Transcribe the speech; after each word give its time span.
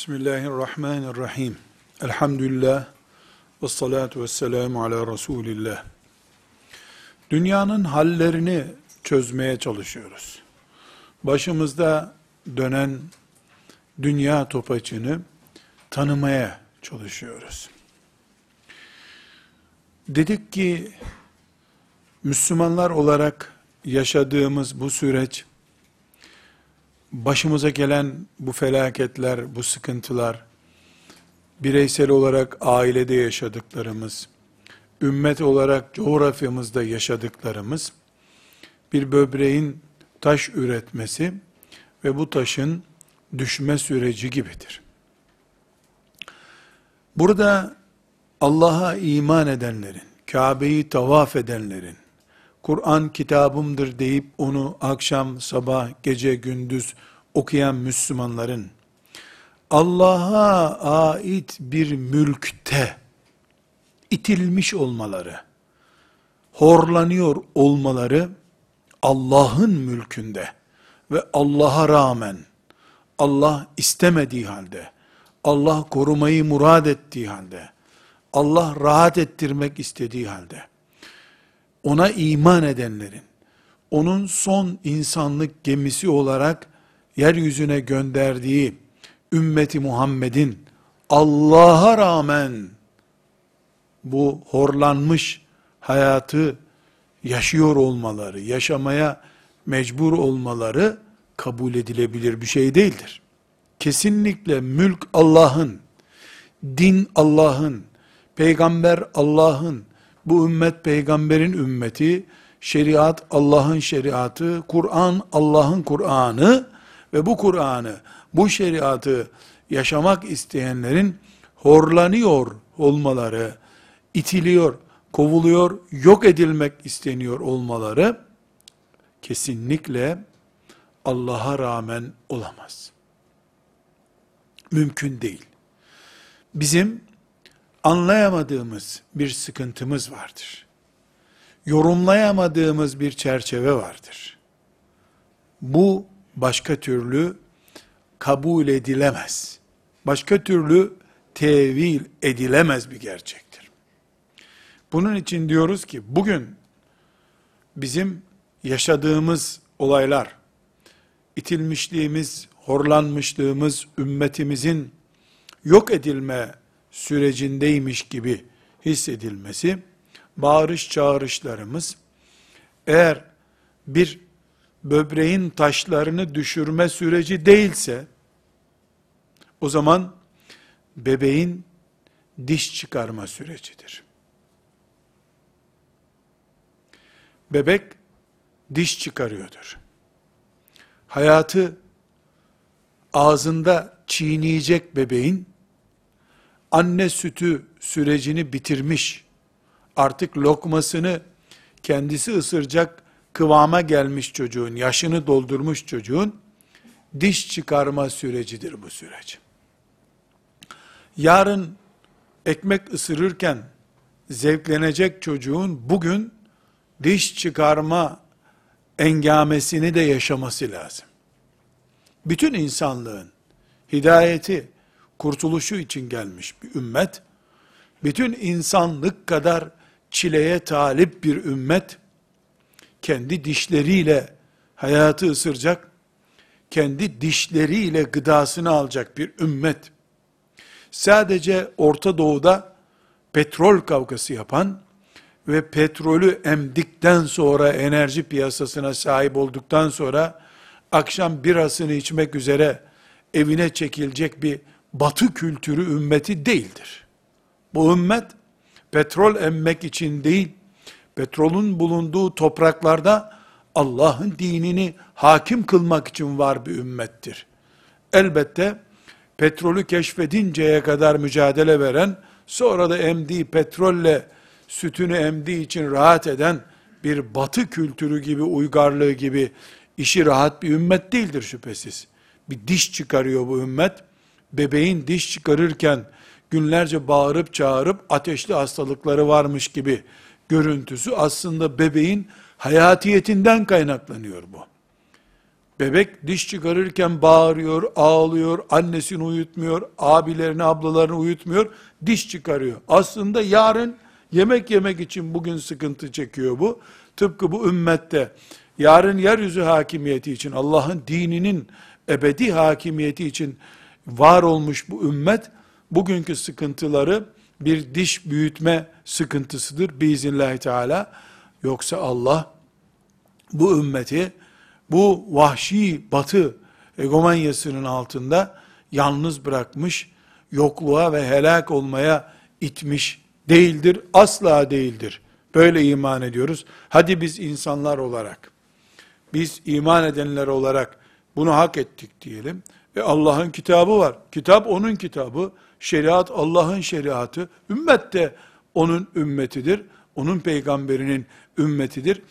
Bismillahirrahmanirrahim. 0.00 1.56
Elhamdülillah 2.02 2.84
ve 3.62 3.68
salatu 3.68 4.22
ve 4.22 4.28
selamu 4.28 4.84
ala 4.84 5.12
Resulillah. 5.12 5.84
Dünyanın 7.30 7.84
hallerini 7.84 8.64
çözmeye 9.04 9.58
çalışıyoruz. 9.58 10.42
Başımızda 11.24 12.14
dönen 12.56 12.98
dünya 14.02 14.48
topaçını 14.48 15.20
tanımaya 15.90 16.60
çalışıyoruz. 16.82 17.70
Dedik 20.08 20.52
ki 20.52 20.92
Müslümanlar 22.24 22.90
olarak 22.90 23.52
yaşadığımız 23.84 24.80
bu 24.80 24.90
süreç 24.90 25.44
başımıza 27.12 27.70
gelen 27.70 28.26
bu 28.38 28.52
felaketler, 28.52 29.56
bu 29.56 29.62
sıkıntılar, 29.62 30.44
bireysel 31.60 32.10
olarak 32.10 32.56
ailede 32.60 33.14
yaşadıklarımız, 33.14 34.28
ümmet 35.02 35.40
olarak 35.40 35.94
coğrafyamızda 35.94 36.82
yaşadıklarımız, 36.82 37.92
bir 38.92 39.12
böbreğin 39.12 39.80
taş 40.20 40.48
üretmesi 40.48 41.32
ve 42.04 42.16
bu 42.16 42.30
taşın 42.30 42.82
düşme 43.38 43.78
süreci 43.78 44.30
gibidir. 44.30 44.82
Burada 47.16 47.76
Allah'a 48.40 48.96
iman 48.96 49.46
edenlerin, 49.46 50.02
Kabe'yi 50.26 50.88
tavaf 50.88 51.36
edenlerin, 51.36 51.96
Kur'an 52.62 53.12
kitabımdır 53.12 53.98
deyip 53.98 54.24
onu 54.38 54.76
akşam, 54.80 55.40
sabah, 55.40 55.88
gece, 56.02 56.34
gündüz 56.34 56.94
okuyan 57.34 57.74
Müslümanların 57.74 58.70
Allah'a 59.70 60.78
ait 61.10 61.56
bir 61.60 61.92
mülkte 61.92 62.96
itilmiş 64.10 64.74
olmaları, 64.74 65.40
horlanıyor 66.52 67.36
olmaları 67.54 68.28
Allah'ın 69.02 69.70
mülkünde 69.70 70.48
ve 71.10 71.22
Allah'a 71.32 71.88
rağmen 71.88 72.38
Allah 73.18 73.66
istemediği 73.76 74.46
halde, 74.46 74.90
Allah 75.44 75.82
korumayı 75.82 76.44
murad 76.44 76.86
ettiği 76.86 77.28
halde, 77.28 77.70
Allah 78.32 78.74
rahat 78.80 79.18
ettirmek 79.18 79.80
istediği 79.80 80.28
halde, 80.28 80.69
ona 81.84 82.10
iman 82.10 82.62
edenlerin, 82.62 83.22
onun 83.90 84.26
son 84.26 84.78
insanlık 84.84 85.64
gemisi 85.64 86.08
olarak 86.08 86.66
yeryüzüne 87.16 87.80
gönderdiği 87.80 88.78
ümmeti 89.32 89.80
Muhammed'in 89.80 90.58
Allah'a 91.10 91.98
rağmen 91.98 92.68
bu 94.04 94.40
horlanmış 94.46 95.42
hayatı 95.80 96.58
yaşıyor 97.24 97.76
olmaları, 97.76 98.40
yaşamaya 98.40 99.20
mecbur 99.66 100.12
olmaları 100.12 100.98
kabul 101.36 101.74
edilebilir 101.74 102.40
bir 102.40 102.46
şey 102.46 102.74
değildir. 102.74 103.20
Kesinlikle 103.78 104.60
mülk 104.60 105.08
Allah'ın, 105.12 105.80
din 106.64 107.08
Allah'ın, 107.14 107.84
peygamber 108.36 109.04
Allah'ın, 109.14 109.84
bu 110.30 110.46
ümmet 110.46 110.84
peygamberin 110.84 111.52
ümmeti, 111.52 112.26
şeriat 112.60 113.26
Allah'ın 113.30 113.78
şeriatı, 113.78 114.62
Kur'an 114.68 115.22
Allah'ın 115.32 115.82
Kur'an'ı 115.82 116.68
ve 117.12 117.26
bu 117.26 117.36
Kur'an'ı, 117.36 117.96
bu 118.34 118.48
şeriatı 118.48 119.30
yaşamak 119.70 120.24
isteyenlerin 120.24 121.16
horlanıyor 121.54 122.54
olmaları, 122.78 123.54
itiliyor, 124.14 124.74
kovuluyor, 125.12 125.78
yok 125.90 126.24
edilmek 126.24 126.72
isteniyor 126.84 127.40
olmaları 127.40 128.20
kesinlikle 129.22 130.24
Allah'a 131.04 131.58
rağmen 131.58 132.12
olamaz. 132.28 132.92
Mümkün 134.70 135.20
değil. 135.20 135.44
Bizim 136.54 137.09
anlayamadığımız 137.84 139.02
bir 139.14 139.30
sıkıntımız 139.30 140.12
vardır. 140.12 140.66
Yorumlayamadığımız 141.66 143.00
bir 143.00 143.12
çerçeve 143.12 143.72
vardır. 143.72 144.38
Bu 145.62 146.06
başka 146.36 146.76
türlü 146.76 147.36
kabul 148.18 148.68
edilemez. 148.68 149.58
Başka 150.06 150.44
türlü 150.44 150.92
tevil 151.34 152.00
edilemez 152.22 152.90
bir 152.90 153.00
gerçektir. 153.00 153.70
Bunun 154.92 155.16
için 155.16 155.48
diyoruz 155.48 155.84
ki 155.84 156.02
bugün 156.16 156.56
bizim 157.76 158.22
yaşadığımız 158.64 159.60
olaylar, 159.78 160.36
itilmişliğimiz, 161.36 162.48
horlanmışlığımız, 162.54 163.86
ümmetimizin 163.98 164.92
yok 165.64 165.90
edilme 165.92 166.54
sürecindeymiş 166.90 168.02
gibi 168.02 168.44
hissedilmesi, 168.84 169.78
bağırış 170.36 170.90
çağrışlarımız, 170.90 171.96
eğer 172.86 173.24
bir 173.86 174.20
böbreğin 174.84 175.50
taşlarını 175.50 176.34
düşürme 176.34 176.88
süreci 176.88 177.46
değilse, 177.46 178.06
o 179.60 179.68
zaman 179.68 180.14
bebeğin 180.96 181.64
diş 182.46 182.74
çıkarma 182.74 183.26
sürecidir. 183.26 184.02
Bebek 187.50 187.82
diş 188.74 188.98
çıkarıyordur. 188.98 189.78
Hayatı 191.08 191.76
ağzında 193.12 193.98
çiğneyecek 194.06 194.96
bebeğin 194.96 195.49
anne 196.70 197.08
sütü 197.08 197.66
sürecini 197.80 198.52
bitirmiş, 198.52 199.24
artık 199.96 200.38
lokmasını 200.38 201.20
kendisi 201.82 202.32
ısıracak 202.32 203.02
kıvama 203.32 203.80
gelmiş 203.80 204.32
çocuğun, 204.32 204.76
yaşını 204.76 205.26
doldurmuş 205.26 205.86
çocuğun, 205.86 206.40
diş 207.20 207.48
çıkarma 207.48 208.10
sürecidir 208.10 208.82
bu 208.82 208.90
süreç. 208.90 209.38
Yarın 211.16 211.76
ekmek 212.46 212.94
ısırırken 212.94 213.58
zevklenecek 214.30 215.22
çocuğun 215.22 215.90
bugün 215.90 216.32
diş 217.02 217.34
çıkarma 217.34 218.20
engamesini 218.98 219.94
de 219.94 220.00
yaşaması 220.00 220.70
lazım. 220.70 221.06
Bütün 222.26 222.54
insanlığın 222.54 223.30
hidayeti, 223.92 224.68
kurtuluşu 225.20 225.76
için 225.76 226.08
gelmiş 226.08 226.54
bir 226.62 226.74
ümmet, 226.74 227.22
bütün 228.04 228.38
insanlık 228.40 229.26
kadar 229.26 229.64
çileye 230.10 230.58
talip 230.58 231.24
bir 231.24 231.44
ümmet, 231.44 231.98
kendi 233.02 233.44
dişleriyle 233.44 234.34
hayatı 234.76 235.30
ısıracak, 235.30 235.90
kendi 236.70 237.20
dişleriyle 237.20 238.02
gıdasını 238.02 238.70
alacak 238.70 239.18
bir 239.18 239.32
ümmet, 239.40 239.92
sadece 240.90 241.70
Orta 241.76 242.18
Doğu'da 242.18 242.72
petrol 243.32 243.80
kavgası 243.80 244.32
yapan 244.32 244.80
ve 245.48 245.70
petrolü 245.70 246.40
emdikten 246.44 247.24
sonra 247.24 247.72
enerji 247.72 248.22
piyasasına 248.22 248.94
sahip 248.94 249.36
olduktan 249.36 249.88
sonra 249.88 250.40
akşam 250.92 251.44
birasını 251.44 251.92
içmek 251.92 252.34
üzere 252.34 252.82
evine 253.34 253.68
çekilecek 253.68 254.42
bir 254.42 254.60
batı 254.92 255.34
kültürü 255.34 255.82
ümmeti 255.82 256.46
değildir. 256.46 257.06
Bu 257.74 257.92
ümmet 257.92 258.24
petrol 258.90 259.36
emmek 259.36 259.84
için 259.84 260.24
değil, 260.24 260.48
petrolün 261.14 261.80
bulunduğu 261.80 262.34
topraklarda 262.34 263.40
Allah'ın 263.74 264.34
dinini 264.38 264.94
hakim 265.14 265.66
kılmak 265.66 266.08
için 266.08 266.38
var 266.38 266.66
bir 266.66 266.76
ümmettir. 266.78 267.46
Elbette 268.12 268.78
petrolü 269.36 269.86
keşfedinceye 269.86 270.82
kadar 270.82 271.16
mücadele 271.16 271.80
veren, 271.80 272.16
sonra 272.46 272.90
da 272.90 272.98
emdiği 272.98 273.44
petrolle 273.44 274.26
sütünü 274.68 275.16
emdiği 275.16 275.64
için 275.64 275.90
rahat 275.90 276.26
eden 276.26 276.60
bir 277.04 277.34
batı 277.34 277.70
kültürü 277.70 278.22
gibi, 278.22 278.42
uygarlığı 278.42 279.12
gibi 279.12 279.52
işi 279.96 280.26
rahat 280.26 280.62
bir 280.62 280.70
ümmet 280.70 281.12
değildir 281.12 281.42
şüphesiz. 281.42 282.06
Bir 282.50 282.66
diş 282.66 282.92
çıkarıyor 282.92 283.46
bu 283.46 283.60
ümmet. 283.60 283.92
Bebeğin 284.52 285.06
diş 285.06 285.32
çıkarırken 285.32 286.04
günlerce 286.50 287.08
bağırıp 287.08 287.54
çağırıp 287.54 288.00
ateşli 288.08 288.54
hastalıkları 288.54 289.28
varmış 289.28 289.68
gibi 289.68 290.02
görüntüsü 290.48 291.10
aslında 291.10 291.78
bebeğin 291.78 292.28
hayatiyetinden 292.58 293.64
kaynaklanıyor 293.64 294.42
bu. 294.52 294.58
Bebek 295.80 296.26
diş 296.26 296.48
çıkarırken 296.48 297.22
bağırıyor, 297.22 297.92
ağlıyor, 297.96 298.64
annesini 298.70 299.22
uyutmuyor, 299.22 299.82
abilerini, 299.98 300.64
ablalarını 300.64 301.16
uyutmuyor, 301.16 301.72
diş 302.06 302.28
çıkarıyor. 302.28 302.76
Aslında 302.88 303.42
yarın 303.42 303.96
yemek 304.32 304.70
yemek 304.70 305.00
için 305.00 305.34
bugün 305.34 305.56
sıkıntı 305.56 306.12
çekiyor 306.12 306.58
bu. 306.58 306.80
Tıpkı 307.16 307.52
bu 307.52 307.68
ümmette 307.68 308.32
yarın 308.78 309.18
yeryüzü 309.18 309.60
hakimiyeti 309.60 310.32
için, 310.32 310.52
Allah'ın 310.52 311.02
dininin 311.06 311.68
ebedi 312.08 312.52
hakimiyeti 312.52 313.26
için 313.26 313.58
var 314.18 314.42
olmuş 314.42 314.90
bu 314.90 315.04
ümmet, 315.04 315.50
bugünkü 315.90 316.36
sıkıntıları 316.36 317.24
bir 317.60 317.94
diş 317.94 318.30
büyütme 318.30 318.86
sıkıntısıdır 319.04 320.00
biiznillahü 320.00 320.58
teala. 320.58 321.12
Yoksa 321.62 321.96
Allah 321.96 322.54
bu 323.52 323.78
ümmeti 323.78 324.32
bu 324.90 325.24
vahşi 325.30 326.04
batı 326.12 326.56
egomanyasının 326.98 327.84
altında 327.84 328.60
yalnız 328.92 329.44
bırakmış, 329.44 330.10
yokluğa 330.52 331.12
ve 331.12 331.28
helak 331.28 331.70
olmaya 331.70 332.32
itmiş 332.60 333.22
değildir, 333.48 334.00
asla 334.12 334.70
değildir. 334.70 335.20
Böyle 335.54 335.84
iman 335.84 336.22
ediyoruz. 336.22 336.64
Hadi 336.88 337.20
biz 337.20 337.38
insanlar 337.38 337.98
olarak, 337.98 338.52
biz 339.34 339.60
iman 339.66 340.04
edenler 340.04 340.46
olarak 340.46 340.98
bunu 341.36 341.52
hak 341.54 341.76
ettik 341.76 342.10
diyelim. 342.20 342.62
Ve 342.96 343.02
Allah'ın 343.02 343.50
kitabı 343.50 343.98
var. 343.98 344.16
Kitap 344.32 344.66
onun 344.66 344.96
kitabı. 344.96 345.52
Şeriat 345.80 346.30
Allah'ın 346.30 346.80
şeriatı. 346.80 347.48
Ümmet 347.70 348.12
de 348.12 348.34
onun 348.74 349.08
ümmetidir. 349.16 349.82
Onun 350.16 350.38
peygamberinin 350.38 351.26
ümmetidir. 351.58 352.22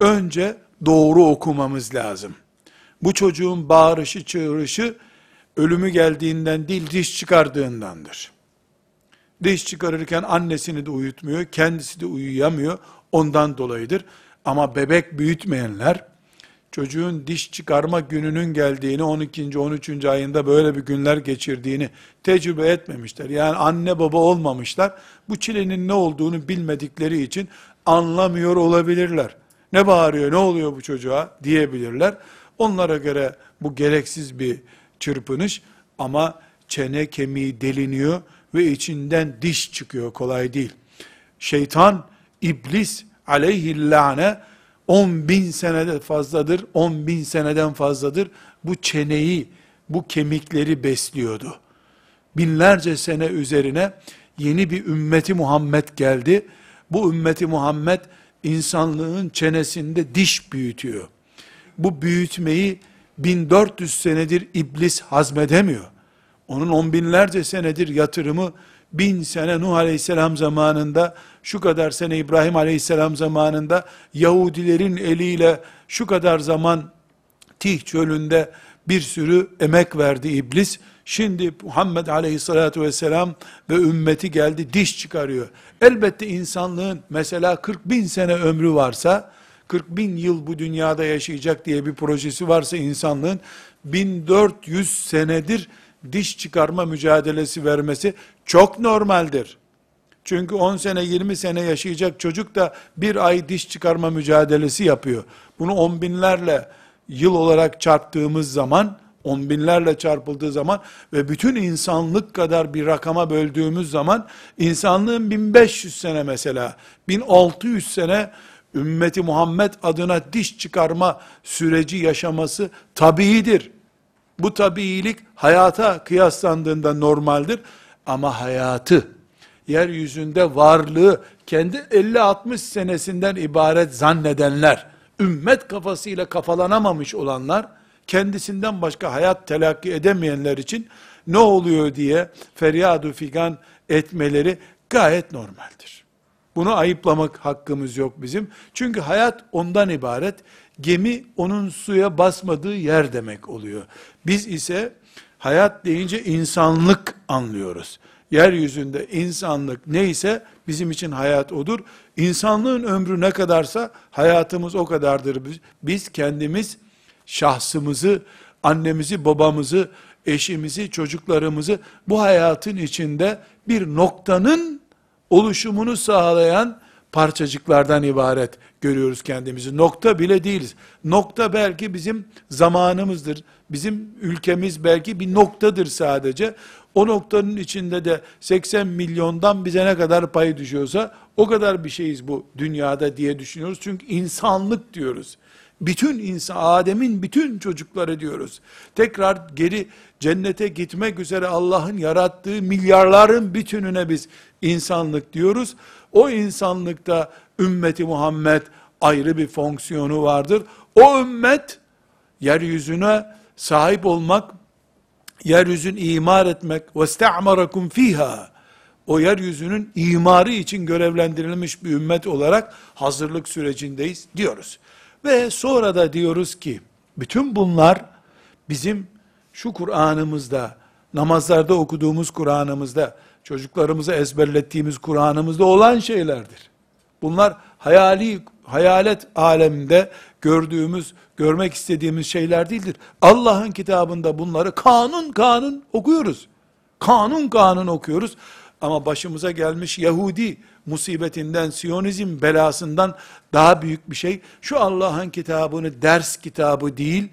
Önce 0.00 0.56
doğru 0.86 1.24
okumamız 1.24 1.94
lazım. 1.94 2.34
Bu 3.02 3.14
çocuğun 3.14 3.68
bağırışı, 3.68 4.24
çığırışı 4.24 4.96
ölümü 5.56 5.88
geldiğinden 5.88 6.68
değil 6.68 6.90
diş 6.90 7.18
çıkardığındandır. 7.18 8.32
Diş 9.44 9.64
çıkarırken 9.64 10.22
annesini 10.22 10.86
de 10.86 10.90
uyutmuyor, 10.90 11.44
kendisi 11.44 12.00
de 12.00 12.06
uyuyamıyor. 12.06 12.78
Ondan 13.12 13.58
dolayıdır. 13.58 14.04
Ama 14.44 14.76
bebek 14.76 15.18
büyütmeyenler, 15.18 16.04
çocuğun 16.74 17.26
diş 17.26 17.50
çıkarma 17.50 18.00
gününün 18.00 18.54
geldiğini, 18.54 19.02
12. 19.02 19.58
13. 19.58 20.04
ayında 20.04 20.46
böyle 20.46 20.74
bir 20.74 20.80
günler 20.80 21.16
geçirdiğini 21.16 21.90
tecrübe 22.22 22.68
etmemişler. 22.68 23.30
Yani 23.30 23.56
anne 23.56 23.98
baba 23.98 24.16
olmamışlar. 24.16 24.94
Bu 25.28 25.36
çilenin 25.36 25.88
ne 25.88 25.92
olduğunu 25.92 26.48
bilmedikleri 26.48 27.22
için 27.22 27.48
anlamıyor 27.86 28.56
olabilirler. 28.56 29.36
Ne 29.72 29.86
bağırıyor, 29.86 30.32
ne 30.32 30.36
oluyor 30.36 30.76
bu 30.76 30.82
çocuğa 30.82 31.38
diyebilirler. 31.42 32.14
Onlara 32.58 32.96
göre 32.96 33.36
bu 33.60 33.74
gereksiz 33.74 34.38
bir 34.38 34.58
çırpınış 35.00 35.62
ama 35.98 36.40
çene 36.68 37.06
kemiği 37.06 37.60
deliniyor 37.60 38.22
ve 38.54 38.64
içinden 38.66 39.36
diş 39.42 39.72
çıkıyor 39.72 40.12
kolay 40.12 40.52
değil. 40.52 40.72
Şeytan, 41.38 42.06
iblis 42.40 43.04
aleyhillâne 43.26 44.38
10 44.88 45.28
bin 45.28 45.50
senede 45.50 46.00
fazladır, 46.00 46.64
10 46.74 47.06
bin 47.06 47.22
seneden 47.22 47.72
fazladır 47.72 48.30
bu 48.64 48.74
çeneyi, 48.74 49.48
bu 49.88 50.06
kemikleri 50.06 50.84
besliyordu. 50.84 51.56
Binlerce 52.36 52.96
sene 52.96 53.26
üzerine 53.26 53.92
yeni 54.38 54.70
bir 54.70 54.86
ümmeti 54.86 55.34
Muhammed 55.34 55.88
geldi. 55.96 56.46
Bu 56.90 57.14
ümmeti 57.14 57.46
Muhammed 57.46 58.00
insanlığın 58.42 59.28
çenesinde 59.28 60.14
diş 60.14 60.52
büyütüyor. 60.52 61.08
Bu 61.78 62.02
büyütmeyi 62.02 62.80
1400 63.18 63.94
senedir 63.94 64.48
iblis 64.54 65.00
hazmedemiyor. 65.00 65.84
Onun 66.48 66.68
on 66.68 66.92
binlerce 66.92 67.44
senedir 67.44 67.88
yatırımı 67.88 68.52
bin 68.94 69.22
sene 69.22 69.60
Nuh 69.60 69.76
Aleyhisselam 69.76 70.36
zamanında, 70.36 71.14
şu 71.42 71.60
kadar 71.60 71.90
sene 71.90 72.18
İbrahim 72.18 72.56
Aleyhisselam 72.56 73.16
zamanında, 73.16 73.84
Yahudilerin 74.14 74.96
eliyle 74.96 75.60
şu 75.88 76.06
kadar 76.06 76.38
zaman 76.38 76.90
Tih 77.60 77.80
çölünde 77.80 78.50
bir 78.88 79.00
sürü 79.00 79.48
emek 79.60 79.96
verdi 79.96 80.28
iblis. 80.28 80.78
Şimdi 81.04 81.54
Muhammed 81.62 82.06
Aleyhisselatü 82.06 82.80
Vesselam 82.80 83.34
ve 83.70 83.74
ümmeti 83.74 84.30
geldi 84.30 84.72
diş 84.72 84.98
çıkarıyor. 84.98 85.48
Elbette 85.80 86.26
insanlığın 86.26 87.00
mesela 87.10 87.56
40 87.56 87.84
bin 87.84 88.06
sene 88.06 88.34
ömrü 88.34 88.74
varsa, 88.74 89.32
40 89.68 89.96
bin 89.96 90.16
yıl 90.16 90.46
bu 90.46 90.58
dünyada 90.58 91.04
yaşayacak 91.04 91.66
diye 91.66 91.86
bir 91.86 91.94
projesi 91.94 92.48
varsa 92.48 92.76
insanlığın 92.76 93.40
1400 93.84 94.90
senedir 95.04 95.68
diş 96.12 96.38
çıkarma 96.38 96.84
mücadelesi 96.84 97.64
vermesi 97.64 98.14
çok 98.44 98.78
normaldir. 98.78 99.58
Çünkü 100.24 100.54
10 100.54 100.76
sene 100.76 101.04
20 101.04 101.36
sene 101.36 101.60
yaşayacak 101.60 102.20
çocuk 102.20 102.54
da 102.54 102.74
bir 102.96 103.26
ay 103.26 103.48
diş 103.48 103.68
çıkarma 103.68 104.10
mücadelesi 104.10 104.84
yapıyor. 104.84 105.24
Bunu 105.58 105.74
on 105.74 106.02
binlerle 106.02 106.68
yıl 107.08 107.34
olarak 107.34 107.80
çarptığımız 107.80 108.52
zaman, 108.52 108.98
on 109.24 109.50
binlerle 109.50 109.98
çarpıldığı 109.98 110.52
zaman 110.52 110.80
ve 111.12 111.28
bütün 111.28 111.54
insanlık 111.54 112.34
kadar 112.34 112.74
bir 112.74 112.86
rakama 112.86 113.30
böldüğümüz 113.30 113.90
zaman, 113.90 114.28
insanlığın 114.58 115.30
1500 115.30 115.96
sene 115.96 116.22
mesela, 116.22 116.76
1600 117.08 117.86
sene 117.94 118.30
ümmeti 118.74 119.22
Muhammed 119.22 119.72
adına 119.82 120.32
diş 120.32 120.58
çıkarma 120.58 121.20
süreci 121.42 121.96
yaşaması 121.96 122.70
tabiidir. 122.94 123.70
Bu 124.38 124.54
tabiilik 124.54 125.18
hayata 125.34 126.04
kıyaslandığında 126.04 126.94
normaldir. 126.94 127.60
Ama 128.06 128.40
hayatı, 128.40 129.08
yeryüzünde 129.68 130.54
varlığı 130.54 131.22
kendi 131.46 131.76
50-60 131.76 132.58
senesinden 132.58 133.36
ibaret 133.36 133.94
zannedenler, 133.94 134.86
ümmet 135.20 135.68
kafasıyla 135.68 136.24
kafalanamamış 136.24 137.14
olanlar, 137.14 137.66
kendisinden 138.06 138.82
başka 138.82 139.12
hayat 139.12 139.46
telakki 139.46 139.94
edemeyenler 139.94 140.58
için 140.58 140.88
ne 141.26 141.38
oluyor 141.38 141.94
diye 141.94 142.30
feryadu 142.54 143.12
figan 143.12 143.58
etmeleri 143.88 144.58
gayet 144.90 145.32
normaldir. 145.32 146.04
Bunu 146.56 146.76
ayıplamak 146.76 147.38
hakkımız 147.38 147.96
yok 147.96 148.12
bizim. 148.16 148.50
Çünkü 148.74 149.00
hayat 149.00 149.44
ondan 149.52 149.88
ibaret. 149.88 150.34
Gemi 150.80 151.24
onun 151.36 151.68
suya 151.68 152.18
basmadığı 152.18 152.74
yer 152.74 153.12
demek 153.12 153.48
oluyor. 153.48 153.82
Biz 154.26 154.46
ise 154.46 154.92
hayat 155.38 155.84
deyince 155.84 156.24
insanlık 156.24 157.14
anlıyoruz. 157.28 157.98
Yeryüzünde 158.30 159.06
insanlık 159.06 159.86
neyse 159.86 160.44
bizim 160.68 160.90
için 160.90 161.10
hayat 161.10 161.52
odur. 161.52 161.80
İnsanlığın 162.16 162.82
ömrü 162.82 163.20
ne 163.20 163.30
kadarsa 163.30 163.90
hayatımız 164.10 164.74
o 164.74 164.84
kadardır. 164.84 165.44
Biz, 165.44 165.60
biz 165.82 166.08
kendimiz 166.08 166.78
şahsımızı, 167.26 168.22
annemizi, 168.62 169.24
babamızı, 169.24 169.88
eşimizi, 170.26 170.90
çocuklarımızı 170.90 171.78
bu 172.08 172.20
hayatın 172.20 172.76
içinde 172.76 173.38
bir 173.68 173.86
noktanın 173.86 174.80
oluşumunu 175.30 175.96
sağlayan 175.96 176.80
parçacıklardan 177.12 178.02
ibaret 178.02 178.58
görüyoruz 178.84 179.22
kendimizi. 179.22 179.76
Nokta 179.76 180.18
bile 180.18 180.44
değiliz. 180.44 180.74
Nokta 181.04 181.52
belki 181.52 181.94
bizim 181.94 182.24
zamanımızdır. 182.50 183.44
Bizim 183.70 184.08
ülkemiz 184.20 184.84
belki 184.84 185.20
bir 185.20 185.34
noktadır 185.34 185.86
sadece. 185.86 186.54
O 186.94 187.06
noktanın 187.06 187.56
içinde 187.56 188.04
de 188.04 188.20
80 188.40 188.86
milyondan 188.86 189.64
bize 189.64 189.86
ne 189.86 189.96
kadar 189.96 190.32
pay 190.32 190.56
düşüyorsa 190.56 191.14
o 191.36 191.46
kadar 191.46 191.84
bir 191.84 191.90
şeyiz 191.90 192.28
bu 192.28 192.46
dünyada 192.58 193.16
diye 193.16 193.38
düşünüyoruz. 193.38 193.78
Çünkü 193.80 194.06
insanlık 194.06 194.94
diyoruz. 194.94 195.38
Bütün 195.80 196.18
insan, 196.18 196.56
Adem'in 196.58 197.22
bütün 197.22 197.58
çocukları 197.58 198.20
diyoruz. 198.20 198.60
Tekrar 198.94 199.48
geri 199.56 199.88
cennete 200.20 200.68
gitmek 200.68 201.18
üzere 201.18 201.46
Allah'ın 201.46 201.96
yarattığı 201.96 202.62
milyarların 202.62 203.54
bütününe 203.54 204.08
biz 204.08 204.28
insanlık 204.62 205.32
diyoruz. 205.32 205.76
O 206.12 206.30
insanlıkta 206.30 207.32
ümmeti 207.58 208.04
Muhammed 208.04 208.62
ayrı 209.00 209.36
bir 209.36 209.48
fonksiyonu 209.48 210.22
vardır. 210.22 210.62
O 210.94 211.20
ümmet 211.20 211.78
yeryüzüne 212.40 213.26
sahip 213.56 214.06
olmak, 214.06 214.50
yeryüzün 215.44 215.96
imar 215.96 216.46
etmek 216.46 216.82
sta'marakum 217.06 217.88
fiha 217.88 218.54
o 219.06 219.20
yeryüzünün 219.20 219.92
imarı 219.94 220.50
için 220.52 220.86
görevlendirilmiş 220.86 221.84
bir 221.84 221.90
ümmet 221.90 222.26
olarak 222.26 222.74
hazırlık 222.94 223.48
sürecindeyiz 223.48 224.26
diyoruz. 224.36 224.78
Ve 225.24 225.50
sonra 225.50 225.94
da 225.94 226.12
diyoruz 226.12 226.54
ki 226.54 226.80
bütün 227.16 227.56
bunlar 227.56 228.04
bizim 228.68 229.06
şu 229.52 229.72
Kur'an'ımızda, 229.72 230.76
namazlarda 231.14 231.74
okuduğumuz 231.74 232.30
Kur'an'ımızda, 232.30 233.16
çocuklarımıza 233.44 234.14
ezberlettiğimiz 234.14 234.98
Kur'an'ımızda 234.98 235.64
olan 235.64 235.98
şeylerdir. 235.98 236.70
Bunlar 237.24 237.56
hayali, 237.78 238.40
hayalet 238.62 239.26
aleminde 239.36 240.10
gördüğümüz, 240.40 241.14
görmek 241.36 241.74
istediğimiz 241.74 242.26
şeyler 242.26 242.70
değildir. 242.70 242.96
Allah'ın 243.22 243.70
kitabında 243.70 244.38
bunları 244.38 244.74
kanun 244.74 245.32
kanun 245.32 245.84
okuyoruz. 245.92 246.48
Kanun 246.98 247.48
kanun 247.48 247.86
okuyoruz. 247.86 248.36
Ama 248.80 249.06
başımıza 249.06 249.50
gelmiş 249.50 249.98
Yahudi 249.98 250.56
musibetinden, 250.86 251.70
Siyonizm 251.70 252.42
belasından 252.42 253.14
daha 253.52 253.82
büyük 253.82 254.10
bir 254.10 254.16
şey. 254.16 254.40
Şu 254.60 254.80
Allah'ın 254.80 255.30
kitabını 255.30 256.02
ders 256.02 256.36
kitabı 256.36 256.96
değil, 256.96 257.28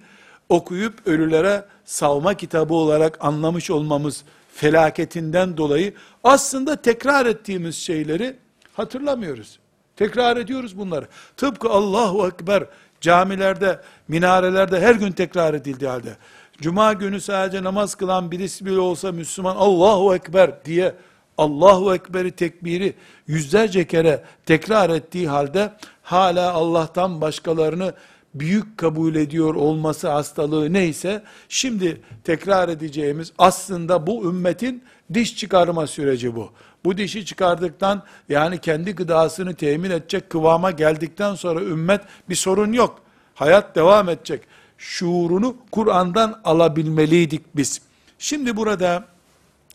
okuyup 0.50 1.08
ölülere 1.08 1.66
savma 1.86 2.34
kitabı 2.34 2.74
olarak 2.74 3.18
anlamış 3.26 3.70
olmamız 3.72 4.24
felaketinden 4.54 5.58
dolayı 5.58 5.94
aslında 6.24 6.82
tekrar 6.82 7.26
ettiğimiz 7.26 7.76
şeyleri 7.76 8.36
hatırlamıyoruz. 8.74 9.62
Tekrar 9.96 10.38
ediyoruz 10.38 10.78
bunları. 10.78 11.08
Tıpkı 11.38 11.70
Allahu 11.70 12.28
Ekber 12.28 12.64
camilerde, 13.02 13.82
minarelerde 14.08 14.80
her 14.80 14.96
gün 14.96 15.12
tekrar 15.12 15.54
edildiği 15.54 15.90
halde. 15.90 16.18
Cuma 16.62 16.94
günü 16.94 17.22
sadece 17.22 17.64
namaz 17.64 17.96
kılan 17.96 18.32
birisi 18.32 18.66
bile 18.66 18.80
olsa 18.80 19.12
Müslüman 19.12 19.56
Allahu 19.56 20.16
Ekber 20.16 20.66
diye 20.66 20.96
Allahu 21.38 21.94
Ekber'i 21.94 22.32
tekbiri 22.32 22.94
yüzlerce 23.28 23.88
kere 23.88 24.24
tekrar 24.46 24.90
ettiği 24.90 25.28
halde 25.28 25.74
hala 26.04 26.54
Allah'tan 26.54 27.22
başkalarını 27.22 27.94
büyük 28.36 28.78
kabul 28.78 29.16
ediyor 29.16 29.56
olması 29.56 30.10
hastalığı 30.10 30.74
neyse, 30.74 31.24
şimdi 31.50 32.02
tekrar 32.24 32.70
edeceğimiz 32.70 33.32
aslında 33.38 34.08
bu 34.08 34.30
ümmetin 34.30 34.84
diş 35.14 35.38
çıkarma 35.38 35.88
süreci 35.88 36.36
bu. 36.36 36.52
Bu 36.86 36.98
dişi 36.98 37.26
çıkardıktan 37.26 38.04
yani 38.30 38.62
kendi 38.62 38.92
gıdasını 38.92 39.56
temin 39.56 39.92
edecek 39.92 40.30
kıvama 40.30 40.72
geldikten 40.72 41.36
sonra 41.36 41.62
ümmet 41.62 42.02
bir 42.30 42.36
sorun 42.36 42.74
yok. 42.74 43.02
Hayat 43.36 43.76
devam 43.76 44.10
edecek. 44.10 44.42
Şuurunu 44.78 45.56
Kur'an'dan 45.72 46.42
alabilmeliydik 46.44 47.56
biz. 47.56 47.82
Şimdi 48.20 48.58
burada 48.58 49.06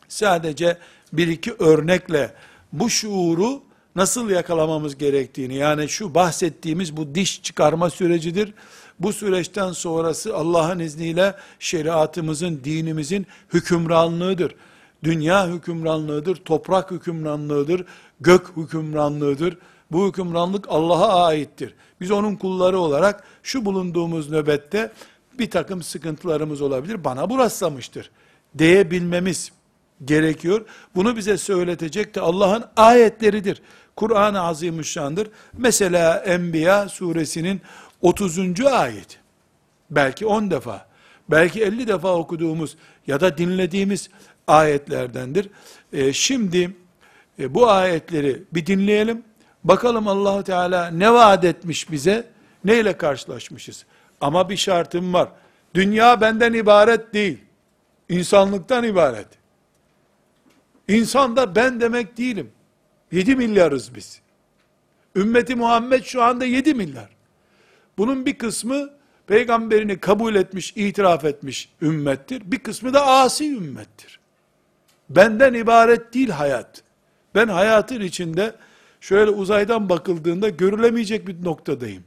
sadece 0.08 0.78
bir 1.12 1.28
iki 1.28 1.52
örnekle 1.52 2.34
bu 2.72 2.90
şuuru 2.90 3.62
nasıl 3.96 4.30
yakalamamız 4.30 4.98
gerektiğini, 4.98 5.54
yani 5.54 5.88
şu 5.88 6.14
bahsettiğimiz 6.14 6.96
bu 6.96 7.14
diş 7.14 7.42
çıkarma 7.42 7.90
sürecidir. 7.90 8.54
Bu 9.00 9.12
süreçten 9.12 9.72
sonrası 9.72 10.36
Allah'ın 10.36 10.78
izniyle 10.78 11.34
şeriatımızın, 11.58 12.60
dinimizin 12.64 13.26
hükümranlığıdır. 13.52 14.54
Dünya 15.06 15.48
hükümranlığıdır, 15.48 16.36
toprak 16.36 16.90
hükümranlığıdır, 16.90 17.84
gök 18.20 18.56
hükümranlığıdır. 18.56 19.58
Bu 19.90 20.08
hükümranlık 20.08 20.64
Allah'a 20.68 21.24
aittir. 21.24 21.74
Biz 22.00 22.10
onun 22.10 22.36
kulları 22.36 22.78
olarak 22.78 23.24
şu 23.42 23.64
bulunduğumuz 23.64 24.30
nöbette 24.30 24.92
bir 25.38 25.50
takım 25.50 25.82
sıkıntılarımız 25.82 26.60
olabilir. 26.60 27.04
Bana 27.04 27.30
bu 27.30 27.38
rastlamıştır 27.38 28.10
diyebilmemiz 28.58 29.52
gerekiyor. 30.04 30.64
Bunu 30.94 31.16
bize 31.16 31.38
söyletecek 31.38 32.14
de 32.14 32.20
Allah'ın 32.20 32.64
ayetleridir. 32.76 33.62
Kur'an-ı 33.96 34.40
Azimüşşan'dır. 34.40 35.30
Mesela 35.52 36.18
Enbiya 36.18 36.88
suresinin 36.88 37.60
30. 38.02 38.66
ayet. 38.66 39.18
Belki 39.90 40.26
10 40.26 40.50
defa, 40.50 40.86
belki 41.30 41.62
50 41.62 41.88
defa 41.88 42.14
okuduğumuz 42.14 42.76
ya 43.06 43.20
da 43.20 43.38
dinlediğimiz 43.38 44.10
ayetlerdendir. 44.46 45.50
Ee, 45.92 46.12
şimdi 46.12 46.76
e, 47.38 47.54
bu 47.54 47.70
ayetleri 47.70 48.42
bir 48.54 48.66
dinleyelim. 48.66 49.22
Bakalım 49.64 50.08
Allahu 50.08 50.44
Teala 50.44 50.90
ne 50.90 51.12
vaat 51.12 51.44
etmiş 51.44 51.90
bize, 51.90 52.28
neyle 52.64 52.96
karşılaşmışız. 52.96 53.86
Ama 54.20 54.50
bir 54.50 54.56
şartım 54.56 55.12
var. 55.12 55.28
Dünya 55.74 56.20
benden 56.20 56.52
ibaret 56.52 57.14
değil. 57.14 57.38
İnsanlıktan 58.08 58.84
ibaret. 58.84 59.28
İnsan 60.88 61.36
da 61.36 61.54
ben 61.54 61.80
demek 61.80 62.18
değilim. 62.18 62.50
7 63.12 63.36
milyarız 63.36 63.94
biz. 63.94 64.20
Ümmeti 65.16 65.54
Muhammed 65.54 66.04
şu 66.04 66.22
anda 66.22 66.44
7 66.44 66.74
milyar. 66.74 67.08
Bunun 67.98 68.26
bir 68.26 68.38
kısmı 68.38 68.90
peygamberini 69.26 69.98
kabul 69.98 70.34
etmiş, 70.34 70.72
itiraf 70.76 71.24
etmiş 71.24 71.68
ümmettir. 71.82 72.42
Bir 72.44 72.58
kısmı 72.58 72.94
da 72.94 73.06
asi 73.06 73.56
ümmettir. 73.56 74.20
Benden 75.10 75.54
ibaret 75.54 76.14
değil 76.14 76.28
hayat. 76.28 76.82
Ben 77.34 77.48
hayatın 77.48 78.00
içinde 78.00 78.54
şöyle 79.00 79.30
uzaydan 79.30 79.88
bakıldığında 79.88 80.48
görülemeyecek 80.48 81.28
bir 81.28 81.44
noktadayım. 81.44 82.04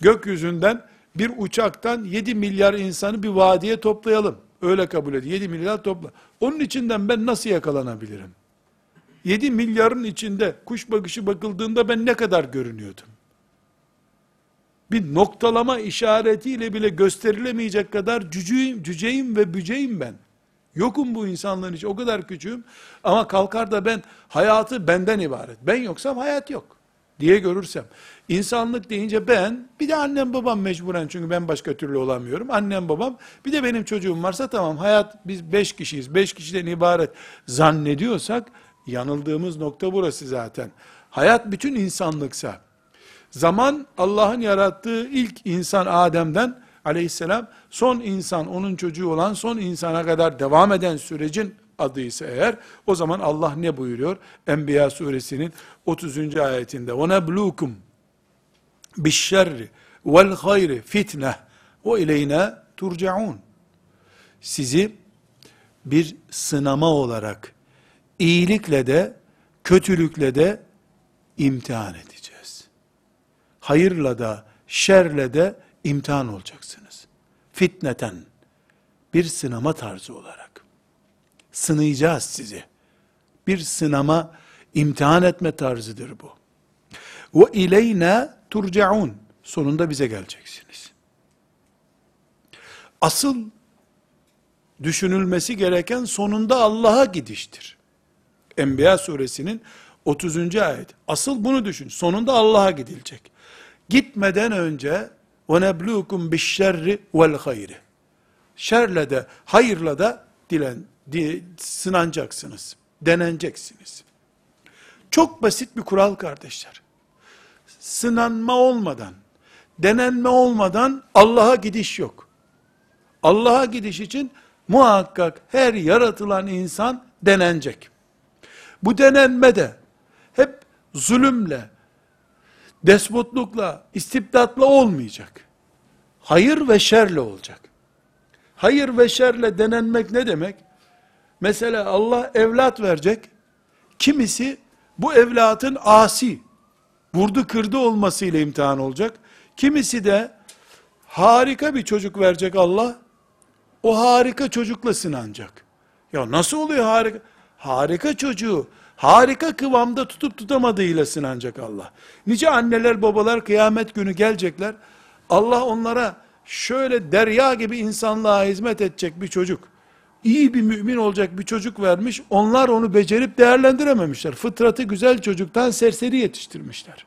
Gökyüzünden 0.00 0.82
bir 1.16 1.30
uçaktan 1.36 2.04
7 2.04 2.34
milyar 2.34 2.74
insanı 2.74 3.22
bir 3.22 3.28
vadiye 3.28 3.80
toplayalım. 3.80 4.38
Öyle 4.62 4.86
kabul 4.86 5.14
edin. 5.14 5.30
7 5.30 5.48
milyar 5.48 5.82
topla. 5.82 6.10
Onun 6.40 6.60
içinden 6.60 7.08
ben 7.08 7.26
nasıl 7.26 7.50
yakalanabilirim? 7.50 8.30
7 9.24 9.50
milyarın 9.50 10.04
içinde 10.04 10.54
kuş 10.64 10.90
bakışı 10.90 11.26
bakıldığında 11.26 11.88
ben 11.88 12.06
ne 12.06 12.14
kadar 12.14 12.44
görünüyordum? 12.44 13.06
Bir 14.90 15.14
noktalama 15.14 15.78
işaretiyle 15.78 16.72
bile 16.72 16.88
gösterilemeyecek 16.88 17.92
kadar 17.92 18.30
cüceyim, 18.30 18.82
cüceyim 18.82 19.36
ve 19.36 19.54
büceyim 19.54 20.00
ben. 20.00 20.14
Yokum 20.74 21.14
bu 21.14 21.26
insanların 21.26 21.74
içi, 21.74 21.86
o 21.86 21.96
kadar 21.96 22.28
küçüğüm. 22.28 22.64
Ama 23.04 23.28
kalkar 23.28 23.70
da 23.70 23.84
ben, 23.84 24.02
hayatı 24.28 24.88
benden 24.88 25.18
ibaret. 25.18 25.58
Ben 25.62 25.76
yoksam 25.76 26.18
hayat 26.18 26.50
yok 26.50 26.76
diye 27.20 27.38
görürsem. 27.38 27.84
İnsanlık 28.28 28.90
deyince 28.90 29.28
ben, 29.28 29.68
bir 29.80 29.88
de 29.88 29.96
annem 29.96 30.34
babam 30.34 30.60
mecburen 30.60 31.08
çünkü 31.08 31.30
ben 31.30 31.48
başka 31.48 31.76
türlü 31.76 31.98
olamıyorum. 31.98 32.50
Annem 32.50 32.88
babam, 32.88 33.16
bir 33.46 33.52
de 33.52 33.64
benim 33.64 33.84
çocuğum 33.84 34.22
varsa 34.22 34.48
tamam 34.48 34.76
hayat 34.76 35.26
biz 35.26 35.52
beş 35.52 35.72
kişiyiz, 35.72 36.14
beş 36.14 36.32
kişiden 36.32 36.66
ibaret 36.66 37.10
zannediyorsak, 37.46 38.48
yanıldığımız 38.86 39.56
nokta 39.56 39.92
burası 39.92 40.26
zaten. 40.26 40.70
Hayat 41.10 41.50
bütün 41.50 41.74
insanlıksa, 41.74 42.60
zaman 43.30 43.86
Allah'ın 43.98 44.40
yarattığı 44.40 45.08
ilk 45.08 45.46
insan 45.46 45.86
Adem'den 45.86 46.63
aleyhisselam 46.84 47.48
son 47.70 48.00
insan 48.00 48.46
onun 48.46 48.76
çocuğu 48.76 49.08
olan 49.08 49.34
son 49.34 49.58
insana 49.58 50.04
kadar 50.04 50.38
devam 50.38 50.72
eden 50.72 50.96
sürecin 50.96 51.54
adı 51.78 52.00
ise 52.00 52.26
eğer 52.26 52.56
o 52.86 52.94
zaman 52.94 53.20
Allah 53.20 53.54
ne 53.56 53.76
buyuruyor? 53.76 54.16
Enbiya 54.46 54.90
suresinin 54.90 55.52
30. 55.86 56.36
ayetinde 56.36 56.92
ona 56.92 57.28
blukum 57.28 57.76
bişşerri 58.98 59.68
vel 60.06 60.34
hayri 60.36 60.82
fitne 60.82 61.36
ve 61.86 62.00
ileyne 62.00 62.54
turcaun 62.76 63.38
sizi 64.40 64.92
bir 65.84 66.16
sınama 66.30 66.86
olarak 66.86 67.52
iyilikle 68.18 68.86
de 68.86 69.16
kötülükle 69.64 70.34
de 70.34 70.62
imtihan 71.38 71.94
edeceğiz. 71.94 72.64
Hayırla 73.60 74.18
da 74.18 74.44
şerle 74.66 75.34
de 75.34 75.54
imtihan 75.84 76.28
olacaksınız. 76.28 77.06
Fitneten 77.52 78.14
bir 79.14 79.24
sınama 79.24 79.72
tarzı 79.72 80.14
olarak. 80.14 80.64
Sınayacağız 81.52 82.22
sizi. 82.24 82.64
Bir 83.46 83.58
sınama, 83.58 84.32
imtihan 84.74 85.22
etme 85.22 85.52
tarzıdır 85.52 86.12
bu. 86.20 86.32
Ve 87.34 87.44
ileyne 87.52 88.28
turcaun. 88.50 89.14
Sonunda 89.42 89.90
bize 89.90 90.06
geleceksiniz. 90.06 90.92
Asıl 93.00 93.36
düşünülmesi 94.82 95.56
gereken 95.56 96.04
sonunda 96.04 96.56
Allah'a 96.56 97.04
gidiştir. 97.04 97.76
Enbiya 98.56 98.98
suresinin 98.98 99.62
30. 100.04 100.56
ayet. 100.56 100.88
Asıl 101.08 101.44
bunu 101.44 101.64
düşün. 101.64 101.88
Sonunda 101.88 102.32
Allah'a 102.32 102.70
gidilecek. 102.70 103.32
Gitmeden 103.88 104.52
önce 104.52 105.10
وَنَبْلُوكُمْ 105.49 106.29
بِالشَّرِّ 106.29 106.99
وَالْخَيْرِ 107.13 107.71
Şerle 108.55 109.09
de, 109.09 109.25
hayırla 109.45 109.99
da 109.99 110.23
dilen, 110.49 110.77
di, 111.11 111.43
sınanacaksınız. 111.57 112.75
Deneneceksiniz. 113.01 114.03
Çok 115.11 115.41
basit 115.43 115.77
bir 115.77 115.81
kural 115.81 116.15
kardeşler. 116.15 116.81
Sınanma 117.79 118.53
olmadan, 118.53 119.13
denenme 119.79 120.29
olmadan 120.29 121.03
Allah'a 121.13 121.55
gidiş 121.55 121.99
yok. 121.99 122.27
Allah'a 123.23 123.65
gidiş 123.65 123.99
için 123.99 124.31
muhakkak 124.67 125.41
her 125.47 125.73
yaratılan 125.73 126.47
insan 126.47 127.03
denenecek. 127.23 127.89
Bu 128.83 128.97
denenme 128.97 129.55
de 129.55 129.75
hep 130.33 130.59
zulümle, 130.93 131.69
despotlukla, 132.86 133.86
istibdatla 133.94 134.64
olmayacak. 134.64 135.48
Hayır 136.20 136.68
ve 136.68 136.78
şerle 136.78 137.20
olacak. 137.20 137.60
Hayır 138.56 138.98
ve 138.98 139.08
şerle 139.08 139.58
denenmek 139.58 140.10
ne 140.10 140.26
demek? 140.26 140.56
Mesela 141.40 141.86
Allah 141.86 142.30
evlat 142.34 142.80
verecek. 142.80 143.30
Kimisi 143.98 144.58
bu 144.98 145.14
evlatın 145.14 145.78
asi, 145.80 146.40
vurdu 147.14 147.46
kırdı 147.46 147.78
olmasıyla 147.78 148.40
imtihan 148.40 148.78
olacak. 148.78 149.14
Kimisi 149.56 150.04
de 150.04 150.32
harika 151.06 151.74
bir 151.74 151.82
çocuk 151.82 152.18
verecek 152.18 152.56
Allah. 152.56 152.98
O 153.82 153.98
harika 153.98 154.50
çocukla 154.50 154.94
sınanacak. 154.94 155.64
Ya 156.12 156.30
nasıl 156.30 156.58
oluyor 156.58 156.84
harika? 156.84 157.18
Harika 157.58 158.16
çocuğu 158.16 158.66
harika 158.96 159.56
kıvamda 159.56 160.08
tutup 160.08 160.36
tutamadığıyla 160.36 161.06
sınanacak 161.06 161.58
Allah. 161.58 161.92
Nice 162.26 162.50
anneler 162.50 163.02
babalar 163.02 163.44
kıyamet 163.44 163.94
günü 163.94 164.12
gelecekler. 164.12 164.74
Allah 165.30 165.64
onlara 165.64 166.16
şöyle 166.44 167.12
derya 167.12 167.54
gibi 167.54 167.78
insanlığa 167.78 168.44
hizmet 168.44 168.80
edecek 168.80 169.20
bir 169.20 169.28
çocuk, 169.28 169.68
iyi 170.24 170.54
bir 170.54 170.62
mümin 170.62 170.96
olacak 170.96 171.38
bir 171.38 171.42
çocuk 171.42 171.80
vermiş, 171.80 172.22
onlar 172.30 172.68
onu 172.68 172.94
becerip 172.94 173.38
değerlendirememişler. 173.38 174.34
Fıtratı 174.34 174.82
güzel 174.82 175.20
çocuktan 175.20 175.70
serseri 175.70 176.16
yetiştirmişler. 176.16 177.06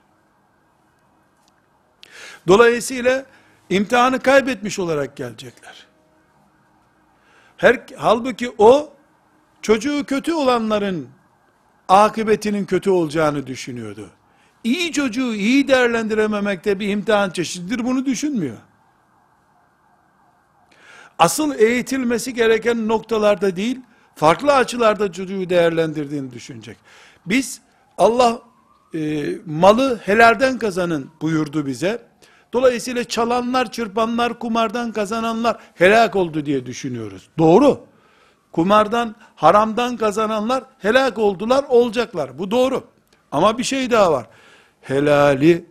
Dolayısıyla 2.48 3.25
imtihanı 3.70 4.20
kaybetmiş 4.20 4.79
olarak 4.79 5.15
gelecekler. 5.15 5.88
Her, 7.58 7.79
halbuki 7.98 8.51
o, 8.58 8.94
çocuğu 9.62 10.03
kötü 10.08 10.34
olanların 10.34 11.10
akıbetinin 11.88 12.65
kötü 12.65 12.89
olacağını 12.89 13.48
düşünüyordu. 13.48 14.10
İyi 14.63 14.91
çocuğu 14.91 15.36
iyi 15.36 15.67
değerlendirememekte 15.67 16.79
bir 16.79 16.89
imtihan 16.89 17.29
çeşididir 17.29 17.86
bunu 17.86 18.06
düşünmüyor. 18.06 18.58
Asıl 21.20 21.56
eğitilmesi 21.60 22.34
gereken 22.34 22.88
noktalarda 22.88 23.56
değil, 23.56 23.79
farklı 24.15 24.53
açılarda 24.53 25.12
çocuğu 25.12 25.50
değerlendirdiğini 25.50 26.32
düşünecek. 26.34 26.77
Biz 27.25 27.62
Allah 27.98 28.41
e, 28.94 29.25
malı 29.46 30.00
helalden 30.03 30.58
kazanın 30.58 31.10
buyurdu 31.22 31.65
bize. 31.65 32.01
Dolayısıyla 32.53 33.03
çalanlar, 33.03 33.72
çırpanlar, 33.72 34.39
kumardan 34.39 34.91
kazananlar 34.91 35.58
helak 35.75 36.15
oldu 36.15 36.46
diye 36.46 36.65
düşünüyoruz. 36.65 37.29
Doğru. 37.38 37.87
Kumardan, 38.57 39.15
haramdan 39.35 39.97
kazananlar 39.97 40.63
helak 40.79 41.17
oldular, 41.17 41.65
olacaklar. 41.69 42.39
Bu 42.39 42.51
doğru. 42.51 42.83
Ama 43.31 43.57
bir 43.57 43.63
şey 43.63 43.91
daha 43.91 44.11
var. 44.11 44.27
Helali 44.81 45.65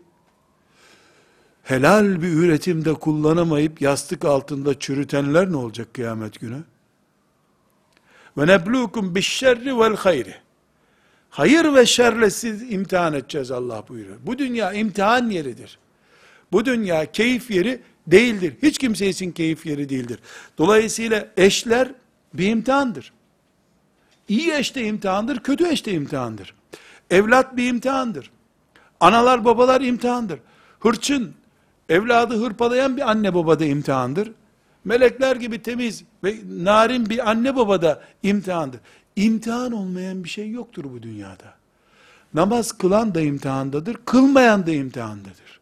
helal 1.63 2.23
bir 2.23 2.29
üretimde 2.29 2.95
kullanamayıp 2.95 3.83
yastık 3.83 4.25
altında 4.25 4.79
çürütenler 4.79 5.53
ne 5.53 5.57
olacak 5.57 5.95
kıyamet 5.95 6.41
günü? 6.41 6.65
Ve 8.39 8.47
neblukum 8.47 9.15
bişşerri 9.15 9.79
vel 9.79 9.97
hayri. 9.97 10.35
Hayır 11.31 11.75
ve 11.75 11.87
şerle 11.87 12.31
siz 12.31 12.73
imtihan 12.73 13.15
edeceğiz 13.15 13.51
Allah 13.51 13.85
buyuruyor. 13.89 14.17
Bu 14.23 14.39
dünya 14.39 14.73
imtihan 14.73 15.31
yeridir. 15.31 15.79
Bu 16.53 16.65
dünya 16.65 17.13
keyif 17.13 17.51
yeri 17.51 17.81
değildir. 18.07 18.55
Hiç 18.63 18.79
kimse 18.79 19.09
için 19.09 19.33
keyif 19.33 19.67
yeri 19.67 19.89
değildir. 19.89 20.19
Dolayısıyla 20.59 21.29
eşler 21.37 21.89
bir 22.39 22.49
imtihandır. 22.49 23.13
İyi 24.29 24.53
eş 24.53 24.75
de 24.75 24.85
imtihandır, 24.85 25.39
kötü 25.39 25.69
eş 25.69 25.87
de 25.87 25.93
imtihandır. 25.93 26.55
Evlat 27.11 27.57
bir 27.57 27.69
imtihandır. 27.69 28.31
Analar 29.01 29.45
babalar 29.45 29.81
imtihandır. 29.81 30.39
Hırçın, 30.81 31.35
evladı 31.89 32.45
hırpalayan 32.45 32.97
bir 32.97 33.11
anne 33.11 33.35
baba 33.35 33.59
da 33.59 33.65
imtihandır. 33.65 34.33
Melekler 34.85 35.37
gibi 35.37 35.63
temiz 35.63 36.05
ve 36.25 36.37
narin 36.49 37.11
bir 37.11 37.31
anne 37.31 37.57
baba 37.57 37.83
da 37.83 38.03
imtihandır. 38.23 38.81
İmtihan 39.17 39.73
olmayan 39.73 40.25
bir 40.25 40.29
şey 40.29 40.51
yoktur 40.51 40.85
bu 40.85 41.03
dünyada. 41.03 41.55
Namaz 42.35 42.73
kılan 42.73 43.15
da 43.15 43.21
imtihandadır, 43.21 43.97
kılmayan 44.05 44.67
da 44.67 44.71
imtihandadır. 44.71 45.61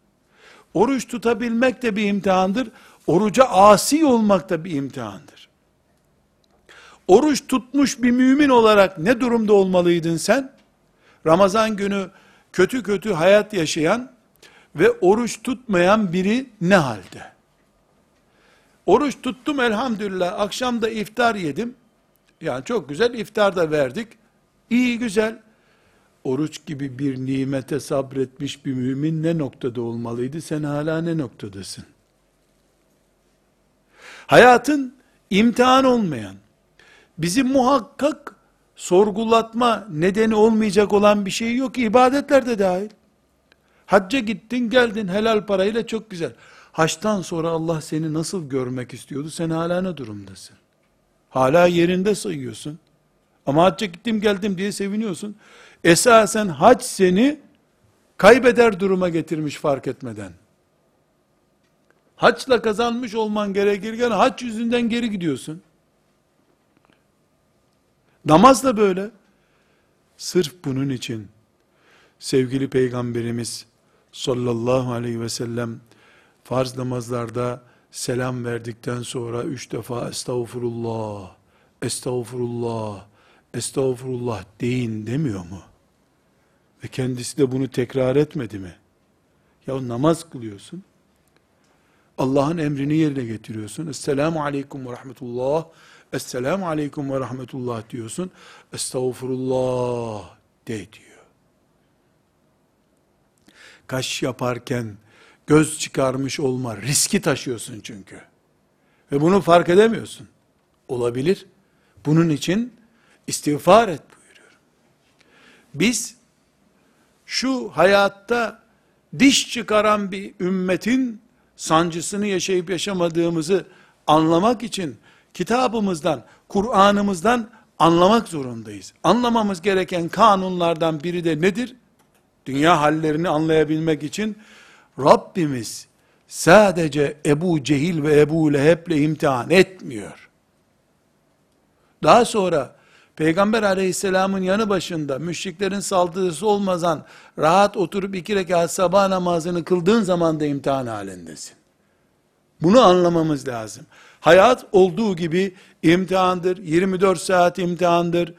Oruç 0.75 1.09
tutabilmek 1.09 1.83
de 1.83 1.96
bir 1.96 2.07
imtihandır, 2.07 2.68
oruca 3.07 3.44
asi 3.44 4.05
olmak 4.05 4.51
da 4.51 4.64
bir 4.64 4.70
imtihandır. 4.70 5.34
Oruç 7.09 7.47
tutmuş 7.49 8.03
bir 8.03 8.11
mümin 8.11 8.49
olarak 8.49 8.99
ne 8.99 9.21
durumda 9.21 9.53
olmalıydın 9.53 10.17
sen? 10.17 10.53
Ramazan 11.27 11.77
günü 11.77 12.11
kötü 12.53 12.83
kötü 12.83 13.12
hayat 13.12 13.53
yaşayan 13.53 14.12
ve 14.77 14.90
oruç 14.90 15.43
tutmayan 15.43 16.12
biri 16.12 16.47
ne 16.61 16.77
halde? 16.77 17.33
Oruç 18.87 19.17
tuttum 19.23 19.61
elhamdülillah, 19.61 20.40
akşam 20.40 20.83
da 20.83 20.88
iftar 20.88 21.35
yedim. 21.35 21.75
Yani 22.40 22.64
çok 22.64 22.88
güzel 22.88 23.14
iftar 23.14 23.57
da 23.57 23.71
verdik. 23.71 24.09
İyi 24.71 24.99
güzel. 24.99 25.38
Oruç 26.25 26.67
gibi 26.67 26.99
bir 26.99 27.17
nimete 27.17 27.81
sabretmiş 27.81 28.67
bir 28.67 28.75
mümin 28.75 29.23
ne 29.23 29.38
noktada 29.38 29.81
olmalıydı? 29.81 30.40
Sen 30.40 30.62
hala 30.62 31.01
ne 31.01 31.19
noktadasın? 31.19 31.85
Hayatın 34.27 34.95
imtihan 35.31 35.85
olmayan, 35.85 36.37
bizi 37.18 37.42
muhakkak 37.42 38.35
sorgulatma 38.77 39.87
nedeni 39.90 40.35
olmayacak 40.35 40.92
olan 40.92 41.27
bir 41.27 41.31
şey 41.31 41.57
yok. 41.57 41.79
İbadetler 41.79 42.46
de 42.46 42.59
dahil. 42.59 42.90
Hacca 43.87 44.18
gittin 44.18 44.70
geldin 44.70 45.09
helal 45.09 45.46
parayla 45.46 45.87
çok 45.87 46.11
güzel. 46.11 46.33
Haçtan 46.72 47.22
sonra 47.22 47.48
Allah 47.48 47.81
seni 47.81 48.14
nasıl 48.14 48.48
görmek 48.48 48.94
istiyordu? 48.94 49.31
Sen 49.31 49.50
hala 49.50 49.81
ne 49.83 49.96
durumdasın? 49.96 50.57
Hala 51.31 51.66
yerinde 51.66 52.14
sayıyorsun. 52.14 52.79
Ama 53.46 53.64
hacca 53.64 53.87
gittim 53.87 54.20
geldim 54.20 54.59
diye 54.59 54.72
seviniyorsun. 54.72 55.37
Esasen 55.85 56.48
hac 56.48 56.83
seni 56.83 57.40
kaybeder 58.16 58.81
duruma 58.81 59.09
getirmiş 59.09 59.57
fark 59.57 59.87
etmeden. 59.87 60.33
Haçla 62.16 62.62
kazanmış 62.62 63.14
olman 63.14 63.53
gerekirken 63.53 64.11
haç 64.11 64.42
yüzünden 64.42 64.88
geri 64.88 65.11
gidiyorsun. 65.11 65.62
Namaz 68.27 68.65
da 68.65 68.77
böyle. 68.77 69.11
Sırf 70.17 70.65
bunun 70.65 70.89
için 70.89 71.29
sevgili 72.19 72.71
peygamberimiz 72.71 73.67
sallallahu 74.13 74.93
aleyhi 74.93 75.21
ve 75.21 75.29
sellem 75.29 75.81
farz 76.45 76.77
namazlarda 76.77 77.63
selam 77.91 78.45
verdikten 78.45 79.03
sonra 79.03 79.43
üç 79.43 79.73
defa 79.73 80.09
estağfurullah, 80.09 81.37
estağfurullah, 81.83 83.07
estağfurullah 83.55 84.45
deyin 84.61 85.07
demiyor 85.07 85.41
mu? 85.45 85.63
Ve 86.85 86.89
kendisi 86.89 87.39
de 87.39 87.53
bunu 87.53 87.69
tekrar 87.69 88.17
etmedi 88.17 88.59
mi? 88.59 88.75
Ya 89.67 89.89
namaz 89.89 90.31
kılıyorsun. 90.31 90.83
Allah'ın 92.19 92.59
emrini 92.59 92.97
yerine 92.97 93.25
getiriyorsun. 93.25 93.87
Esselamu 93.87 94.43
aleyküm 94.43 94.87
ve 94.87 94.93
rahmetullah. 94.93 95.67
Esselamu 96.14 96.68
aleyküm 96.68 97.12
ve 97.12 97.20
rahmetullah 97.20 97.90
diyorsun. 97.90 98.31
Estağfurullah 98.72 100.37
de 100.68 100.77
diyor. 100.77 101.24
Kaş 103.87 104.22
yaparken 104.22 104.96
göz 105.46 105.79
çıkarmış 105.79 106.40
olma 106.40 106.77
riski 106.77 107.20
taşıyorsun 107.20 107.81
çünkü. 107.81 108.20
Ve 109.12 109.20
bunu 109.20 109.40
fark 109.40 109.68
edemiyorsun. 109.68 110.29
Olabilir. 110.88 111.46
Bunun 112.07 112.29
için 112.29 112.72
istiğfar 113.27 113.88
et 113.88 114.03
buyuruyorum. 114.11 114.59
Biz 115.74 116.16
şu 117.27 117.68
hayatta 117.68 118.62
diş 119.18 119.50
çıkaran 119.50 120.12
bir 120.12 120.35
ümmetin 120.40 121.20
sancısını 121.57 122.27
yaşayıp 122.27 122.70
yaşamadığımızı 122.70 123.66
anlamak 124.07 124.62
için 124.62 124.96
kitabımızdan, 125.35 126.23
Kur'an'ımızdan 126.49 127.49
anlamak 127.79 128.29
zorundayız. 128.29 128.92
Anlamamız 129.05 129.62
gereken 129.62 130.09
kanunlardan 130.09 131.03
biri 131.03 131.25
de 131.25 131.40
nedir? 131.40 131.77
Dünya 132.47 132.81
hallerini 132.81 133.29
anlayabilmek 133.29 134.03
için 134.03 134.38
Rabbimiz 134.99 135.87
sadece 136.29 137.16
Ebu 137.27 137.64
Cehil 137.64 138.03
ve 138.03 138.20
Ebu 138.20 138.53
Leheb'le 138.53 138.97
imtihan 138.97 139.51
etmiyor. 139.51 140.31
Daha 142.03 142.25
sonra 142.25 142.75
Peygamber 143.16 143.62
aleyhisselamın 143.62 144.42
yanı 144.42 144.68
başında 144.68 145.18
müşriklerin 145.18 145.81
saldırısı 145.81 146.47
olmadan 146.47 147.05
rahat 147.38 147.77
oturup 147.77 148.14
iki 148.14 148.37
rekat 148.37 148.70
sabah 148.70 149.09
namazını 149.09 149.64
kıldığın 149.64 150.03
zaman 150.03 150.40
da 150.40 150.47
imtihan 150.47 150.87
halindesin. 150.87 151.55
Bunu 152.62 152.81
anlamamız 152.81 153.49
lazım. 153.49 153.87
Hayat 154.25 154.67
olduğu 154.73 155.17
gibi 155.17 155.55
imtihandır. 155.83 156.57
24 156.57 157.21
saat 157.21 157.59
imtihandır. 157.59 158.35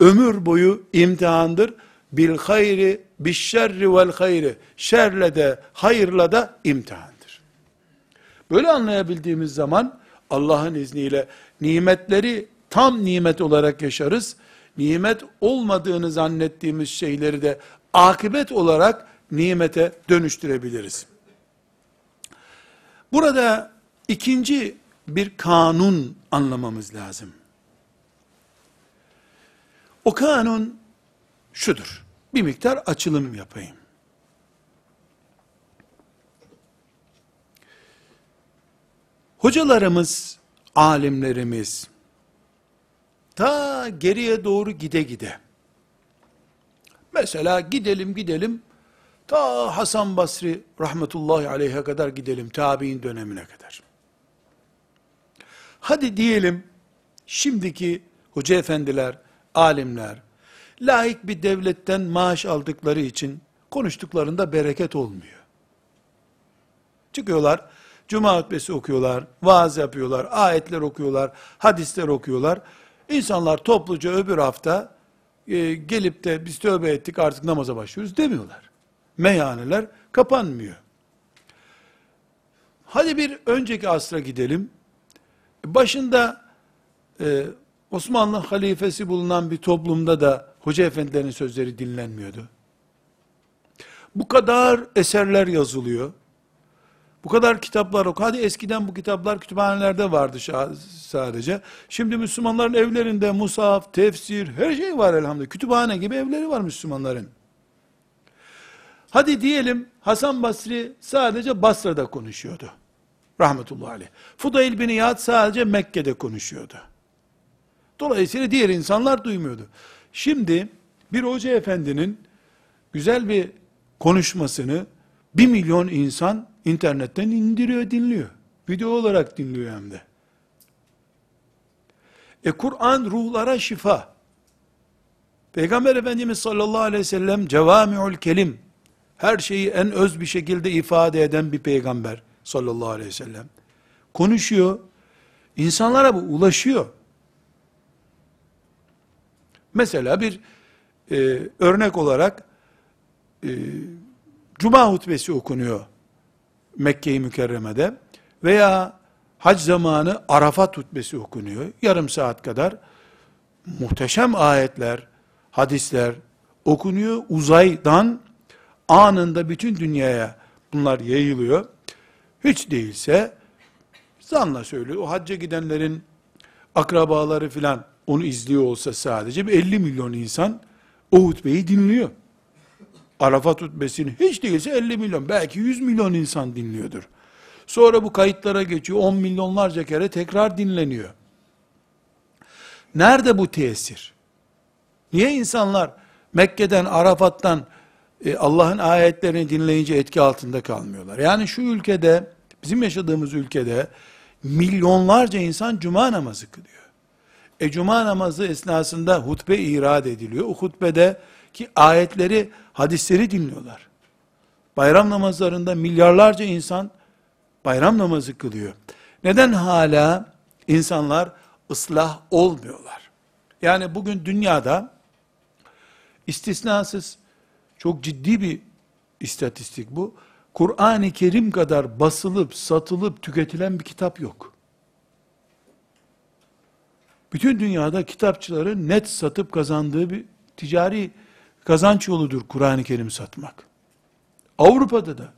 Ömür 0.00 0.46
boyu 0.46 0.82
imtihandır. 0.92 1.74
Bil 2.12 2.38
hayri, 2.38 3.00
bil 3.20 3.32
şerri 3.32 3.94
vel 3.94 4.12
hayri. 4.12 4.56
Şerle 4.76 5.34
de, 5.34 5.58
hayırla 5.72 6.32
da 6.32 6.54
imtihandır. 6.64 7.40
Böyle 8.50 8.68
anlayabildiğimiz 8.68 9.54
zaman 9.54 9.98
Allah'ın 10.30 10.74
izniyle 10.74 11.26
nimetleri 11.60 12.48
tam 12.70 13.04
nimet 13.04 13.40
olarak 13.40 13.82
yaşarız. 13.82 14.36
Nimet 14.78 15.20
olmadığını 15.40 16.10
zannettiğimiz 16.10 16.88
şeyleri 16.88 17.42
de 17.42 17.58
akıbet 17.92 18.52
olarak 18.52 19.06
nimete 19.30 19.92
dönüştürebiliriz. 20.08 21.06
Burada 23.12 23.72
ikinci 24.08 24.79
bir 25.16 25.36
kanun 25.36 26.16
anlamamız 26.30 26.94
lazım. 26.94 27.32
O 30.04 30.14
kanun 30.14 30.80
şudur. 31.52 32.04
Bir 32.34 32.42
miktar 32.42 32.76
açılım 32.76 33.34
yapayım. 33.34 33.76
Hocalarımız, 39.38 40.38
alimlerimiz, 40.74 41.88
ta 43.36 43.88
geriye 43.88 44.44
doğru 44.44 44.70
gide 44.70 45.02
gide, 45.02 45.38
mesela 47.12 47.60
gidelim 47.60 48.14
gidelim, 48.14 48.62
ta 49.26 49.76
Hasan 49.76 50.16
Basri 50.16 50.60
rahmetullahi 50.80 51.48
aleyhe 51.48 51.84
kadar 51.84 52.08
gidelim, 52.08 52.48
tabi'in 52.48 53.02
dönemine 53.02 53.44
kadar. 53.44 53.59
Hadi 55.80 56.16
diyelim, 56.16 56.64
şimdiki 57.26 58.02
hoca 58.30 58.56
efendiler, 58.56 59.18
alimler, 59.54 60.22
laik 60.80 61.26
bir 61.26 61.42
devletten 61.42 62.00
maaş 62.00 62.46
aldıkları 62.46 63.00
için 63.00 63.40
konuştuklarında 63.70 64.52
bereket 64.52 64.96
olmuyor. 64.96 65.40
Çıkıyorlar, 67.12 67.66
cuma 68.08 68.38
hutbesi 68.38 68.72
okuyorlar, 68.72 69.24
vaaz 69.42 69.76
yapıyorlar, 69.76 70.28
ayetler 70.30 70.80
okuyorlar, 70.80 71.32
hadisler 71.58 72.08
okuyorlar. 72.08 72.60
İnsanlar 73.08 73.58
topluca 73.58 74.10
öbür 74.10 74.38
hafta 74.38 74.94
e, 75.48 75.74
gelip 75.74 76.24
de 76.24 76.44
biz 76.44 76.58
tövbe 76.58 76.90
ettik 76.90 77.18
artık 77.18 77.44
namaza 77.44 77.76
başlıyoruz 77.76 78.16
demiyorlar. 78.16 78.70
Meyhaneler 79.18 79.86
kapanmıyor. 80.12 80.76
Hadi 82.84 83.16
bir 83.16 83.38
önceki 83.46 83.88
asra 83.88 84.18
gidelim. 84.18 84.70
Başında 85.66 86.40
e, 87.20 87.46
Osmanlı 87.90 88.36
halifesi 88.36 89.08
bulunan 89.08 89.50
bir 89.50 89.56
toplumda 89.56 90.20
da 90.20 90.46
hoca 90.60 90.84
efendilerin 90.84 91.30
sözleri 91.30 91.78
dinlenmiyordu. 91.78 92.48
Bu 94.14 94.28
kadar 94.28 94.80
eserler 94.96 95.46
yazılıyor. 95.46 96.12
Bu 97.24 97.28
kadar 97.28 97.60
kitaplar 97.60 98.06
oku. 98.06 98.24
Hadi 98.24 98.38
eskiden 98.38 98.88
bu 98.88 98.94
kitaplar 98.94 99.40
kütüphanelerde 99.40 100.12
vardı 100.12 100.38
sadece. 101.06 101.60
Şimdi 101.88 102.16
Müslümanların 102.16 102.74
evlerinde 102.74 103.32
musaf, 103.32 103.92
tefsir, 103.92 104.48
her 104.48 104.74
şey 104.74 104.98
var 104.98 105.14
elhamdülillah. 105.14 105.50
Kütüphane 105.50 105.96
gibi 105.96 106.14
evleri 106.14 106.48
var 106.48 106.60
Müslümanların. 106.60 107.28
Hadi 109.10 109.40
diyelim 109.40 109.88
Hasan 110.00 110.42
Basri 110.42 110.92
sadece 111.00 111.62
Basra'da 111.62 112.06
konuşuyordu. 112.06 112.72
Rahmetullahi 113.40 113.90
aleyh. 113.90 114.08
Fudayl 114.36 114.78
bin 114.78 114.88
İyad 114.88 115.18
sadece 115.18 115.64
Mekke'de 115.64 116.12
konuşuyordu. 116.12 116.74
Dolayısıyla 118.00 118.50
diğer 118.50 118.68
insanlar 118.68 119.24
duymuyordu. 119.24 119.66
Şimdi 120.12 120.68
bir 121.12 121.22
hoca 121.22 121.50
efendinin 121.50 122.18
güzel 122.92 123.28
bir 123.28 123.50
konuşmasını 124.00 124.86
bir 125.34 125.46
milyon 125.46 125.88
insan 125.88 126.48
internetten 126.64 127.30
indiriyor, 127.30 127.90
dinliyor. 127.90 128.28
Video 128.68 128.88
olarak 128.88 129.38
dinliyor 129.38 129.74
hem 129.74 129.90
de. 129.90 130.00
E 132.44 132.50
Kur'an 132.50 133.04
ruhlara 133.04 133.58
şifa. 133.58 134.14
Peygamber 135.52 135.96
Efendimiz 135.96 136.38
sallallahu 136.38 136.82
aleyhi 136.82 137.00
ve 137.00 137.04
sellem 137.04 137.46
cevami'ul 137.46 138.14
kelim, 138.14 138.58
her 139.16 139.38
şeyi 139.38 139.68
en 139.68 139.92
öz 139.92 140.20
bir 140.20 140.26
şekilde 140.26 140.70
ifade 140.70 141.22
eden 141.22 141.52
bir 141.52 141.58
peygamber 141.58 142.22
sallallahu 142.44 142.88
aleyhi 142.88 143.08
ve 143.08 143.12
sellem. 143.12 143.48
Konuşuyor, 144.14 144.78
insanlara 145.56 146.14
bu 146.14 146.18
ulaşıyor. 146.18 146.86
Mesela 149.74 150.20
bir 150.20 150.40
e, 151.10 151.38
örnek 151.58 151.98
olarak 151.98 152.44
e, 153.44 153.50
Cuma 154.58 154.92
hutbesi 154.92 155.32
okunuyor 155.32 155.80
Mekke-i 156.78 157.20
Mükerreme'de 157.20 157.94
veya 158.44 159.00
hac 159.38 159.60
zamanı 159.60 160.22
Arafat 160.28 160.76
hutbesi 160.76 161.18
okunuyor. 161.18 161.64
Yarım 161.82 162.08
saat 162.08 162.42
kadar 162.42 162.76
muhteşem 163.80 164.34
ayetler, 164.34 165.06
hadisler 165.50 166.14
okunuyor. 166.64 167.22
Uzaydan 167.28 168.20
anında 168.88 169.48
bütün 169.48 169.76
dünyaya 169.76 170.36
bunlar 170.72 171.00
yayılıyor. 171.00 171.64
Hiç 172.44 172.70
değilse 172.70 173.34
zanla 174.20 174.64
söylüyor. 174.64 175.02
O 175.02 175.10
hacca 175.10 175.34
gidenlerin 175.34 176.02
akrabaları 176.74 177.48
filan 177.48 177.84
onu 178.06 178.24
izliyor 178.24 178.62
olsa 178.62 178.92
sadece 178.92 179.46
bir 179.46 179.52
50 179.52 179.78
milyon 179.78 180.12
insan 180.12 180.60
o 181.12 181.18
hutbeyi 181.18 181.68
dinliyor. 181.68 182.10
Arafat 183.20 183.62
hutbesini 183.62 184.14
hiç 184.20 184.42
değilse 184.42 184.70
50 184.70 184.96
milyon, 184.96 185.28
belki 185.28 185.58
100 185.58 185.80
milyon 185.80 186.14
insan 186.14 186.56
dinliyordur. 186.56 187.08
Sonra 187.66 188.04
bu 188.04 188.12
kayıtlara 188.12 188.62
geçiyor, 188.62 188.98
10 188.98 189.16
milyonlarca 189.16 189.84
kere 189.84 190.08
tekrar 190.08 190.58
dinleniyor. 190.58 191.10
Nerede 192.94 193.38
bu 193.38 193.50
tesir? 193.50 194.12
Niye 195.12 195.30
insanlar 195.30 195.90
Mekke'den, 196.32 196.84
Arafat'tan 196.84 197.66
e, 198.24 198.36
Allah'ın 198.36 198.78
ayetlerini 198.78 199.48
dinleyince 199.48 199.94
etki 199.94 200.20
altında 200.20 200.60
kalmıyorlar? 200.60 201.18
Yani 201.18 201.48
şu 201.48 201.62
ülkede, 201.62 202.26
bizim 202.62 202.82
yaşadığımız 202.82 203.34
ülkede 203.34 203.86
milyonlarca 204.42 205.38
insan 205.38 205.78
cuma 205.78 206.12
namazı 206.12 206.50
kılıyor. 206.50 206.80
E 207.60 207.70
cuma 207.70 208.06
namazı 208.06 208.46
esnasında 208.46 209.18
hutbe 209.18 209.58
irad 209.58 210.04
ediliyor. 210.04 210.46
O 210.46 210.54
hutbede 210.54 211.20
ki 211.52 211.68
ayetleri, 211.76 212.50
hadisleri 212.72 213.30
dinliyorlar. 213.30 213.86
Bayram 214.76 215.10
namazlarında 215.10 215.74
milyarlarca 215.74 216.44
insan 216.44 216.90
bayram 217.64 217.98
namazı 217.98 218.38
kılıyor. 218.38 218.72
Neden 219.24 219.52
hala 219.52 220.32
insanlar 220.68 221.32
ıslah 221.70 222.18
olmuyorlar? 222.30 223.10
Yani 223.62 223.94
bugün 223.94 224.24
dünyada 224.24 224.92
istisnasız 226.26 227.18
çok 227.80 228.02
ciddi 228.02 228.40
bir 228.40 228.60
istatistik 229.20 229.90
bu. 229.90 230.14
Kur'an-ı 230.54 231.10
Kerim 231.10 231.50
kadar 231.50 232.00
basılıp, 232.00 232.54
satılıp, 232.54 233.22
tüketilen 233.22 233.78
bir 233.78 233.84
kitap 233.84 234.20
yok. 234.20 234.52
Bütün 237.32 237.60
dünyada 237.60 238.06
kitapçıların 238.06 238.88
net 238.88 239.08
satıp 239.08 239.52
kazandığı 239.52 240.10
bir 240.10 240.24
ticari 240.56 241.10
kazanç 241.64 242.08
yoludur 242.08 242.42
Kur'an-ı 242.48 242.84
Kerim 242.84 243.10
satmak. 243.10 243.66
Avrupa'da 244.58 245.18
da, 245.18 245.32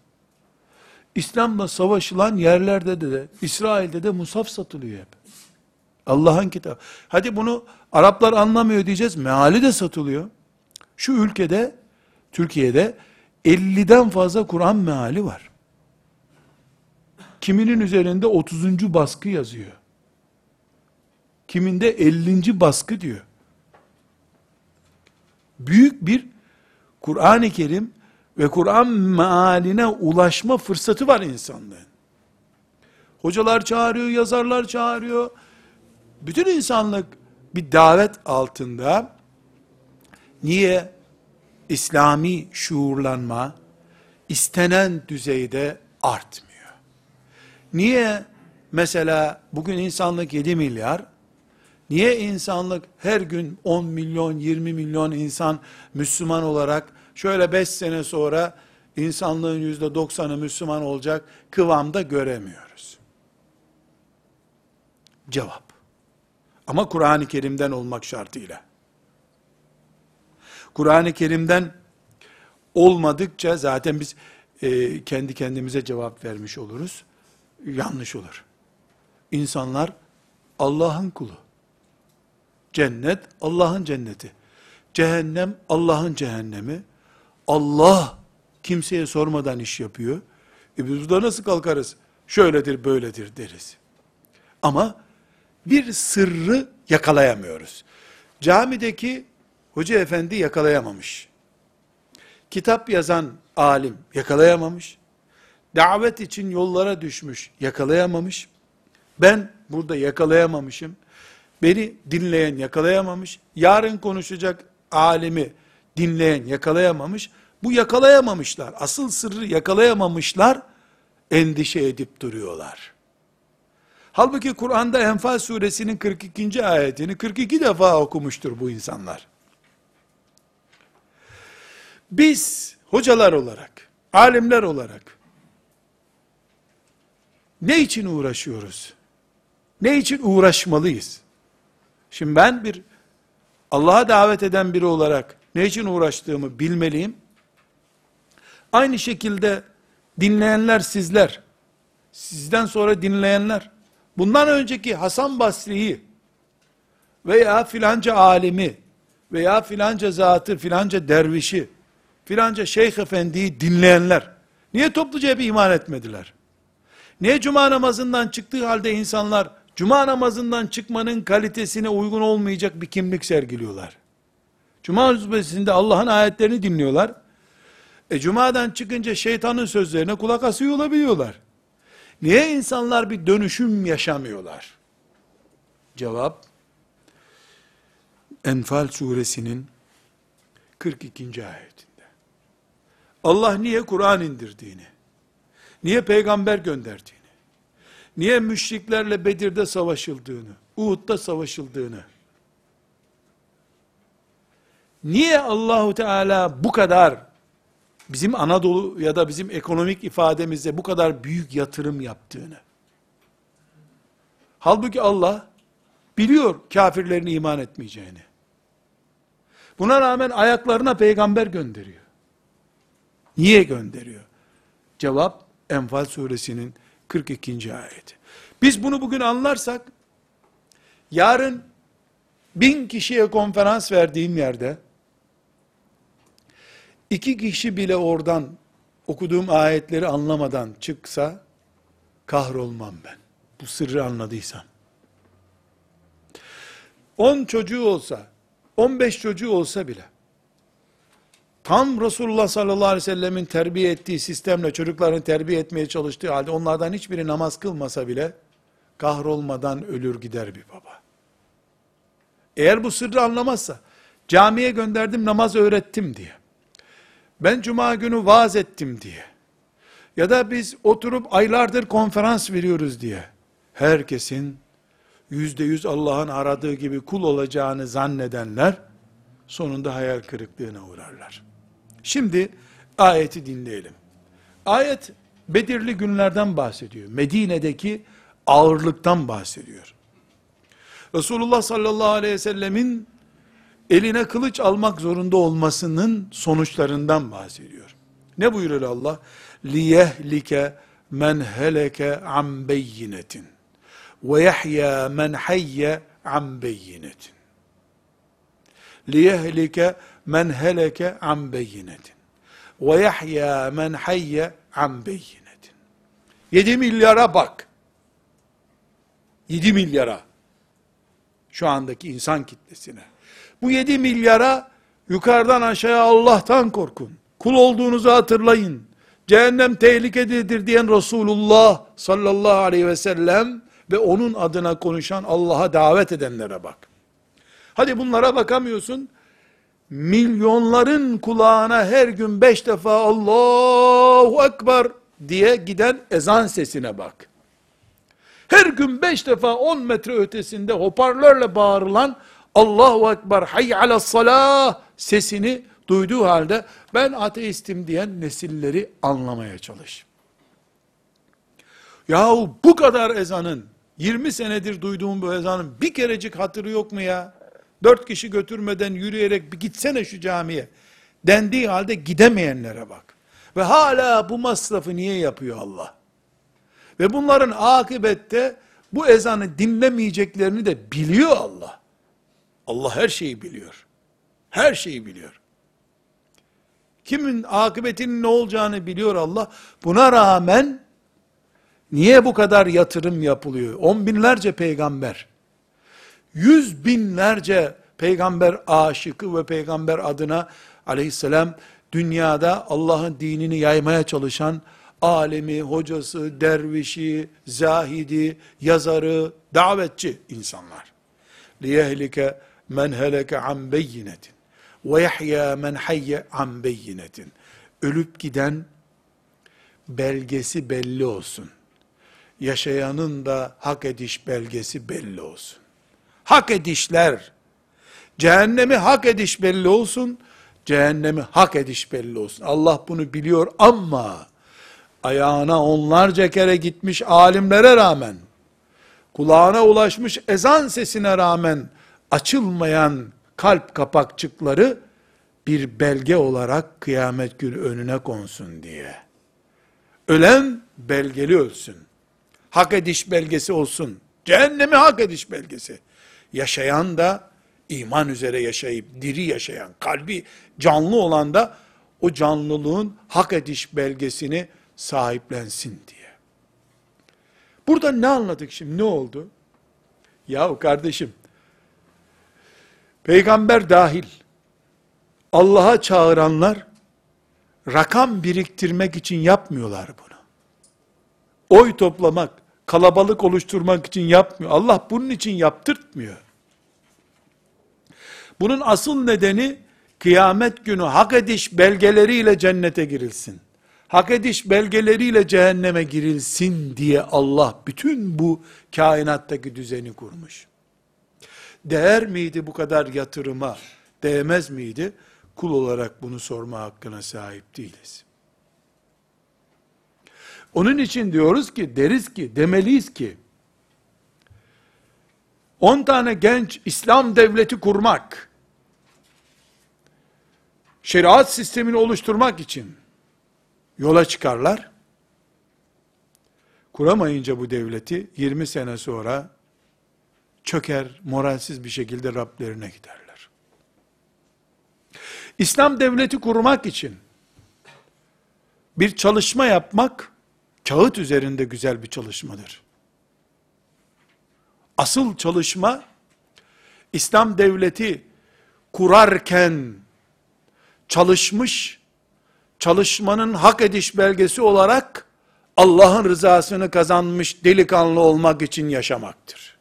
İslam'la 1.14 1.68
savaşılan 1.68 2.36
yerlerde 2.36 3.00
de, 3.00 3.12
de 3.12 3.28
İsrail'de 3.42 4.02
de 4.02 4.10
musaf 4.10 4.48
satılıyor 4.48 5.00
hep. 5.00 5.08
Allah'ın 6.06 6.48
kitabı. 6.48 6.78
Hadi 7.08 7.36
bunu 7.36 7.64
Araplar 7.92 8.32
anlamıyor 8.32 8.86
diyeceğiz. 8.86 9.16
Meali 9.16 9.62
de 9.62 9.72
satılıyor. 9.72 10.30
Şu 10.96 11.12
ülkede, 11.12 11.81
Türkiye'de 12.32 12.94
50'den 13.44 14.10
fazla 14.10 14.46
Kur'an 14.46 14.76
meali 14.76 15.24
var. 15.24 15.50
Kiminin 17.40 17.80
üzerinde 17.80 18.26
30. 18.26 18.94
baskı 18.94 19.28
yazıyor. 19.28 19.72
Kiminde 21.48 21.90
50. 21.90 22.60
baskı 22.60 23.00
diyor 23.00 23.24
büyük 25.66 26.06
bir 26.06 26.26
Kur'an-ı 27.00 27.50
Kerim 27.50 27.90
ve 28.38 28.48
Kur'an 28.50 28.88
mealine 28.88 29.86
ulaşma 29.86 30.56
fırsatı 30.56 31.06
var 31.06 31.20
insanlığın. 31.20 31.86
Hocalar 33.22 33.64
çağırıyor, 33.64 34.08
yazarlar 34.08 34.64
çağırıyor. 34.64 35.30
Bütün 36.20 36.46
insanlık 36.46 37.06
bir 37.54 37.72
davet 37.72 38.14
altında. 38.26 39.16
Niye? 40.42 40.92
İslami 41.68 42.48
şuurlanma 42.52 43.54
istenen 44.28 45.02
düzeyde 45.08 45.78
artmıyor. 46.02 46.72
Niye? 47.72 48.24
Mesela 48.72 49.40
bugün 49.52 49.78
insanlık 49.78 50.32
7 50.32 50.56
milyar, 50.56 51.04
Niye 51.92 52.18
insanlık 52.18 52.84
her 52.98 53.20
gün 53.20 53.58
10 53.64 53.84
milyon, 53.84 54.38
20 54.38 54.72
milyon 54.72 55.12
insan 55.12 55.58
Müslüman 55.94 56.42
olarak 56.42 56.92
şöyle 57.14 57.52
5 57.52 57.68
sene 57.68 58.04
sonra 58.04 58.58
insanlığın 58.96 59.58
yüzde 59.58 59.84
90'ı 59.84 60.36
Müslüman 60.36 60.82
olacak 60.82 61.24
kıvamda 61.50 62.02
göremiyoruz? 62.02 62.98
Cevap. 65.30 65.62
Ama 66.66 66.88
Kur'an-ı 66.88 67.26
Kerim'den 67.26 67.70
olmak 67.70 68.04
şartıyla. 68.04 68.60
Kur'an-ı 70.74 71.12
Kerim'den 71.12 71.74
olmadıkça 72.74 73.56
zaten 73.56 74.00
biz 74.00 74.14
e, 74.62 75.04
kendi 75.04 75.34
kendimize 75.34 75.84
cevap 75.84 76.24
vermiş 76.24 76.58
oluruz. 76.58 77.04
yanlış 77.66 78.16
olur. 78.16 78.44
İnsanlar 79.32 79.92
Allah'ın 80.58 81.10
kulu. 81.10 81.36
Cennet 82.72 83.18
Allah'ın 83.40 83.84
cenneti. 83.84 84.32
Cehennem 84.94 85.56
Allah'ın 85.68 86.14
cehennemi. 86.14 86.82
Allah 87.46 88.18
kimseye 88.62 89.06
sormadan 89.06 89.58
iş 89.58 89.80
yapıyor. 89.80 90.20
E 90.78 90.86
biz 90.86 91.00
burada 91.00 91.26
nasıl 91.26 91.44
kalkarız? 91.44 91.96
Şöyledir 92.26 92.84
böyledir 92.84 93.36
deriz. 93.36 93.76
Ama 94.62 94.94
bir 95.66 95.92
sırrı 95.92 96.68
yakalayamıyoruz. 96.88 97.84
Camideki 98.40 99.24
hoca 99.74 99.98
efendi 99.98 100.36
yakalayamamış. 100.36 101.28
Kitap 102.50 102.88
yazan 102.88 103.32
alim 103.56 103.98
yakalayamamış. 104.14 104.98
Davet 105.76 106.20
için 106.20 106.50
yollara 106.50 107.00
düşmüş, 107.00 107.50
yakalayamamış. 107.60 108.48
Ben 109.18 109.50
burada 109.70 109.96
yakalayamamışım. 109.96 110.96
Beni 111.62 111.94
dinleyen 112.10 112.56
yakalayamamış. 112.56 113.40
Yarın 113.56 113.98
konuşacak 113.98 114.64
alimi 114.90 115.52
dinleyen 115.96 116.44
yakalayamamış. 116.44 117.30
Bu 117.62 117.72
yakalayamamışlar. 117.72 118.74
Asıl 118.78 119.08
sırrı 119.08 119.46
yakalayamamışlar. 119.46 120.62
Endişe 121.30 121.80
edip 121.80 122.20
duruyorlar. 122.20 122.92
Halbuki 124.12 124.52
Kur'an'da 124.52 125.00
Enfal 125.00 125.38
suresinin 125.38 125.96
42. 125.96 126.66
ayetini 126.66 127.16
42 127.16 127.60
defa 127.60 128.00
okumuştur 128.00 128.60
bu 128.60 128.70
insanlar. 128.70 129.31
Biz 132.12 132.76
hocalar 132.86 133.32
olarak, 133.32 133.88
alimler 134.12 134.62
olarak 134.62 135.18
ne 137.62 137.80
için 137.80 138.06
uğraşıyoruz? 138.06 138.94
Ne 139.82 139.98
için 139.98 140.20
uğraşmalıyız? 140.22 141.20
Şimdi 142.10 142.36
ben 142.36 142.64
bir 142.64 142.82
Allah'a 143.70 144.08
davet 144.08 144.42
eden 144.42 144.74
biri 144.74 144.84
olarak 144.84 145.36
ne 145.54 145.66
için 145.66 145.86
uğraştığımı 145.86 146.58
bilmeliyim. 146.58 147.16
Aynı 148.72 148.98
şekilde 148.98 149.62
dinleyenler 150.20 150.80
sizler, 150.80 151.40
sizden 152.12 152.66
sonra 152.66 153.02
dinleyenler, 153.02 153.70
bundan 154.18 154.48
önceki 154.48 154.94
Hasan 154.94 155.38
Basri'yi 155.38 156.00
veya 157.26 157.64
filanca 157.64 158.14
alimi 158.14 158.74
veya 159.32 159.60
filanca 159.60 160.10
zatı, 160.10 160.58
filanca 160.58 161.08
dervişi, 161.08 161.68
filanca 162.32 162.66
şeyh 162.66 162.98
efendiyi 162.98 163.60
dinleyenler, 163.60 164.30
niye 164.74 164.92
topluca 164.92 165.38
bir 165.38 165.44
iman 165.44 165.72
etmediler? 165.72 166.34
Niye 167.20 167.40
cuma 167.40 167.70
namazından 167.70 168.28
çıktığı 168.28 168.66
halde 168.66 168.92
insanlar, 168.92 169.50
cuma 169.76 170.06
namazından 170.06 170.66
çıkmanın 170.66 171.22
kalitesine 171.22 171.88
uygun 171.88 172.20
olmayacak 172.20 172.80
bir 172.80 172.86
kimlik 172.86 173.24
sergiliyorlar? 173.24 173.96
Cuma 174.82 175.08
hutbesinde 175.08 175.72
Allah'ın 175.72 176.06
ayetlerini 176.06 176.62
dinliyorlar. 176.62 177.14
E 178.10 178.20
cumadan 178.20 178.70
çıkınca 178.70 179.14
şeytanın 179.14 179.66
sözlerine 179.66 180.14
kulak 180.14 180.44
asıyor 180.44 180.72
olabiliyorlar. 180.72 181.40
Niye 182.22 182.52
insanlar 182.52 183.10
bir 183.10 183.26
dönüşüm 183.26 183.86
yaşamıyorlar? 183.86 184.74
Cevap, 185.96 186.44
Enfal 188.44 188.88
suresinin 188.88 189.66
42. 190.78 191.46
ayetinde. 191.46 191.71
Allah 193.24 193.54
niye 193.58 193.82
Kur'an 193.82 194.20
indirdiğini, 194.20 194.86
niye 195.84 196.00
peygamber 196.00 196.58
gönderdiğini, 196.58 197.22
niye 198.16 198.40
müşriklerle 198.40 199.24
Bedir'de 199.24 199.66
savaşıldığını, 199.66 200.52
Uhud'da 200.76 201.18
savaşıldığını, 201.18 202.04
niye 205.04 205.40
Allahu 205.40 205.94
Teala 205.94 206.64
bu 206.64 206.72
kadar 206.72 207.18
bizim 208.08 208.34
Anadolu 208.34 209.00
ya 209.00 209.16
da 209.16 209.28
bizim 209.28 209.50
ekonomik 209.50 210.04
ifademizde 210.04 210.78
bu 210.78 210.82
kadar 210.82 211.24
büyük 211.24 211.54
yatırım 211.54 212.00
yaptığını. 212.00 212.56
Halbuki 214.58 215.00
Allah 215.00 215.46
biliyor 216.18 216.60
kafirlerin 216.74 217.26
iman 217.26 217.58
etmeyeceğini. 217.58 218.22
Buna 219.78 220.00
rağmen 220.00 220.30
ayaklarına 220.30 220.94
peygamber 220.94 221.46
gönderiyor. 221.46 222.01
Niye 223.38 223.62
gönderiyor? 223.62 224.22
Cevap 224.98 225.44
Enfal 225.70 226.04
suresinin 226.04 226.74
42. 227.08 227.74
ayeti. 227.74 228.14
Biz 228.62 228.82
bunu 228.82 229.00
bugün 229.00 229.20
anlarsak, 229.20 229.92
yarın 231.10 231.62
bin 232.56 232.88
kişiye 232.88 233.30
konferans 233.30 233.92
verdiğim 233.92 234.36
yerde, 234.36 234.78
iki 237.10 237.36
kişi 237.36 237.76
bile 237.76 237.96
oradan 237.96 238.48
okuduğum 239.06 239.50
ayetleri 239.50 240.06
anlamadan 240.06 240.74
çıksa, 240.80 241.44
kahrolmam 242.26 242.94
ben. 243.04 243.16
Bu 243.60 243.66
sırrı 243.66 244.04
anladıysam. 244.04 244.64
On 247.16 247.44
çocuğu 247.44 247.84
olsa, 247.84 248.26
on 248.76 249.00
beş 249.00 249.20
çocuğu 249.20 249.50
olsa 249.50 249.88
bile, 249.88 250.04
tam 251.64 252.00
Resulullah 252.00 252.48
sallallahu 252.48 252.84
aleyhi 252.84 252.96
ve 252.96 253.00
sellemin 253.00 253.44
terbiye 253.44 253.90
ettiği 253.90 254.18
sistemle 254.18 254.72
çocuklarını 254.72 255.22
terbiye 255.22 255.60
etmeye 255.60 255.88
çalıştığı 255.88 256.32
halde 256.32 256.50
onlardan 256.50 256.92
hiçbiri 256.92 257.26
namaz 257.26 257.56
kılmasa 257.56 258.08
bile 258.08 258.32
kahrolmadan 258.98 259.84
ölür 259.84 260.20
gider 260.20 260.54
bir 260.54 260.64
baba. 260.68 261.02
Eğer 262.56 262.84
bu 262.84 262.90
sırrı 262.90 263.22
anlamazsa 263.22 263.80
camiye 264.28 264.70
gönderdim 264.70 265.24
namaz 265.24 265.56
öğrettim 265.56 266.16
diye. 266.16 266.32
Ben 267.40 267.60
cuma 267.60 267.94
günü 267.94 268.26
vaaz 268.26 268.56
ettim 268.56 269.00
diye. 269.00 269.24
Ya 270.16 270.30
da 270.30 270.50
biz 270.50 270.76
oturup 270.84 271.34
aylardır 271.34 271.86
konferans 271.86 272.50
veriyoruz 272.50 273.00
diye. 273.00 273.24
Herkesin 273.72 274.56
yüzde 275.30 275.64
yüz 275.64 275.86
Allah'ın 275.86 276.28
aradığı 276.28 276.72
gibi 276.72 277.00
kul 277.00 277.22
olacağını 277.22 277.86
zannedenler 277.86 278.74
sonunda 279.52 279.94
hayal 279.94 280.20
kırıklığına 280.20 280.86
uğrarlar. 280.86 281.42
Şimdi 282.02 282.48
ayeti 282.98 283.46
dinleyelim. 283.46 283.92
Ayet 284.66 285.12
Bedirli 285.48 285.94
günlerden 285.94 286.56
bahsediyor. 286.56 287.08
Medine'deki 287.08 288.02
ağırlıktan 288.46 289.28
bahsediyor. 289.28 289.94
Resulullah 291.14 291.62
sallallahu 291.62 292.08
aleyhi 292.08 292.34
ve 292.34 292.38
sellemin 292.38 293.06
eline 293.90 294.28
kılıç 294.28 294.60
almak 294.60 295.00
zorunda 295.00 295.36
olmasının 295.36 296.28
sonuçlarından 296.30 297.30
bahsediyor. 297.30 297.96
Ne 298.38 298.52
buyuruyor 298.52 298.82
Allah? 298.82 299.20
men 301.10 301.40
heleke 301.40 302.20
an 302.20 302.68
beyinetin 302.68 303.44
ve 304.22 304.42
yahya 304.42 305.08
men 305.08 305.32
hayye 305.32 306.00
an 306.24 306.62
beyinetin. 306.62 307.41
Liyehlike 309.08 309.94
men 310.26 310.50
heleke 310.50 311.18
an 311.20 311.52
beyinetin 311.52 312.14
ve 312.82 313.02
yahya 313.02 313.70
men 313.70 313.92
hayye 313.92 314.50
an 314.74 315.06
beyinetin. 315.06 315.72
7 316.52 316.76
milyara 316.76 317.34
bak. 317.34 317.66
7 319.48 319.72
milyara. 319.72 320.20
Şu 321.50 321.68
andaki 321.68 322.08
insan 322.08 322.46
kitlesine. 322.46 323.00
Bu 323.62 323.70
7 323.70 323.98
milyara 323.98 324.70
yukarıdan 325.08 325.62
aşağıya 325.62 326.02
Allah'tan 326.02 326.70
korkun. 326.70 327.12
Kul 327.38 327.54
olduğunuzu 327.54 328.10
hatırlayın. 328.10 328.82
Cehennem 329.26 329.74
tehlikededir 329.74 330.66
diyen 330.66 330.96
Resulullah 330.96 331.82
sallallahu 331.96 332.58
aleyhi 332.58 332.86
ve 332.86 332.96
sellem 332.96 333.62
ve 333.92 333.98
onun 333.98 334.34
adına 334.34 334.78
konuşan 334.78 335.24
Allah'a 335.24 335.72
davet 335.72 336.12
edenlere 336.12 336.62
bak. 336.64 336.91
Hadi 337.74 337.98
bunlara 337.98 338.36
bakamıyorsun. 338.36 339.08
Milyonların 339.90 341.18
kulağına 341.18 341.84
her 341.84 342.08
gün 342.08 342.40
beş 342.40 342.66
defa 342.66 342.92
Allahu 342.92 344.44
Ekber 344.44 344.86
diye 345.28 345.56
giden 345.56 346.00
ezan 346.10 346.46
sesine 346.46 346.98
bak. 346.98 347.28
Her 348.48 348.66
gün 348.66 349.02
beş 349.02 349.26
defa 349.26 349.54
on 349.54 349.82
metre 349.82 350.12
ötesinde 350.16 350.72
hoparlörle 350.72 351.54
bağırılan 351.54 352.16
Allahu 352.54 353.12
Ekber 353.12 353.42
hayy 353.42 353.74
ala 353.74 354.00
salah 354.00 354.80
sesini 354.96 355.62
duyduğu 355.88 356.24
halde 356.24 356.64
ben 356.94 357.12
ateistim 357.12 357.86
diyen 357.86 358.20
nesilleri 358.20 358.90
anlamaya 359.02 359.58
çalış. 359.58 360.06
Yahu 362.08 362.56
bu 362.64 362.76
kadar 362.76 363.16
ezanın 363.16 363.66
20 363.98 364.32
senedir 364.32 364.80
duyduğum 364.80 365.22
bu 365.22 365.34
ezanın 365.34 365.74
bir 365.80 365.94
kerecik 365.94 366.38
hatırı 366.38 366.70
yok 366.70 366.92
mu 366.92 367.00
ya? 367.00 367.34
Dört 367.82 368.08
kişi 368.08 368.30
götürmeden 368.30 368.92
yürüyerek 368.92 369.52
bir 369.52 369.60
gitsene 369.60 370.04
şu 370.04 370.20
camiye. 370.20 370.68
Dendiği 371.26 371.68
halde 371.68 371.94
gidemeyenlere 371.94 372.90
bak. 372.90 373.16
Ve 373.56 373.62
hala 373.62 374.28
bu 374.28 374.38
masrafı 374.38 374.96
niye 374.96 375.18
yapıyor 375.18 375.58
Allah? 375.58 375.94
Ve 377.00 377.12
bunların 377.12 377.52
akıbette 377.56 378.56
bu 378.92 379.06
ezanı 379.06 379.58
dinlemeyeceklerini 379.58 380.66
de 380.66 380.92
biliyor 380.92 381.36
Allah. 381.36 381.80
Allah 382.66 382.96
her 382.96 383.08
şeyi 383.08 383.42
biliyor. 383.42 383.86
Her 384.50 384.74
şeyi 384.74 385.06
biliyor. 385.06 385.40
Kimin 387.04 387.44
akıbetinin 387.48 388.22
ne 388.22 388.26
olacağını 388.26 388.86
biliyor 388.86 389.16
Allah. 389.16 389.50
Buna 389.84 390.12
rağmen 390.12 390.80
niye 391.92 392.24
bu 392.24 392.34
kadar 392.34 392.66
yatırım 392.66 393.22
yapılıyor? 393.22 393.74
On 393.74 394.06
binlerce 394.06 394.52
peygamber, 394.52 395.26
yüz 396.33 396.85
binlerce 396.85 397.75
peygamber 397.97 398.57
aşıkı 398.67 399.37
ve 399.37 399.45
peygamber 399.45 399.99
adına 399.99 400.49
aleyhisselam 400.87 401.55
dünyada 401.91 402.67
Allah'ın 402.69 403.19
dinini 403.19 403.57
yaymaya 403.57 404.03
çalışan 404.03 404.61
alemi, 405.01 405.61
hocası, 405.61 406.41
dervişi, 406.41 407.29
zahidi, 407.47 408.37
yazarı, 408.61 409.33
davetçi 409.53 410.17
insanlar. 410.29 410.91
لِيَهْلِكَ 411.61 412.35
مَنْ 412.69 412.89
هَلَكَ 413.01 413.31
عَنْ 413.47 413.59
بَيِّنَةٍ 413.71 414.23
وَيَحْيَا 414.85 415.55
مَنْ 415.63 415.75
حَيَّ 415.77 416.23
عَنْ 416.31 416.61
بَيِّنَةٍ 416.61 417.25
Ölüp 417.81 418.19
giden 418.19 418.65
belgesi 419.87 420.69
belli 420.69 421.05
olsun. 421.05 421.49
Yaşayanın 422.39 423.25
da 423.25 423.55
hak 423.59 423.85
ediş 423.85 424.27
belgesi 424.27 424.89
belli 424.89 425.21
olsun. 425.21 425.60
Hak 426.32 426.50
edişler, 426.50 427.32
cehennemi 428.18 428.76
hak 428.76 429.06
ediş 429.06 429.42
belli 429.42 429.68
olsun, 429.68 430.18
cehennemi 430.64 431.20
hak 431.30 431.56
ediş 431.56 431.92
belli 431.92 432.18
olsun. 432.18 432.44
Allah 432.44 432.84
bunu 432.88 433.12
biliyor 433.12 433.52
ama 433.58 434.26
ayağına 435.02 435.64
onlarca 435.64 436.30
kere 436.30 436.56
gitmiş 436.56 437.02
alimlere 437.02 437.76
rağmen, 437.76 438.16
kulağına 439.14 439.64
ulaşmış 439.64 440.18
ezan 440.28 440.68
sesine 440.68 441.18
rağmen 441.18 441.68
açılmayan 442.10 443.06
kalp 443.36 443.74
kapakçıkları 443.74 444.78
bir 445.46 445.80
belge 445.80 446.16
olarak 446.16 446.80
kıyamet 446.80 447.38
günü 447.38 447.60
önüne 447.60 447.98
konsun 447.98 448.62
diye. 448.62 448.94
Ölen 450.08 450.62
belgeli 450.78 451.38
ölsün. 451.38 451.76
Hak 452.50 452.72
ediş 452.72 453.10
belgesi 453.10 453.52
olsun. 453.52 454.00
Cehennemi 454.24 454.76
hak 454.76 455.00
ediş 455.00 455.30
belgesi. 455.30 455.80
Yaşayan 456.32 456.98
da 456.98 457.30
iman 457.68 458.08
üzere 458.08 458.40
yaşayıp 458.40 458.86
diri 459.00 459.22
yaşayan, 459.22 459.70
kalbi 459.80 460.24
canlı 460.58 460.96
olan 460.96 461.34
da 461.34 461.56
o 462.00 462.12
canlılığın 462.12 462.96
hak 463.08 463.32
ediş 463.32 463.76
belgesini 463.76 464.48
sahiplensin 464.76 465.82
diye. 465.88 466.08
Burada 467.66 467.92
ne 467.92 468.06
anladık 468.06 468.52
şimdi? 468.52 468.78
Ne 468.78 468.82
oldu? 468.82 469.28
Yahu 470.28 470.58
kardeşim, 470.58 471.14
peygamber 473.04 473.70
dahil, 473.70 474.04
Allah'a 475.32 475.80
çağıranlar, 475.80 476.66
rakam 477.72 478.22
biriktirmek 478.22 478.96
için 478.96 479.16
yapmıyorlar 479.16 479.88
bunu. 479.88 480.18
Oy 481.60 481.76
toplamak, 481.76 482.41
kalabalık 482.66 483.24
oluşturmak 483.24 483.86
için 483.86 484.02
yapmıyor. 484.02 484.52
Allah 484.52 484.86
bunun 484.90 485.10
için 485.10 485.32
yaptırtmıyor. 485.32 486.16
Bunun 488.40 488.62
asıl 488.64 489.04
nedeni, 489.04 489.58
kıyamet 489.98 490.64
günü 490.64 490.82
hak 490.82 491.12
ediş 491.12 491.58
belgeleriyle 491.58 492.38
cennete 492.38 492.84
girilsin 492.84 493.40
hak 493.92 494.10
ediş 494.10 494.50
belgeleriyle 494.50 495.28
cehenneme 495.28 495.82
girilsin 495.82 496.76
diye 496.76 497.02
Allah 497.02 497.58
bütün 497.66 498.18
bu 498.18 498.44
kainattaki 498.76 499.56
düzeni 499.56 499.92
kurmuş. 499.92 500.46
Değer 501.64 502.06
miydi 502.06 502.46
bu 502.46 502.52
kadar 502.52 502.86
yatırıma? 502.86 503.58
Değmez 504.02 504.50
miydi? 504.50 504.92
Kul 505.36 505.50
olarak 505.50 506.02
bunu 506.02 506.20
sorma 506.20 506.60
hakkına 506.60 507.02
sahip 507.02 507.56
değiliz. 507.56 508.04
Onun 510.54 510.78
için 510.78 511.12
diyoruz 511.12 511.54
ki, 511.54 511.76
deriz 511.76 512.14
ki, 512.14 512.36
demeliyiz 512.36 512.94
ki, 512.94 513.16
10 515.60 515.82
tane 515.82 516.14
genç 516.14 516.60
İslam 516.64 517.16
devleti 517.16 517.60
kurmak, 517.60 518.30
şeriat 520.82 521.32
sistemini 521.32 521.76
oluşturmak 521.76 522.40
için, 522.40 522.76
yola 523.78 524.04
çıkarlar. 524.04 524.70
Kuramayınca 526.72 527.38
bu 527.38 527.50
devleti 527.50 528.10
20 528.16 528.46
sene 528.46 528.76
sonra 528.76 529.30
çöker, 530.44 531.00
moralsiz 531.04 531.64
bir 531.64 531.70
şekilde 531.70 532.14
Rablerine 532.14 532.68
giderler. 532.68 533.28
İslam 535.38 535.80
devleti 535.80 536.20
kurmak 536.20 536.66
için 536.66 536.96
bir 538.78 538.96
çalışma 538.96 539.46
yapmak 539.46 540.11
kağıt 540.72 540.98
üzerinde 540.98 541.44
güzel 541.44 541.82
bir 541.82 541.86
çalışmadır. 541.86 542.62
Asıl 544.78 545.16
çalışma 545.16 545.82
İslam 546.92 547.38
devleti 547.38 548.04
kurarken 548.72 549.74
çalışmış 550.88 551.80
çalışmanın 552.58 553.34
hak 553.34 553.60
ediş 553.60 553.96
belgesi 553.96 554.42
olarak 554.42 555.06
Allah'ın 555.56 556.04
rızasını 556.04 556.70
kazanmış 556.70 557.44
delikanlı 557.44 558.00
olmak 558.00 558.42
için 558.42 558.68
yaşamaktır. 558.68 559.56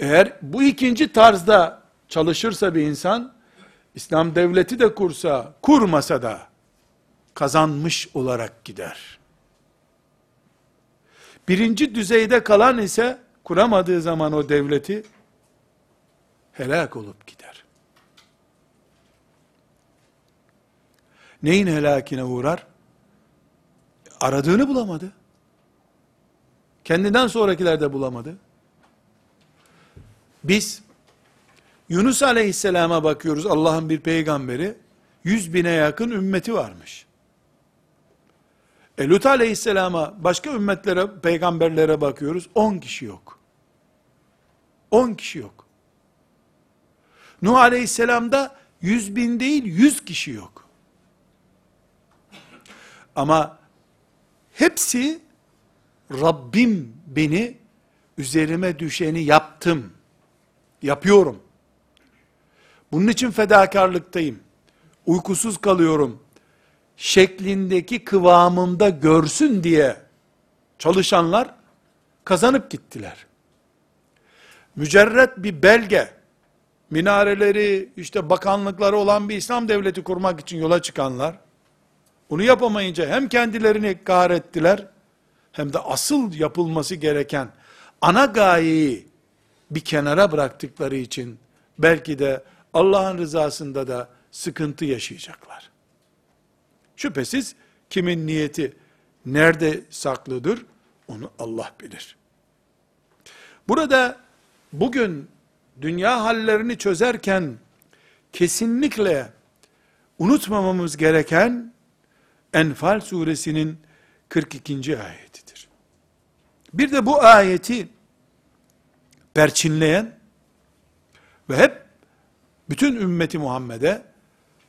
Eğer 0.00 0.32
bu 0.42 0.62
ikinci 0.62 1.12
tarzda 1.12 1.82
çalışırsa 2.08 2.74
bir 2.74 2.82
insan, 2.82 3.32
İslam 3.94 4.34
devleti 4.34 4.78
de 4.78 4.94
kursa, 4.94 5.54
kurmasa 5.62 6.22
da 6.22 6.55
kazanmış 7.36 8.08
olarak 8.14 8.64
gider. 8.64 9.18
Birinci 11.48 11.94
düzeyde 11.94 12.44
kalan 12.44 12.78
ise 12.78 13.18
kuramadığı 13.44 14.02
zaman 14.02 14.32
o 14.32 14.48
devleti 14.48 15.02
helak 16.52 16.96
olup 16.96 17.26
gider. 17.26 17.64
Neyin 21.42 21.66
helakine 21.66 22.24
uğrar? 22.24 22.66
Aradığını 24.20 24.68
bulamadı. 24.68 25.12
Kendinden 26.84 27.26
sonrakiler 27.26 27.80
de 27.80 27.92
bulamadı. 27.92 28.36
Biz 30.44 30.82
Yunus 31.88 32.22
aleyhisselama 32.22 33.04
bakıyoruz 33.04 33.46
Allah'ın 33.46 33.88
bir 33.90 34.00
peygamberi. 34.00 34.74
Yüz 35.24 35.54
bine 35.54 35.70
yakın 35.70 36.10
ümmeti 36.10 36.54
varmış. 36.54 37.06
E 38.98 39.08
Lut 39.08 39.26
aleyhisselama 39.26 40.14
başka 40.18 40.50
ümmetlere, 40.50 41.20
peygamberlere 41.22 42.00
bakıyoruz. 42.00 42.48
On 42.54 42.78
kişi 42.78 43.04
yok. 43.04 43.38
On 44.90 45.14
kişi 45.14 45.38
yok. 45.38 45.66
Nuh 47.42 47.56
aleyhisselamda 47.56 48.56
yüz 48.80 49.16
bin 49.16 49.40
değil 49.40 49.64
yüz 49.64 50.04
kişi 50.04 50.30
yok. 50.30 50.68
Ama 53.16 53.58
hepsi 54.52 55.20
Rabbim 56.10 56.96
beni 57.06 57.56
üzerime 58.18 58.78
düşeni 58.78 59.24
yaptım. 59.24 59.92
Yapıyorum. 60.82 61.42
Bunun 62.92 63.08
için 63.08 63.30
fedakarlıktayım. 63.30 64.40
Uykusuz 65.06 65.58
kalıyorum. 65.58 66.22
Şeklindeki 66.96 68.04
kıvamımda 68.04 68.88
görsün 68.88 69.62
diye 69.62 69.96
çalışanlar 70.78 71.54
kazanıp 72.24 72.70
gittiler. 72.70 73.26
Mücerret 74.76 75.36
bir 75.36 75.62
belge, 75.62 76.10
minareleri, 76.90 77.88
işte 77.96 78.30
bakanlıkları 78.30 78.96
olan 78.96 79.28
bir 79.28 79.36
İslam 79.36 79.68
devleti 79.68 80.02
kurmak 80.02 80.40
için 80.40 80.58
yola 80.58 80.82
çıkanlar, 80.82 81.38
bunu 82.30 82.42
yapamayınca 82.42 83.08
hem 83.08 83.28
kendilerini 83.28 84.04
kahrettiler, 84.04 84.86
hem 85.52 85.72
de 85.72 85.78
asıl 85.78 86.32
yapılması 86.32 86.94
gereken 86.94 87.48
ana 88.00 88.24
gayeyi 88.24 89.08
bir 89.70 89.80
kenara 89.80 90.32
bıraktıkları 90.32 90.96
için 90.96 91.38
belki 91.78 92.18
de 92.18 92.42
Allah'ın 92.74 93.18
rızasında 93.18 93.88
da 93.88 94.08
sıkıntı 94.30 94.84
yaşayacaklar. 94.84 95.70
Şüphesiz 96.96 97.54
kimin 97.90 98.26
niyeti 98.26 98.76
nerede 99.26 99.80
saklıdır 99.90 100.66
onu 101.08 101.30
Allah 101.38 101.72
bilir. 101.80 102.16
Burada 103.68 104.20
bugün 104.72 105.28
dünya 105.80 106.24
hallerini 106.24 106.78
çözerken 106.78 107.58
kesinlikle 108.32 109.32
unutmamamız 110.18 110.96
gereken 110.96 111.72
Enfal 112.52 113.00
suresinin 113.00 113.78
42. 114.28 114.98
ayetidir. 114.98 115.68
Bir 116.74 116.92
de 116.92 117.06
bu 117.06 117.22
ayeti 117.22 117.88
perçinleyen 119.34 120.18
ve 121.50 121.56
hep 121.56 121.82
bütün 122.68 122.96
ümmeti 122.96 123.38
Muhammed'e 123.38 124.02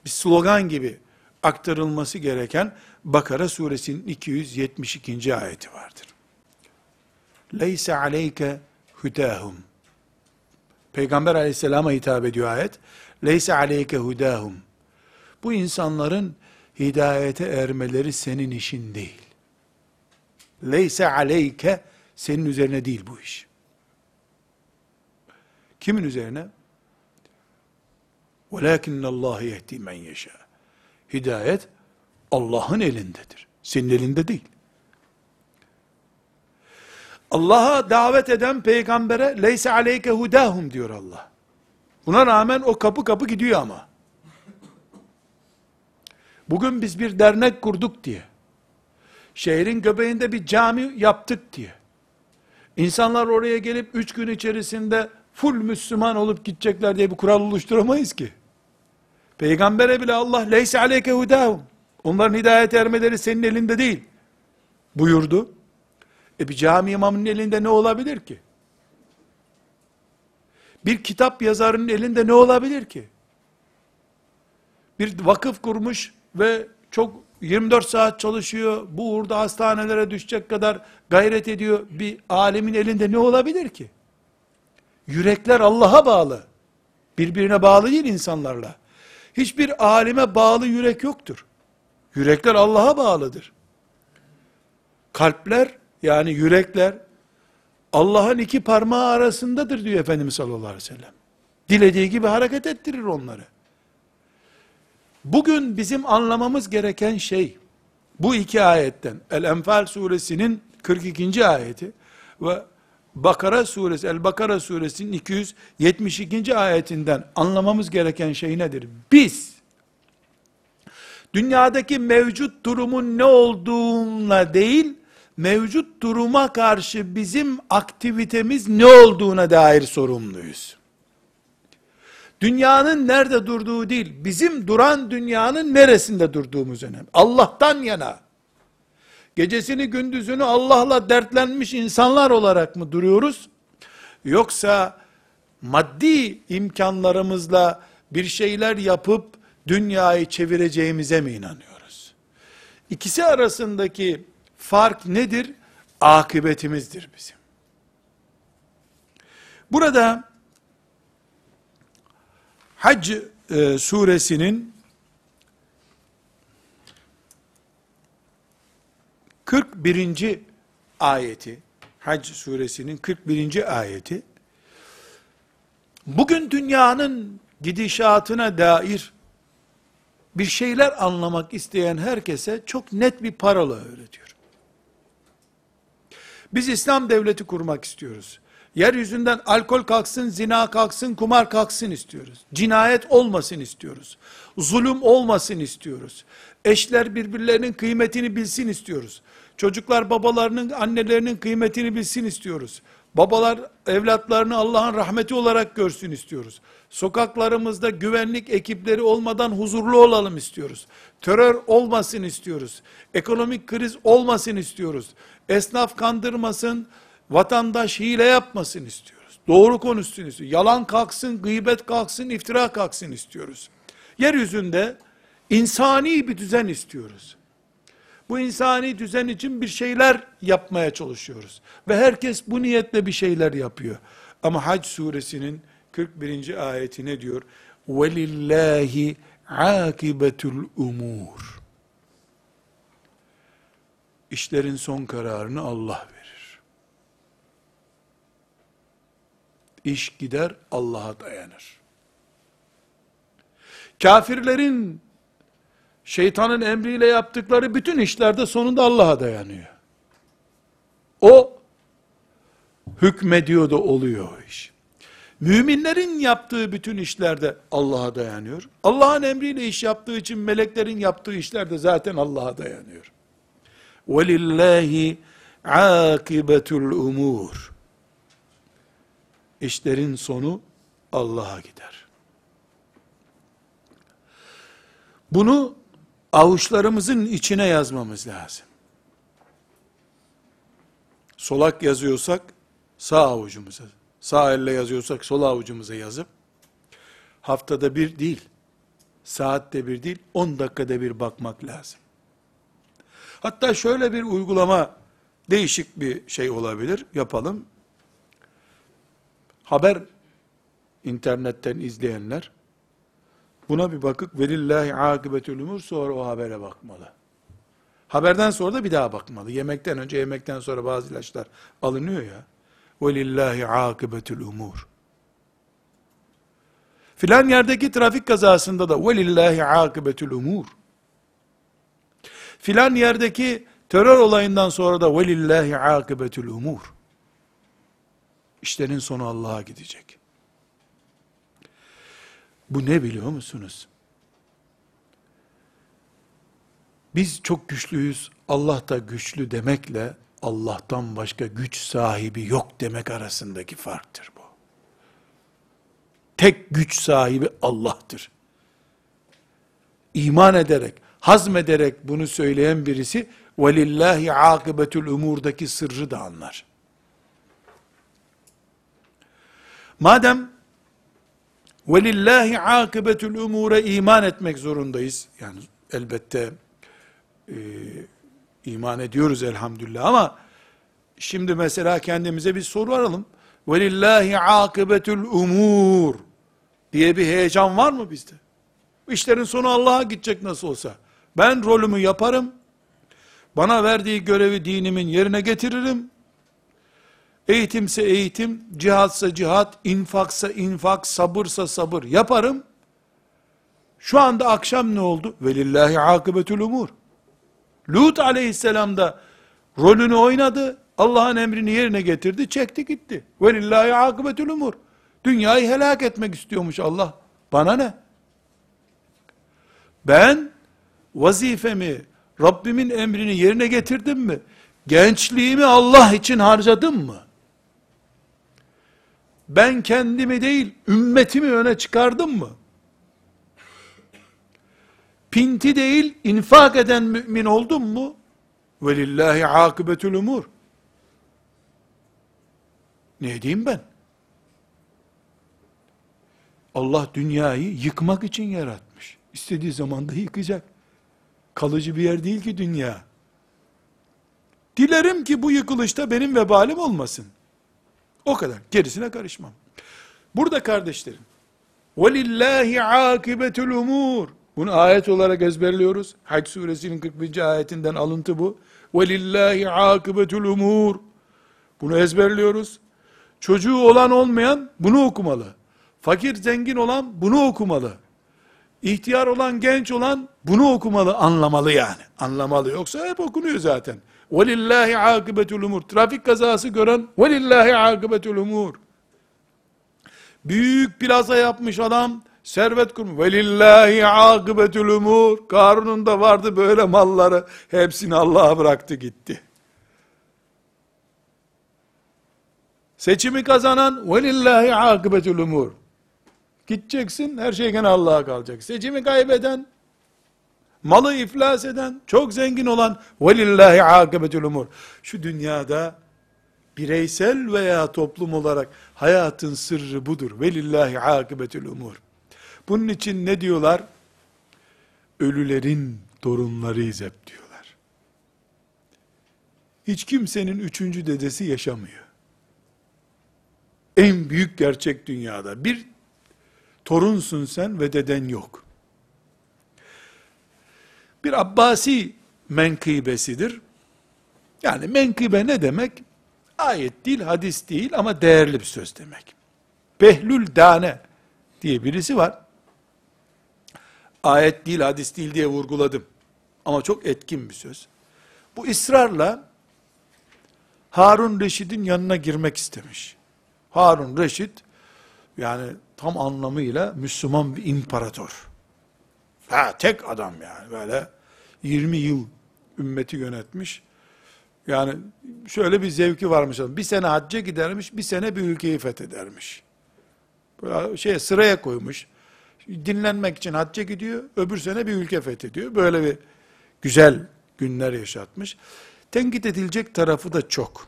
bir 0.05 0.09
slogan 0.09 0.69
gibi 0.69 0.99
aktarılması 1.42 2.18
gereken 2.18 2.74
Bakara 3.04 3.48
suresinin 3.48 4.06
272. 4.06 5.34
ayeti 5.34 5.72
vardır. 5.72 6.06
Leyse 7.54 7.96
aleyke 7.96 8.60
hudahum. 8.92 9.56
Peygamber 10.92 11.34
aleyhisselama 11.34 11.92
hitap 11.92 12.24
ediyor 12.24 12.48
ayet. 12.48 12.78
Leyse 13.24 13.54
aleyke 13.54 13.96
hudahum. 13.96 14.56
Bu 15.42 15.52
insanların 15.52 16.36
hidayete 16.78 17.44
ermeleri 17.44 18.12
senin 18.12 18.50
işin 18.50 18.94
değil. 18.94 19.22
Leyse 20.64 21.08
aleyke 21.08 21.80
senin 22.16 22.44
üzerine 22.44 22.84
değil 22.84 23.06
bu 23.06 23.20
iş. 23.20 23.46
Kimin 25.80 26.04
üzerine? 26.04 26.46
وَلَاكِنَّ 28.52 29.06
اللّٰهِ 29.06 29.42
يَهْدِي 29.42 29.78
مَنْ 29.78 30.12
يَشَاءُ 30.12 30.45
Hidayet 31.13 31.67
Allah'ın 32.31 32.79
elindedir. 32.79 33.47
Senin 33.63 33.89
elinde 33.89 34.27
değil. 34.27 34.45
Allah'a 37.31 37.89
davet 37.89 38.29
eden 38.29 38.61
peygambere 38.61 39.41
leyse 39.41 39.71
aleyke 39.71 40.11
hudahum 40.11 40.71
diyor 40.71 40.89
Allah. 40.89 41.29
Buna 42.05 42.25
rağmen 42.25 42.61
o 42.65 42.79
kapı 42.79 43.03
kapı 43.03 43.27
gidiyor 43.27 43.61
ama. 43.61 43.87
Bugün 46.49 46.81
biz 46.81 46.99
bir 46.99 47.19
dernek 47.19 47.61
kurduk 47.61 48.03
diye, 48.03 48.21
şehrin 49.35 49.81
göbeğinde 49.81 50.31
bir 50.31 50.45
cami 50.45 50.93
yaptık 50.95 51.53
diye, 51.53 51.73
insanlar 52.77 53.27
oraya 53.27 53.57
gelip 53.57 53.89
üç 53.93 54.13
gün 54.13 54.27
içerisinde 54.27 55.09
full 55.33 55.53
Müslüman 55.55 56.15
olup 56.15 56.45
gidecekler 56.45 56.95
diye 56.95 57.11
bir 57.11 57.15
kural 57.15 57.41
oluşturamayız 57.41 58.13
ki. 58.13 58.33
Peygambere 59.37 60.01
bile 60.01 60.13
Allah 60.13 60.39
leyse 60.39 60.79
aleyke 60.79 61.11
hudahum. 61.11 61.63
Onların 62.03 62.37
hidayet 62.37 62.73
ermeleri 62.73 63.17
senin 63.17 63.43
elinde 63.43 63.77
değil. 63.77 64.03
Buyurdu. 64.95 65.51
E 66.39 66.47
bir 66.47 66.55
cami 66.55 66.91
imamının 66.91 67.25
elinde 67.25 67.63
ne 67.63 67.69
olabilir 67.69 68.19
ki? 68.19 68.39
Bir 70.85 71.03
kitap 71.03 71.41
yazarının 71.41 71.87
elinde 71.87 72.27
ne 72.27 72.33
olabilir 72.33 72.85
ki? 72.85 73.07
Bir 74.99 75.25
vakıf 75.25 75.61
kurmuş 75.61 76.13
ve 76.35 76.67
çok 76.91 77.23
24 77.41 77.89
saat 77.89 78.19
çalışıyor, 78.19 78.87
bu 78.91 79.13
uğurda 79.13 79.39
hastanelere 79.39 80.11
düşecek 80.11 80.49
kadar 80.49 80.81
gayret 81.09 81.47
ediyor 81.47 81.79
bir 81.89 82.17
alimin 82.29 82.73
elinde 82.73 83.11
ne 83.11 83.17
olabilir 83.17 83.69
ki? 83.69 83.89
Yürekler 85.07 85.59
Allah'a 85.59 86.05
bağlı. 86.05 86.43
Birbirine 87.17 87.61
bağlı 87.61 87.91
değil 87.91 88.05
insanlarla. 88.05 88.75
Hiçbir 89.37 89.85
alime 89.85 90.35
bağlı 90.35 90.67
yürek 90.67 91.03
yoktur. 91.03 91.45
Yürekler 92.15 92.55
Allah'a 92.55 92.97
bağlıdır. 92.97 93.51
Kalpler 95.13 95.71
yani 96.03 96.31
yürekler 96.31 96.93
Allah'ın 97.93 98.37
iki 98.37 98.61
parmağı 98.61 99.05
arasındadır 99.05 99.83
diyor 99.83 99.99
Efendimiz 99.99 100.33
sallallahu 100.33 100.57
aleyhi 100.57 100.75
ve 100.75 100.79
sellem. 100.79 101.13
Dilediği 101.69 102.09
gibi 102.09 102.27
hareket 102.27 102.65
ettirir 102.67 103.03
onları. 103.03 103.43
Bugün 105.25 105.77
bizim 105.77 106.05
anlamamız 106.05 106.69
gereken 106.69 107.17
şey, 107.17 107.57
bu 108.19 108.35
iki 108.35 108.61
ayetten, 108.61 109.17
El-Enfal 109.31 109.85
suresinin 109.85 110.61
42. 110.83 111.47
ayeti 111.47 111.91
ve 112.41 112.63
Bakara 113.23 113.65
suresi, 113.65 114.07
El-Bakara 114.07 114.59
suresinin 114.59 115.11
272. 115.11 116.55
ayetinden 116.55 117.23
anlamamız 117.35 117.89
gereken 117.89 118.33
şey 118.33 118.57
nedir? 118.57 118.87
Biz, 119.11 119.53
dünyadaki 121.33 121.99
mevcut 121.99 122.65
durumun 122.65 123.17
ne 123.17 123.23
olduğuna 123.23 124.53
değil, 124.53 124.93
mevcut 125.37 126.01
duruma 126.01 126.53
karşı 126.53 127.15
bizim 127.15 127.59
aktivitemiz 127.69 128.67
ne 128.67 128.85
olduğuna 128.85 129.49
dair 129.49 129.81
sorumluyuz. 129.81 130.77
Dünyanın 132.41 133.07
nerede 133.07 133.45
durduğu 133.47 133.89
değil, 133.89 134.13
bizim 134.19 134.67
duran 134.67 135.11
dünyanın 135.11 135.73
neresinde 135.73 136.33
durduğumuz 136.33 136.83
önemli. 136.83 137.07
Allah'tan 137.13 137.83
yana, 137.83 138.19
gecesini 139.37 139.87
gündüzünü 139.87 140.43
Allah'la 140.43 141.09
dertlenmiş 141.09 141.73
insanlar 141.73 142.31
olarak 142.31 142.75
mı 142.75 142.91
duruyoruz? 142.91 143.49
Yoksa 144.25 144.97
maddi 145.61 146.39
imkanlarımızla 146.49 147.81
bir 148.11 148.23
şeyler 148.25 148.77
yapıp 148.77 149.25
dünyayı 149.67 150.25
çevireceğimize 150.25 151.21
mi 151.21 151.31
inanıyoruz? 151.31 152.13
İkisi 152.89 153.23
arasındaki 153.23 154.25
fark 154.57 155.05
nedir? 155.05 155.53
Akıbetimizdir 156.01 157.09
bizim. 157.17 157.35
Burada 159.71 160.23
Hac 162.75 163.11
e, 163.49 163.77
suresinin 163.77 164.73
41. 169.47 170.39
ayeti, 170.99 171.59
Hac 171.99 172.25
suresinin 172.25 172.97
41. 172.97 173.79
ayeti, 173.79 174.21
bugün 176.07 176.51
dünyanın 176.51 177.39
gidişatına 177.61 178.57
dair 178.57 179.13
bir 180.35 180.45
şeyler 180.45 181.05
anlamak 181.05 181.53
isteyen 181.53 181.97
herkese 181.97 182.63
çok 182.65 182.93
net 182.93 183.23
bir 183.23 183.31
parola 183.31 183.75
öğretiyor. 183.75 184.35
Biz 186.53 186.69
İslam 186.69 187.09
devleti 187.09 187.43
kurmak 187.43 187.85
istiyoruz. 187.85 188.39
Yeryüzünden 188.77 189.39
alkol 189.45 189.83
kalksın, 189.83 190.29
zina 190.29 190.69
kalksın, 190.69 191.15
kumar 191.15 191.49
kalksın 191.49 191.91
istiyoruz. 191.91 192.39
Cinayet 192.53 193.05
olmasın 193.09 193.59
istiyoruz. 193.59 194.17
Zulüm 194.57 195.03
olmasın 195.03 195.59
istiyoruz. 195.59 196.25
Eşler 196.65 197.15
birbirlerinin 197.15 197.73
kıymetini 197.73 198.35
bilsin 198.35 198.67
istiyoruz. 198.67 199.21
Çocuklar 199.57 200.09
babalarının, 200.09 200.69
annelerinin 200.69 201.35
kıymetini 201.35 201.95
bilsin 201.95 202.25
istiyoruz. 202.25 202.81
Babalar 203.15 203.59
evlatlarını 203.87 204.57
Allah'ın 204.57 204.93
rahmeti 204.93 205.35
olarak 205.35 205.75
görsün 205.75 206.11
istiyoruz. 206.11 206.61
Sokaklarımızda 206.89 207.89
güvenlik 207.89 208.49
ekipleri 208.49 209.01
olmadan 209.01 209.51
huzurlu 209.51 209.97
olalım 209.97 210.37
istiyoruz. 210.37 210.87
Terör 211.21 211.61
olmasın 211.67 212.23
istiyoruz. 212.23 212.81
Ekonomik 213.13 213.67
kriz 213.67 213.97
olmasın 214.03 214.55
istiyoruz. 214.55 215.07
Esnaf 215.49 215.95
kandırmasın, 215.95 216.87
vatandaş 217.30 218.00
hile 218.00 218.24
yapmasın 218.24 218.86
istiyoruz. 218.86 219.38
Doğru 219.48 219.78
konuşsun 219.78 220.26
istiyoruz. 220.26 220.52
Yalan 220.52 220.86
kalksın, 220.86 221.42
gıybet 221.42 221.86
kalksın, 221.86 222.30
iftira 222.30 222.68
kalksın 222.72 223.12
istiyoruz. 223.12 223.70
Yeryüzünde 224.18 224.96
insani 225.50 226.28
bir 226.28 226.38
düzen 226.38 226.66
istiyoruz. 226.66 227.36
Bu 228.28 228.38
insani 228.38 228.98
düzen 228.98 229.28
için 229.28 229.60
bir 229.60 229.68
şeyler 229.68 230.20
yapmaya 230.42 230.90
çalışıyoruz. 230.90 231.62
Ve 231.88 231.96
herkes 231.96 232.42
bu 232.46 232.62
niyetle 232.62 233.06
bir 233.06 233.12
şeyler 233.12 233.52
yapıyor. 233.52 233.96
Ama 234.42 234.66
Hac 234.66 234.86
suresinin 234.86 235.60
41. 235.92 236.70
ayeti 236.70 237.04
ne 237.04 237.20
diyor? 237.20 237.42
وَلِلَّهِ 237.88 239.16
عَاكِبَةُ 239.48 240.66
الْاُمُورِ 240.76 241.40
İşlerin 244.30 244.76
son 244.76 245.06
kararını 245.06 245.60
Allah 245.60 246.08
verir. 246.12 246.15
İş 249.86 250.08
gider 250.08 250.54
Allah'a 250.70 251.20
dayanır. 251.20 251.80
Kafirlerin 254.02 255.00
şeytanın 256.04 256.60
emriyle 256.60 257.06
yaptıkları 257.06 257.74
bütün 257.74 257.98
işlerde 257.98 258.46
sonunda 258.46 258.82
Allah'a 258.82 259.20
dayanıyor. 259.20 259.66
O 261.20 261.58
hükmediyor 263.02 263.70
da 263.70 263.76
oluyor 263.76 264.28
o 264.28 264.42
iş. 264.48 264.72
Müminlerin 265.40 266.18
yaptığı 266.18 266.72
bütün 266.72 266.96
işlerde 266.96 267.56
Allah'a 267.70 268.14
dayanıyor. 268.14 268.68
Allah'ın 268.82 269.22
emriyle 269.22 269.66
iş 269.66 269.82
yaptığı 269.82 270.16
için 270.16 270.38
meleklerin 270.38 270.98
yaptığı 270.98 271.34
işlerde 271.34 271.78
zaten 271.78 272.16
Allah'a 272.16 272.58
dayanıyor. 272.58 273.12
وَلِلَّهِ 274.08 275.16
عَاقِبَةُ 275.64 276.68
الْاُمُورِ 276.68 277.72
İşlerin 279.61 280.15
sonu 280.15 280.61
Allah'a 281.11 281.59
gider. 281.59 282.07
Bunu 285.31 285.75
avuçlarımızın 286.31 287.25
içine 287.25 287.65
yazmamız 287.65 288.27
lazım. 288.27 288.65
Solak 291.37 291.83
yazıyorsak 291.83 292.41
sağ 292.97 293.27
avucumuza, 293.27 293.83
sağ 294.19 294.53
elle 294.53 294.71
yazıyorsak 294.71 295.25
sol 295.25 295.41
avucumuza 295.41 295.95
yazıp 295.95 296.27
haftada 297.41 297.95
bir 297.95 298.19
değil, 298.19 298.41
saatte 299.23 299.87
bir 299.87 300.03
değil, 300.03 300.19
10 300.33 300.59
dakikada 300.59 301.01
bir 301.01 301.19
bakmak 301.19 301.63
lazım. 301.63 301.99
Hatta 303.39 303.73
şöyle 303.73 304.13
bir 304.13 304.23
uygulama 304.23 304.95
değişik 305.49 305.99
bir 305.99 306.29
şey 306.29 306.49
olabilir. 306.49 307.05
Yapalım. 307.13 307.65
Haber 309.67 309.97
internetten 311.03 311.79
izleyenler 311.79 312.51
buna 313.69 313.91
bir 313.91 314.01
bakıp 314.01 314.39
velillahi 314.39 314.95
akıbetül 314.95 315.59
umur 315.59 315.79
sonra 315.79 316.13
o 316.13 316.25
habere 316.25 316.61
bakmalı. 316.61 317.09
Haberden 318.07 318.49
sonra 318.49 318.73
da 318.73 318.83
bir 318.83 318.91
daha 318.91 319.13
bakmalı. 319.13 319.51
Yemekten 319.51 319.97
önce 319.97 320.17
yemekten 320.17 320.59
sonra 320.59 320.85
bazı 320.85 321.13
ilaçlar 321.13 321.47
alınıyor 321.81 322.21
ya. 322.21 322.43
Velillahi 323.01 323.67
akıbetül 323.67 324.41
umur. 324.41 324.87
Filan 327.15 327.49
yerdeki 327.49 327.91
trafik 327.91 328.27
kazasında 328.27 328.89
da 328.89 329.07
velillahi 329.07 329.63
akıbetül 329.63 330.31
umur. 330.31 330.65
Filan 332.59 332.95
yerdeki 332.95 333.67
terör 333.89 334.17
olayından 334.17 334.69
sonra 334.69 335.01
da 335.01 335.17
velillahi 335.17 335.77
akıbetül 335.77 336.47
umur. 336.47 336.96
İşlerin 338.61 338.99
sonu 338.99 339.27
Allah'a 339.27 339.61
gidecek. 339.61 340.19
Bu 342.69 342.85
ne 342.85 343.03
biliyor 343.03 343.29
musunuz? 343.29 343.87
Biz 347.15 347.41
çok 347.43 347.69
güçlüyüz, 347.69 348.29
Allah 348.47 348.87
da 348.89 348.97
güçlü 348.97 349.51
demekle 349.51 350.13
Allah'tan 350.41 351.15
başka 351.15 351.47
güç 351.47 351.77
sahibi 351.77 352.45
yok 352.45 352.81
demek 352.81 353.11
arasındaki 353.11 353.75
farktır 353.75 354.29
bu. 354.37 354.41
Tek 356.37 356.69
güç 356.71 357.01
sahibi 357.01 357.49
Allah'tır. 357.61 358.31
İman 360.13 360.55
ederek, 360.55 360.93
hazmederek 361.19 362.07
bunu 362.07 362.27
söyleyen 362.27 362.85
birisi 362.85 363.29
velillahi 363.59 364.33
akıbetül 364.33 365.07
umurdaki 365.07 365.67
sırrı 365.67 366.11
da 366.11 366.19
anlar. 366.19 366.65
Madem 369.99 370.49
velillahi 371.87 372.59
akıbetül 372.59 373.35
umure 373.35 373.81
iman 373.81 374.23
etmek 374.23 374.57
zorundayız. 374.57 375.27
Yani 375.39 375.59
elbette 375.91 376.49
e, 377.49 377.55
iman 378.65 378.99
ediyoruz 378.99 379.43
elhamdülillah 379.43 380.05
ama 380.05 380.37
şimdi 381.19 381.55
mesela 381.55 381.99
kendimize 381.99 382.55
bir 382.55 382.61
soru 382.61 382.93
aralım. 382.93 383.25
Velillahi 383.67 384.39
akıbetül 384.39 385.23
umur 385.23 386.15
diye 386.93 387.17
bir 387.17 387.25
heyecan 387.25 387.77
var 387.77 387.91
mı 387.91 388.11
bizde? 388.11 388.33
İşlerin 389.09 389.43
sonu 389.43 389.69
Allah'a 389.69 390.03
gidecek 390.03 390.43
nasıl 390.43 390.67
olsa. 390.67 390.95
Ben 391.37 391.63
rolümü 391.63 391.99
yaparım. 391.99 392.51
Bana 393.55 393.83
verdiği 393.83 394.23
görevi 394.23 394.65
dinimin 394.65 395.07
yerine 395.07 395.41
getiririm. 395.41 396.11
Eğitimse 397.47 398.01
eğitim, 398.01 398.63
cihatsa 398.77 399.35
cihat, 399.35 399.79
infaksa 399.83 400.49
infak, 400.49 401.07
sabırsa 401.07 401.67
sabır 401.67 402.03
yaparım. 402.03 402.63
Şu 403.99 404.19
anda 404.19 404.47
akşam 404.47 404.95
ne 404.95 405.01
oldu? 405.01 405.35
Velillahi 405.41 405.99
akıbetül 405.99 406.59
umur. 406.59 406.89
Lut 407.89 408.19
aleyhisselam 408.19 408.97
da 408.97 409.19
rolünü 409.79 410.15
oynadı. 410.15 410.77
Allah'ın 410.97 411.35
emrini 411.35 411.71
yerine 411.71 412.01
getirdi, 412.01 412.49
çekti 412.49 412.85
gitti. 412.85 413.23
Velillahi 413.41 413.95
akıbetül 413.95 414.49
umur. 414.49 414.73
Dünyayı 415.23 415.67
helak 415.69 416.01
etmek 416.01 416.35
istiyormuş 416.35 416.79
Allah. 416.79 417.13
Bana 417.51 417.75
ne? 417.75 417.93
Ben 420.05 420.49
vazifemi, 421.15 422.01
Rabbimin 422.41 422.89
emrini 422.89 423.37
yerine 423.37 423.67
getirdim 423.67 424.19
mi? 424.19 424.39
Gençliğimi 424.87 425.65
Allah 425.65 426.13
için 426.13 426.39
harcadım 426.39 427.05
mı? 427.05 427.26
Ben 429.49 429.81
kendimi 429.83 430.41
değil, 430.41 430.75
ümmetimi 430.87 431.51
öne 431.51 431.77
çıkardım 431.77 432.37
mı? 432.37 432.49
Pinti 435.31 435.75
değil, 435.75 436.17
infak 436.23 436.75
eden 436.75 437.03
mümin 437.03 437.45
oldum 437.45 437.87
mu? 437.87 438.15
Velillahi 438.81 439.47
akıbetül 439.47 440.13
umur. 440.13 440.49
Ne 443.21 443.41
diyeyim 443.41 443.65
ben? 443.65 443.81
Allah 446.75 447.09
dünyayı 447.13 447.73
yıkmak 447.73 448.23
için 448.23 448.43
yaratmış. 448.43 449.17
İstediği 449.33 449.71
zaman 449.71 450.09
da 450.09 450.13
yıkacak. 450.13 450.63
Kalıcı 451.53 451.95
bir 451.95 452.01
yer 452.01 452.23
değil 452.23 452.41
ki 452.41 452.57
dünya. 452.57 453.03
Dilerim 454.77 455.23
ki 455.23 455.41
bu 455.41 455.51
yıkılışta 455.51 456.11
benim 456.11 456.35
vebalim 456.35 456.79
olmasın. 456.79 457.25
O 458.26 458.36
kadar. 458.36 458.58
Gerisine 458.70 459.10
karışmam. 459.10 459.52
Burada 460.36 460.62
kardeşlerim, 460.62 461.20
وَلِلَّهِ 461.98 462.80
عَاقِبَةُ 462.80 463.52
الْاُمُورِ 463.52 464.28
Bunu 464.56 464.80
ayet 464.80 465.08
olarak 465.08 465.42
ezberliyoruz. 465.42 466.14
Hac 466.24 466.48
suresinin 466.48 466.98
41. 466.98 467.52
ayetinden 467.52 467.94
alıntı 467.94 468.38
bu. 468.38 468.58
وَلِلَّهِ 468.94 469.66
عَاقِبَةُ 469.66 470.26
الْاُمُورِ 470.26 470.96
Bunu 471.80 471.98
ezberliyoruz. 471.98 472.80
Çocuğu 473.40 473.76
olan 473.76 474.10
olmayan 474.10 474.70
bunu 474.80 475.04
okumalı. 475.04 475.54
Fakir 476.00 476.34
zengin 476.34 476.76
olan 476.76 477.20
bunu 477.20 477.46
okumalı. 477.46 477.92
İhtiyar 478.82 479.26
olan 479.26 479.60
genç 479.60 479.92
olan 479.92 480.28
bunu 480.44 480.72
okumalı, 480.72 481.14
anlamalı 481.14 481.72
yani. 481.72 482.02
Anlamalı 482.18 482.70
yoksa 482.70 483.06
hep 483.06 483.20
okunuyor 483.20 483.58
zaten. 483.58 483.96
Velillahi 484.31 484.97
akıbetül 484.97 485.61
umur. 485.61 485.81
Trafik 485.81 486.25
kazası 486.25 486.67
gören 486.67 487.07
velillahi 487.19 487.75
akıbetül 487.75 488.35
umur. 488.37 488.75
Büyük 490.45 490.99
plaza 490.99 491.35
yapmış 491.35 491.79
adam 491.79 492.21
servet 492.43 492.93
kurmuş. 492.93 493.25
Velillahi 493.25 494.05
akıbetül 494.05 494.87
umur. 494.87 495.47
Karun'un 495.47 496.05
da 496.05 496.19
vardı 496.19 496.55
böyle 496.55 496.83
malları. 496.83 497.45
Hepsini 497.67 498.15
Allah'a 498.15 498.57
bıraktı 498.57 498.95
gitti. 498.95 499.41
Seçimi 502.97 503.43
kazanan 503.43 504.13
velillahi 504.13 504.75
akıbetül 504.75 505.37
umur. 505.37 505.71
Gideceksin 506.67 507.37
her 507.37 507.53
şey 507.53 507.71
gene 507.71 507.87
Allah'a 507.87 508.25
kalacak. 508.25 508.63
Seçimi 508.63 509.03
kaybeden 509.03 509.67
malı 510.87 511.15
iflas 511.15 511.65
eden, 511.65 512.01
çok 512.07 512.33
zengin 512.33 512.65
olan, 512.65 513.01
velillahi 513.21 513.83
akıbetül 513.83 514.43
umur. 514.43 514.67
Şu 515.03 515.23
dünyada, 515.23 515.99
bireysel 516.77 517.53
veya 517.53 517.91
toplum 517.91 518.33
olarak, 518.33 518.69
hayatın 518.93 519.53
sırrı 519.53 520.05
budur. 520.05 520.41
Velillahi 520.41 520.99
akıbetül 520.99 521.65
umur. 521.65 521.95
Bunun 522.69 522.87
için 522.87 523.25
ne 523.25 523.41
diyorlar? 523.41 523.83
Ölülerin 525.19 525.99
torunlarıyız 526.21 527.01
hep 527.01 527.27
diyorlar. 527.27 527.75
Hiç 529.87 530.03
kimsenin 530.03 530.59
üçüncü 530.59 531.07
dedesi 531.07 531.43
yaşamıyor. 531.43 532.03
En 533.97 534.29
büyük 534.29 534.57
gerçek 534.57 535.07
dünyada. 535.07 535.63
Bir 535.63 535.85
torunsun 536.85 537.45
sen 537.45 537.79
ve 537.79 537.93
deden 537.93 538.27
yok. 538.27 538.66
Bir 541.27 541.41
Abbasi 541.41 542.15
menkıbesidir. 542.49 543.61
Yani 544.63 544.87
menkıbe 544.87 545.47
ne 545.47 545.61
demek? 545.61 546.03
Ayet 546.57 547.05
değil, 547.05 547.21
hadis 547.21 547.69
değil 547.69 547.89
ama 547.93 548.21
değerli 548.21 548.59
bir 548.59 548.65
söz 548.65 548.95
demek. 548.95 549.35
Behlül 550.01 550.55
Dane 550.55 550.99
diye 551.61 551.83
birisi 551.83 552.17
var. 552.17 552.39
Ayet 554.23 554.65
değil, 554.65 554.79
hadis 554.79 555.17
değil 555.17 555.33
diye 555.33 555.47
vurguladım. 555.47 556.05
Ama 556.65 556.81
çok 556.81 557.05
etkin 557.05 557.49
bir 557.49 557.53
söz. 557.53 557.87
Bu 558.57 558.63
ısrarla 558.67 559.43
Harun 560.91 561.39
Reşid'in 561.39 561.83
yanına 561.83 562.15
girmek 562.15 562.57
istemiş. 562.57 563.15
Harun 563.71 564.17
Reşid 564.17 564.57
yani 565.37 565.71
tam 565.97 566.17
anlamıyla 566.17 566.93
Müslüman 566.95 567.55
bir 567.55 567.65
imparator. 567.65 568.47
Ha 569.49 569.77
tek 569.77 570.09
adam 570.09 570.33
yani 570.41 570.71
böyle 570.71 571.16
20 571.67 571.97
yıl 571.97 572.25
ümmeti 572.79 573.17
yönetmiş. 573.17 573.83
Yani 574.67 574.93
şöyle 575.47 575.81
bir 575.81 575.89
zevki 575.89 576.29
varmış. 576.29 576.59
Bir 576.59 576.83
sene 576.83 577.07
hacca 577.07 577.39
gidermiş, 577.39 577.97
bir 577.97 578.01
sene 578.01 578.35
bir 578.35 578.41
ülkeyi 578.41 578.77
fethedermiş. 578.77 579.63
Böyle 580.63 580.97
şey 580.97 581.19
sıraya 581.19 581.61
koymuş. 581.61 582.07
dinlenmek 582.67 583.37
için 583.37 583.53
hacca 583.53 583.83
gidiyor, 583.83 584.23
öbür 584.37 584.57
sene 584.57 584.87
bir 584.87 584.93
ülke 584.93 585.21
fethediyor. 585.21 585.75
Böyle 585.75 586.03
bir 586.03 586.17
güzel 586.81 587.27
günler 587.57 587.93
yaşatmış. 587.93 588.57
Tenkit 589.11 589.45
edilecek 589.45 589.95
tarafı 589.95 590.33
da 590.33 590.49
çok. 590.49 590.87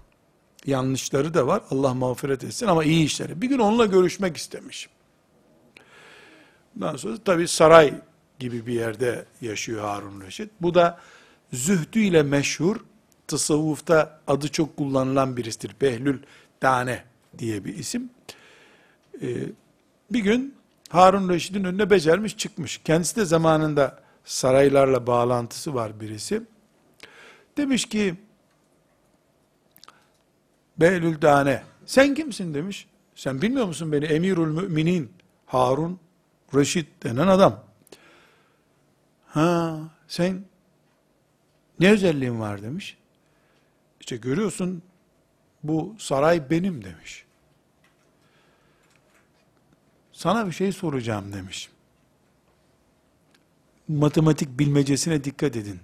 Yanlışları 0.65 1.33
da 1.33 1.47
var. 1.47 1.61
Allah 1.71 1.93
mağfiret 1.93 2.43
etsin 2.43 2.67
ama 2.67 2.83
iyi 2.83 3.05
işleri. 3.05 3.41
Bir 3.41 3.47
gün 3.47 3.59
onunla 3.59 3.85
görüşmek 3.85 4.37
istemiş. 4.37 4.89
Bundan 6.75 6.95
sonra 6.95 7.17
tabi 7.17 7.47
saray 7.47 7.93
gibi 8.39 8.65
bir 8.65 8.73
yerde 8.73 9.25
yaşıyor 9.41 9.81
Harun 9.81 10.21
Reşit. 10.21 10.51
Bu 10.61 10.73
da 10.73 10.99
zühdüyle 11.53 12.23
meşhur, 12.23 12.75
tasavvufta 13.27 14.19
adı 14.27 14.47
çok 14.47 14.77
kullanılan 14.77 15.37
birisidir. 15.37 15.75
Behlül 15.81 16.19
Tane 16.59 17.03
diye 17.37 17.65
bir 17.65 17.77
isim. 17.77 18.09
Ee, 19.21 19.27
bir 20.11 20.19
gün 20.19 20.55
Harun 20.89 21.29
Reşit'in 21.29 21.63
önüne 21.63 21.89
becermiş 21.89 22.37
çıkmış. 22.37 22.77
Kendisi 22.77 23.15
de 23.15 23.25
zamanında 23.25 23.99
saraylarla 24.25 25.07
bağlantısı 25.07 25.73
var 25.73 25.99
birisi. 25.99 26.41
Demiş 27.57 27.85
ki, 27.85 28.15
Behlül 30.77 31.21
Tane, 31.21 31.63
sen 31.85 32.15
kimsin 32.15 32.53
demiş. 32.53 32.87
Sen 33.15 33.41
bilmiyor 33.41 33.65
musun 33.65 33.91
beni? 33.91 34.05
Emirül 34.05 34.47
Müminin 34.47 35.11
Harun 35.45 35.99
Reşit 36.55 37.03
denen 37.03 37.27
adam. 37.27 37.68
Ha, 39.29 39.79
sen 40.07 40.43
ne 41.79 41.91
özelliğin 41.91 42.39
var 42.39 42.61
demiş. 42.61 42.97
İşte 43.99 44.17
görüyorsun 44.17 44.81
bu 45.63 45.95
saray 45.99 46.49
benim 46.49 46.83
demiş. 46.83 47.25
Sana 50.11 50.47
bir 50.47 50.51
şey 50.51 50.71
soracağım 50.71 51.33
demiş. 51.33 51.69
Matematik 53.87 54.59
bilmecesine 54.59 55.23
dikkat 55.23 55.55
edin. 55.55 55.79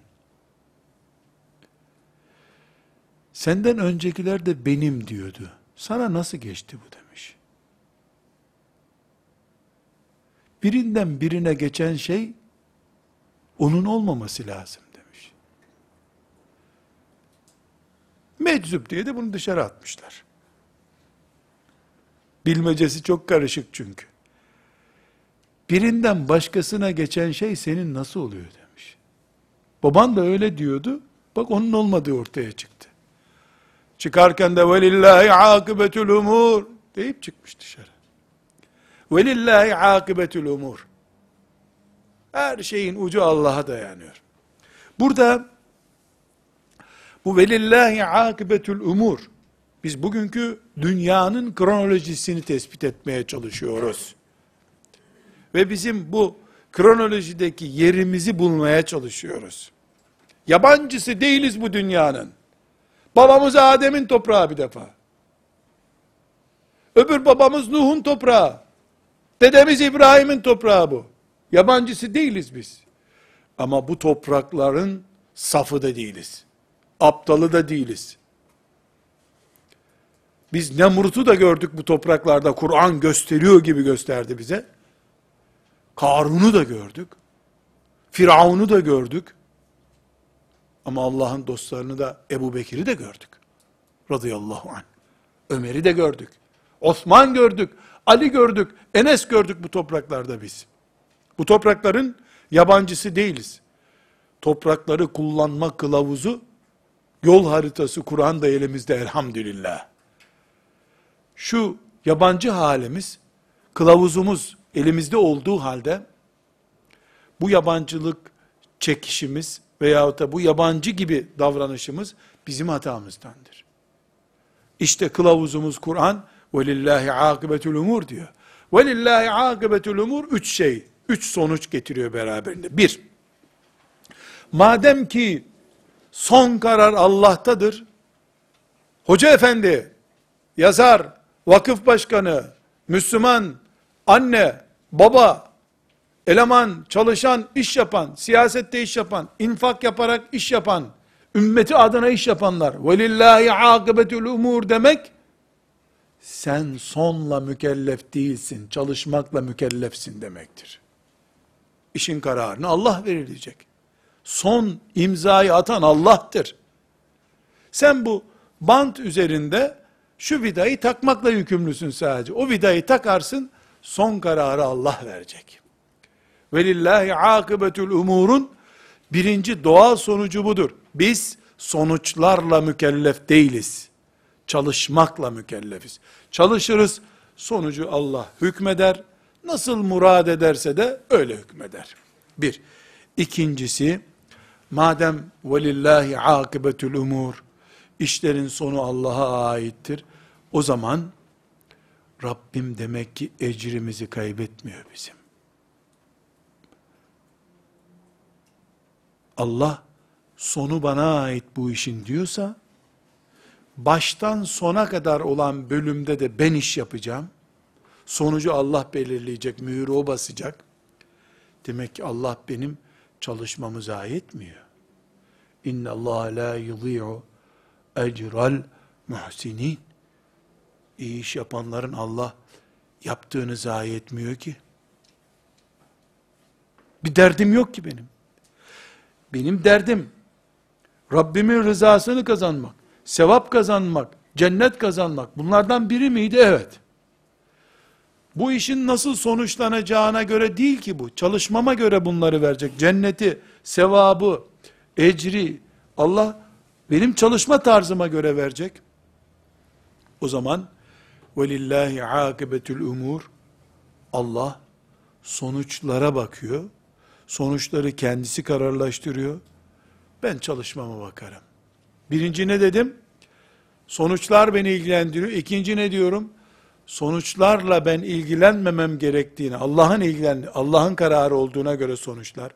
Senden 3.33 3.77
öncekiler 3.77 4.45
de 4.45 4.65
benim 4.65 5.07
diyordu. 5.07 5.51
Sana 5.75 6.13
nasıl 6.13 6.37
geçti 6.37 6.77
bu 6.85 6.91
demiş. 6.91 7.35
Birinden 10.63 11.21
birine 11.21 11.53
geçen 11.53 11.95
şey 11.95 12.33
onun 13.59 13.85
olmaması 13.85 14.47
lazım 14.47 14.83
demiş. 14.93 15.31
Meczup 18.39 18.89
diye 18.89 19.05
de 19.05 19.15
bunu 19.15 19.33
dışarı 19.33 19.63
atmışlar. 19.63 20.23
Bilmecesi 22.45 23.03
çok 23.03 23.29
karışık 23.29 23.73
çünkü. 23.73 24.05
Birinden 25.69 26.29
başkasına 26.29 26.91
geçen 26.91 27.31
şey 27.31 27.55
senin 27.55 27.93
nasıl 27.93 28.19
oluyor 28.19 28.45
demiş. 28.45 28.97
Baban 29.83 30.15
da 30.15 30.21
öyle 30.21 30.57
diyordu. 30.57 31.01
Bak 31.35 31.51
onun 31.51 31.73
olmadığı 31.73 32.13
ortaya 32.13 32.51
çıktı. 32.51 32.89
Çıkarken 33.97 34.55
de 34.55 34.69
velillahi 34.69 35.33
akıbetül 35.33 36.09
umur 36.09 36.65
deyip 36.95 37.23
çıkmış 37.23 37.59
dışarı. 37.59 37.87
Velillahi 39.11 39.75
akıbetül 39.75 40.45
umur. 40.45 40.87
Her 42.35 42.57
şeyin 42.57 42.95
ucu 42.95 43.23
Allah'a 43.23 43.67
dayanıyor. 43.67 44.21
Burada 44.99 45.45
bu 47.25 47.37
velillahi 47.37 48.05
akıbetül 48.05 48.79
umur. 48.79 49.19
Biz 49.83 50.03
bugünkü 50.03 50.59
dünyanın 50.81 51.55
kronolojisini 51.55 52.41
tespit 52.41 52.83
etmeye 52.83 53.27
çalışıyoruz. 53.27 54.15
Ve 55.55 55.69
bizim 55.69 56.11
bu 56.11 56.37
kronolojideki 56.71 57.65
yerimizi 57.65 58.39
bulmaya 58.39 58.81
çalışıyoruz. 58.81 59.71
Yabancısı 60.47 61.21
değiliz 61.21 61.61
bu 61.61 61.73
dünyanın. 61.73 62.31
Babamız 63.15 63.55
Adem'in 63.55 64.07
toprağı 64.07 64.49
bir 64.49 64.57
defa. 64.57 64.89
Öbür 66.95 67.25
babamız 67.25 67.69
Nuh'un 67.69 68.01
toprağı. 68.01 68.61
Dedemiz 69.41 69.81
İbrahim'in 69.81 70.41
toprağı 70.41 70.91
bu. 70.91 71.14
Yabancısı 71.51 72.13
değiliz 72.13 72.55
biz. 72.55 72.83
Ama 73.57 73.87
bu 73.87 73.99
toprakların 73.99 75.03
safı 75.35 75.81
da 75.81 75.95
değiliz. 75.95 76.45
Aptalı 76.99 77.53
da 77.53 77.69
değiliz. 77.69 78.17
Biz 80.53 80.79
Nemrut'u 80.79 81.25
da 81.25 81.35
gördük 81.35 81.71
bu 81.73 81.85
topraklarda. 81.85 82.55
Kur'an 82.55 82.99
gösteriyor 82.99 83.63
gibi 83.63 83.83
gösterdi 83.83 84.37
bize. 84.37 84.65
Karun'u 85.95 86.53
da 86.53 86.63
gördük. 86.63 87.07
Firavun'u 88.11 88.69
da 88.69 88.79
gördük. 88.79 89.35
Ama 90.85 91.03
Allah'ın 91.03 91.47
dostlarını 91.47 91.97
da 91.97 92.21
Ebu 92.31 92.55
Bekir'i 92.55 92.85
de 92.85 92.93
gördük. 92.93 93.29
Radıyallahu 94.11 94.69
anh. 94.69 94.83
Ömer'i 95.49 95.83
de 95.83 95.91
gördük. 95.91 96.29
Osman 96.81 97.33
gördük. 97.33 97.73
Ali 98.05 98.31
gördük. 98.31 98.71
Enes 98.93 99.27
gördük 99.27 99.63
bu 99.63 99.69
topraklarda 99.69 100.41
biz. 100.41 100.65
Bu 101.38 101.44
toprakların 101.44 102.16
yabancısı 102.50 103.16
değiliz. 103.16 103.60
Toprakları 104.40 105.12
kullanma 105.12 105.76
kılavuzu, 105.76 106.42
yol 107.22 107.48
haritası 107.48 108.02
Kur'an 108.02 108.42
da 108.42 108.48
elimizde 108.48 108.94
elhamdülillah. 108.94 109.86
Şu 111.36 111.76
yabancı 112.04 112.50
halimiz, 112.50 113.18
kılavuzumuz 113.74 114.56
elimizde 114.74 115.16
olduğu 115.16 115.58
halde, 115.58 116.02
bu 117.40 117.50
yabancılık 117.50 118.30
çekişimiz 118.80 119.60
veyahut 119.82 120.18
da 120.18 120.32
bu 120.32 120.40
yabancı 120.40 120.90
gibi 120.90 121.28
davranışımız 121.38 122.14
bizim 122.46 122.68
hatamızdandır. 122.68 123.64
İşte 124.80 125.08
kılavuzumuz 125.08 125.78
Kur'an, 125.78 126.24
وَلِلَّهِ 126.54 127.10
عَاقِبَةُ 127.10 127.58
الْاُمُورِ 127.58 128.08
diyor. 128.08 128.28
وَلِلَّهِ 128.72 129.28
عَاقِبَةُ 129.28 129.82
الْاُمُورِ 129.82 130.26
Üç 130.30 130.48
şey, 130.48 130.86
üç 131.09 131.25
sonuç 131.25 131.69
getiriyor 131.69 132.13
beraberinde. 132.13 132.77
Bir, 132.77 133.01
madem 134.51 135.05
ki 135.05 135.43
son 136.11 136.57
karar 136.57 136.93
Allah'tadır, 136.93 137.83
hoca 139.05 139.29
efendi, 139.29 139.93
yazar, 140.57 141.07
vakıf 141.47 141.85
başkanı, 141.85 142.45
Müslüman, 142.87 143.55
anne, 144.07 144.61
baba, 144.91 145.51
eleman, 146.27 146.85
çalışan, 146.89 147.45
iş 147.55 147.77
yapan, 147.77 148.15
siyasette 148.15 148.81
iş 148.81 148.97
yapan, 148.97 149.29
infak 149.39 149.83
yaparak 149.83 150.23
iş 150.31 150.51
yapan, 150.51 150.87
ümmeti 151.35 151.75
adına 151.75 152.09
iş 152.09 152.27
yapanlar, 152.27 152.87
velillahi 152.87 153.51
akıbetül 153.51 154.25
umur 154.25 154.69
demek, 154.69 155.11
sen 156.21 156.77
sonla 156.77 157.39
mükellef 157.39 158.13
değilsin, 158.13 158.67
çalışmakla 158.69 159.41
mükellefsin 159.41 160.21
demektir. 160.21 160.84
İşin 161.95 162.19
kararını 162.19 162.67
Allah 162.67 163.03
verilecek. 163.05 163.57
Son 164.23 164.79
imzayı 164.95 165.55
atan 165.55 165.81
Allah'tır. 165.81 166.55
Sen 167.71 168.05
bu 168.05 168.23
bant 168.61 168.99
üzerinde 168.99 169.77
şu 170.17 170.43
vidayı 170.43 170.79
takmakla 170.79 171.29
yükümlüsün 171.29 171.89
sadece. 171.89 172.33
O 172.33 172.49
vidayı 172.49 172.85
takarsın, 172.85 173.49
son 173.81 174.19
kararı 174.19 174.63
Allah 174.63 175.01
verecek. 175.05 175.59
Velillahi 176.53 177.15
akıbetül 177.15 177.89
umurun 177.89 178.51
birinci 179.13 179.63
doğal 179.63 179.95
sonucu 179.95 180.45
budur. 180.45 180.69
Biz 180.95 181.37
sonuçlarla 181.57 182.61
mükellef 182.61 183.29
değiliz. 183.29 183.89
Çalışmakla 184.47 185.29
mükellefiz. 185.29 185.99
Çalışırız, 186.31 187.01
sonucu 187.35 187.87
Allah 187.91 188.29
hükmeder. 188.41 189.03
Nasıl 189.45 189.75
murad 189.75 190.27
ederse 190.27 190.77
de 190.77 191.01
öyle 191.09 191.35
hükmeder. 191.37 191.95
Bir. 192.37 192.61
İkincisi, 193.17 194.01
madem 194.71 195.31
velillahi 195.45 196.19
akıbetül 196.19 196.93
umur, 196.93 197.43
işlerin 197.99 198.47
sonu 198.47 198.81
Allah'a 198.81 199.49
aittir. 199.49 200.05
O 200.51 200.61
zaman 200.61 201.11
Rabbim 202.23 202.77
demek 202.77 203.15
ki 203.15 203.31
ecrimizi 203.39 204.07
kaybetmiyor 204.07 204.85
bizim. 204.93 205.15
Allah 209.37 209.83
sonu 210.37 210.83
bana 210.83 211.21
ait 211.21 211.43
bu 211.55 211.71
işin 211.71 212.05
diyorsa, 212.05 212.55
baştan 213.77 214.43
sona 214.43 214.89
kadar 214.89 215.19
olan 215.19 215.69
bölümde 215.69 216.19
de 216.19 216.39
ben 216.39 216.53
iş 216.53 216.77
yapacağım. 216.77 217.29
Sonucu 218.05 218.53
Allah 218.53 218.89
belirleyecek, 218.93 219.61
mühürü 219.61 219.91
o 219.91 220.07
basacak. 220.07 220.63
Demek 221.67 221.95
ki 221.95 222.03
Allah 222.03 222.37
benim 222.49 222.77
çalışmamı 223.21 223.81
zayi 223.81 224.15
etmiyor. 224.15 224.65
İnne 225.63 225.89
Allah 225.89 226.35
la 226.35 226.55
yudhi'u 226.55 227.23
ecral 227.95 228.63
muhsinin. 229.07 229.77
İyi 230.97 231.19
iş 231.19 231.35
yapanların 231.35 231.93
Allah 231.93 232.33
yaptığını 233.03 233.55
zayi 233.55 233.95
etmiyor 233.95 234.35
ki. 234.35 234.55
Bir 237.03 237.15
derdim 237.15 237.53
yok 237.53 237.73
ki 237.73 237.85
benim. 237.85 238.09
Benim 239.33 239.63
derdim 239.63 240.09
Rabbimin 241.13 241.63
rızasını 241.63 242.23
kazanmak, 242.23 242.75
sevap 243.05 243.51
kazanmak, 243.51 244.07
cennet 244.35 244.77
kazanmak. 244.77 245.37
Bunlardan 245.37 245.89
biri 245.89 246.09
miydi? 246.09 246.37
Evet. 246.39 246.79
Bu 248.35 248.51
işin 248.51 248.87
nasıl 248.87 249.15
sonuçlanacağına 249.15 250.23
göre 250.23 250.57
değil 250.57 250.81
ki 250.81 250.99
bu. 250.99 251.15
Çalışmama 251.15 251.73
göre 251.73 252.05
bunları 252.05 252.41
verecek. 252.41 252.77
Cenneti, 252.77 253.39
sevabı, 253.63 254.43
ecri 254.97 255.61
Allah 255.97 256.41
benim 256.91 257.13
çalışma 257.13 257.59
tarzıma 257.59 258.07
göre 258.07 258.37
verecek. 258.37 258.73
O 260.21 260.27
zaman 260.27 260.67
velillahi 261.37 262.03
akibetül 262.03 262.81
umur 262.81 263.29
Allah 264.13 264.59
sonuçlara 265.23 266.15
bakıyor. 266.15 266.63
Sonuçları 267.27 267.91
kendisi 267.91 268.43
kararlaştırıyor. 268.43 269.39
Ben 270.23 270.37
çalışmama 270.37 271.01
bakarım. 271.01 271.41
Birinci 272.11 272.47
ne 272.47 272.61
dedim? 272.61 272.95
Sonuçlar 273.87 274.53
beni 274.53 274.69
ilgilendiriyor. 274.69 275.31
İkinci 275.31 275.75
ne 275.75 275.91
diyorum? 275.91 276.29
Sonuçlarla 276.85 277.85
ben 277.85 277.99
ilgilenmemem 277.99 278.99
gerektiğini, 278.99 279.55
Allah'ın 279.55 280.01
ilgilen 280.01 280.45
Allah'ın 280.53 280.95
kararı 280.95 281.35
olduğuna 281.35 281.75
göre 281.75 281.95
sonuçlar. 281.95 282.51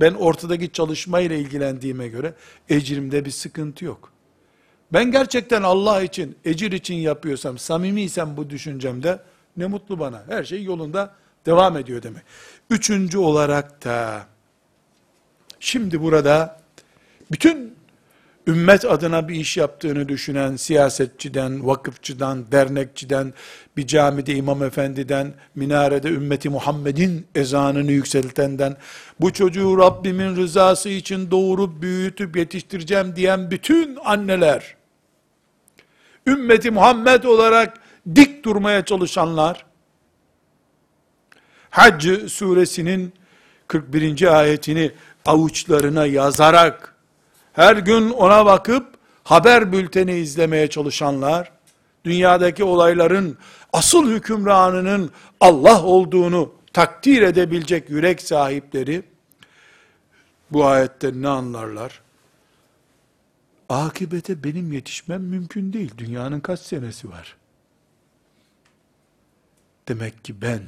Ben 0.00 0.14
ortadaki 0.14 0.72
çalışmayla 0.72 1.36
ilgilendiğime 1.36 2.08
göre 2.08 2.34
ecrimde 2.68 3.24
bir 3.24 3.30
sıkıntı 3.30 3.84
yok. 3.84 4.12
Ben 4.92 5.12
gerçekten 5.12 5.62
Allah 5.62 6.02
için, 6.02 6.36
ecir 6.44 6.72
için 6.72 6.94
yapıyorsam, 6.94 7.58
samimiysem 7.58 8.36
bu 8.36 8.50
düşüncemde 8.50 9.18
ne 9.56 9.66
mutlu 9.66 9.98
bana. 9.98 10.22
Her 10.28 10.44
şey 10.44 10.62
yolunda 10.62 11.14
devam 11.46 11.76
ediyor 11.76 12.02
demek. 12.02 12.22
Üçüncü 12.70 13.18
olarak 13.18 13.84
da 13.84 14.26
şimdi 15.60 16.02
burada 16.02 16.60
bütün 17.30 17.74
ümmet 18.46 18.84
adına 18.84 19.28
bir 19.28 19.34
iş 19.34 19.56
yaptığını 19.56 20.08
düşünen 20.08 20.56
siyasetçiden, 20.56 21.66
vakıfçıdan, 21.66 22.52
dernekçiden, 22.52 23.34
bir 23.76 23.86
camide 23.86 24.34
imam 24.34 24.62
efendiden, 24.62 25.34
minarede 25.54 26.08
ümmeti 26.08 26.48
Muhammed'in 26.48 27.26
ezanını 27.34 27.92
yükseltenden, 27.92 28.76
bu 29.20 29.32
çocuğu 29.32 29.78
Rabbimin 29.78 30.36
rızası 30.36 30.88
için 30.88 31.30
doğurup 31.30 31.82
büyütüp 31.82 32.36
yetiştireceğim 32.36 33.16
diyen 33.16 33.50
bütün 33.50 33.98
anneler, 34.04 34.76
ümmeti 36.26 36.70
Muhammed 36.70 37.24
olarak 37.24 37.74
dik 38.14 38.44
durmaya 38.44 38.84
çalışanlar, 38.84 39.64
Hac 41.70 42.06
suresinin 42.28 43.12
41. 43.68 44.38
ayetini 44.38 44.92
avuçlarına 45.26 46.06
yazarak, 46.06 46.91
her 47.52 47.76
gün 47.76 48.10
ona 48.10 48.46
bakıp, 48.46 48.86
haber 49.24 49.72
bülteni 49.72 50.12
izlemeye 50.12 50.70
çalışanlar, 50.70 51.52
dünyadaki 52.04 52.64
olayların 52.64 53.38
asıl 53.72 54.10
hükümranının 54.10 55.10
Allah 55.40 55.82
olduğunu 55.84 56.52
takdir 56.72 57.22
edebilecek 57.22 57.90
yürek 57.90 58.22
sahipleri, 58.22 59.02
bu 60.50 60.66
ayette 60.66 61.12
ne 61.14 61.28
anlarlar? 61.28 62.00
Akibete 63.68 64.44
benim 64.44 64.72
yetişmem 64.72 65.22
mümkün 65.22 65.72
değil. 65.72 65.90
Dünyanın 65.98 66.40
kaç 66.40 66.60
senesi 66.60 67.10
var? 67.10 67.36
Demek 69.88 70.24
ki 70.24 70.42
ben, 70.42 70.60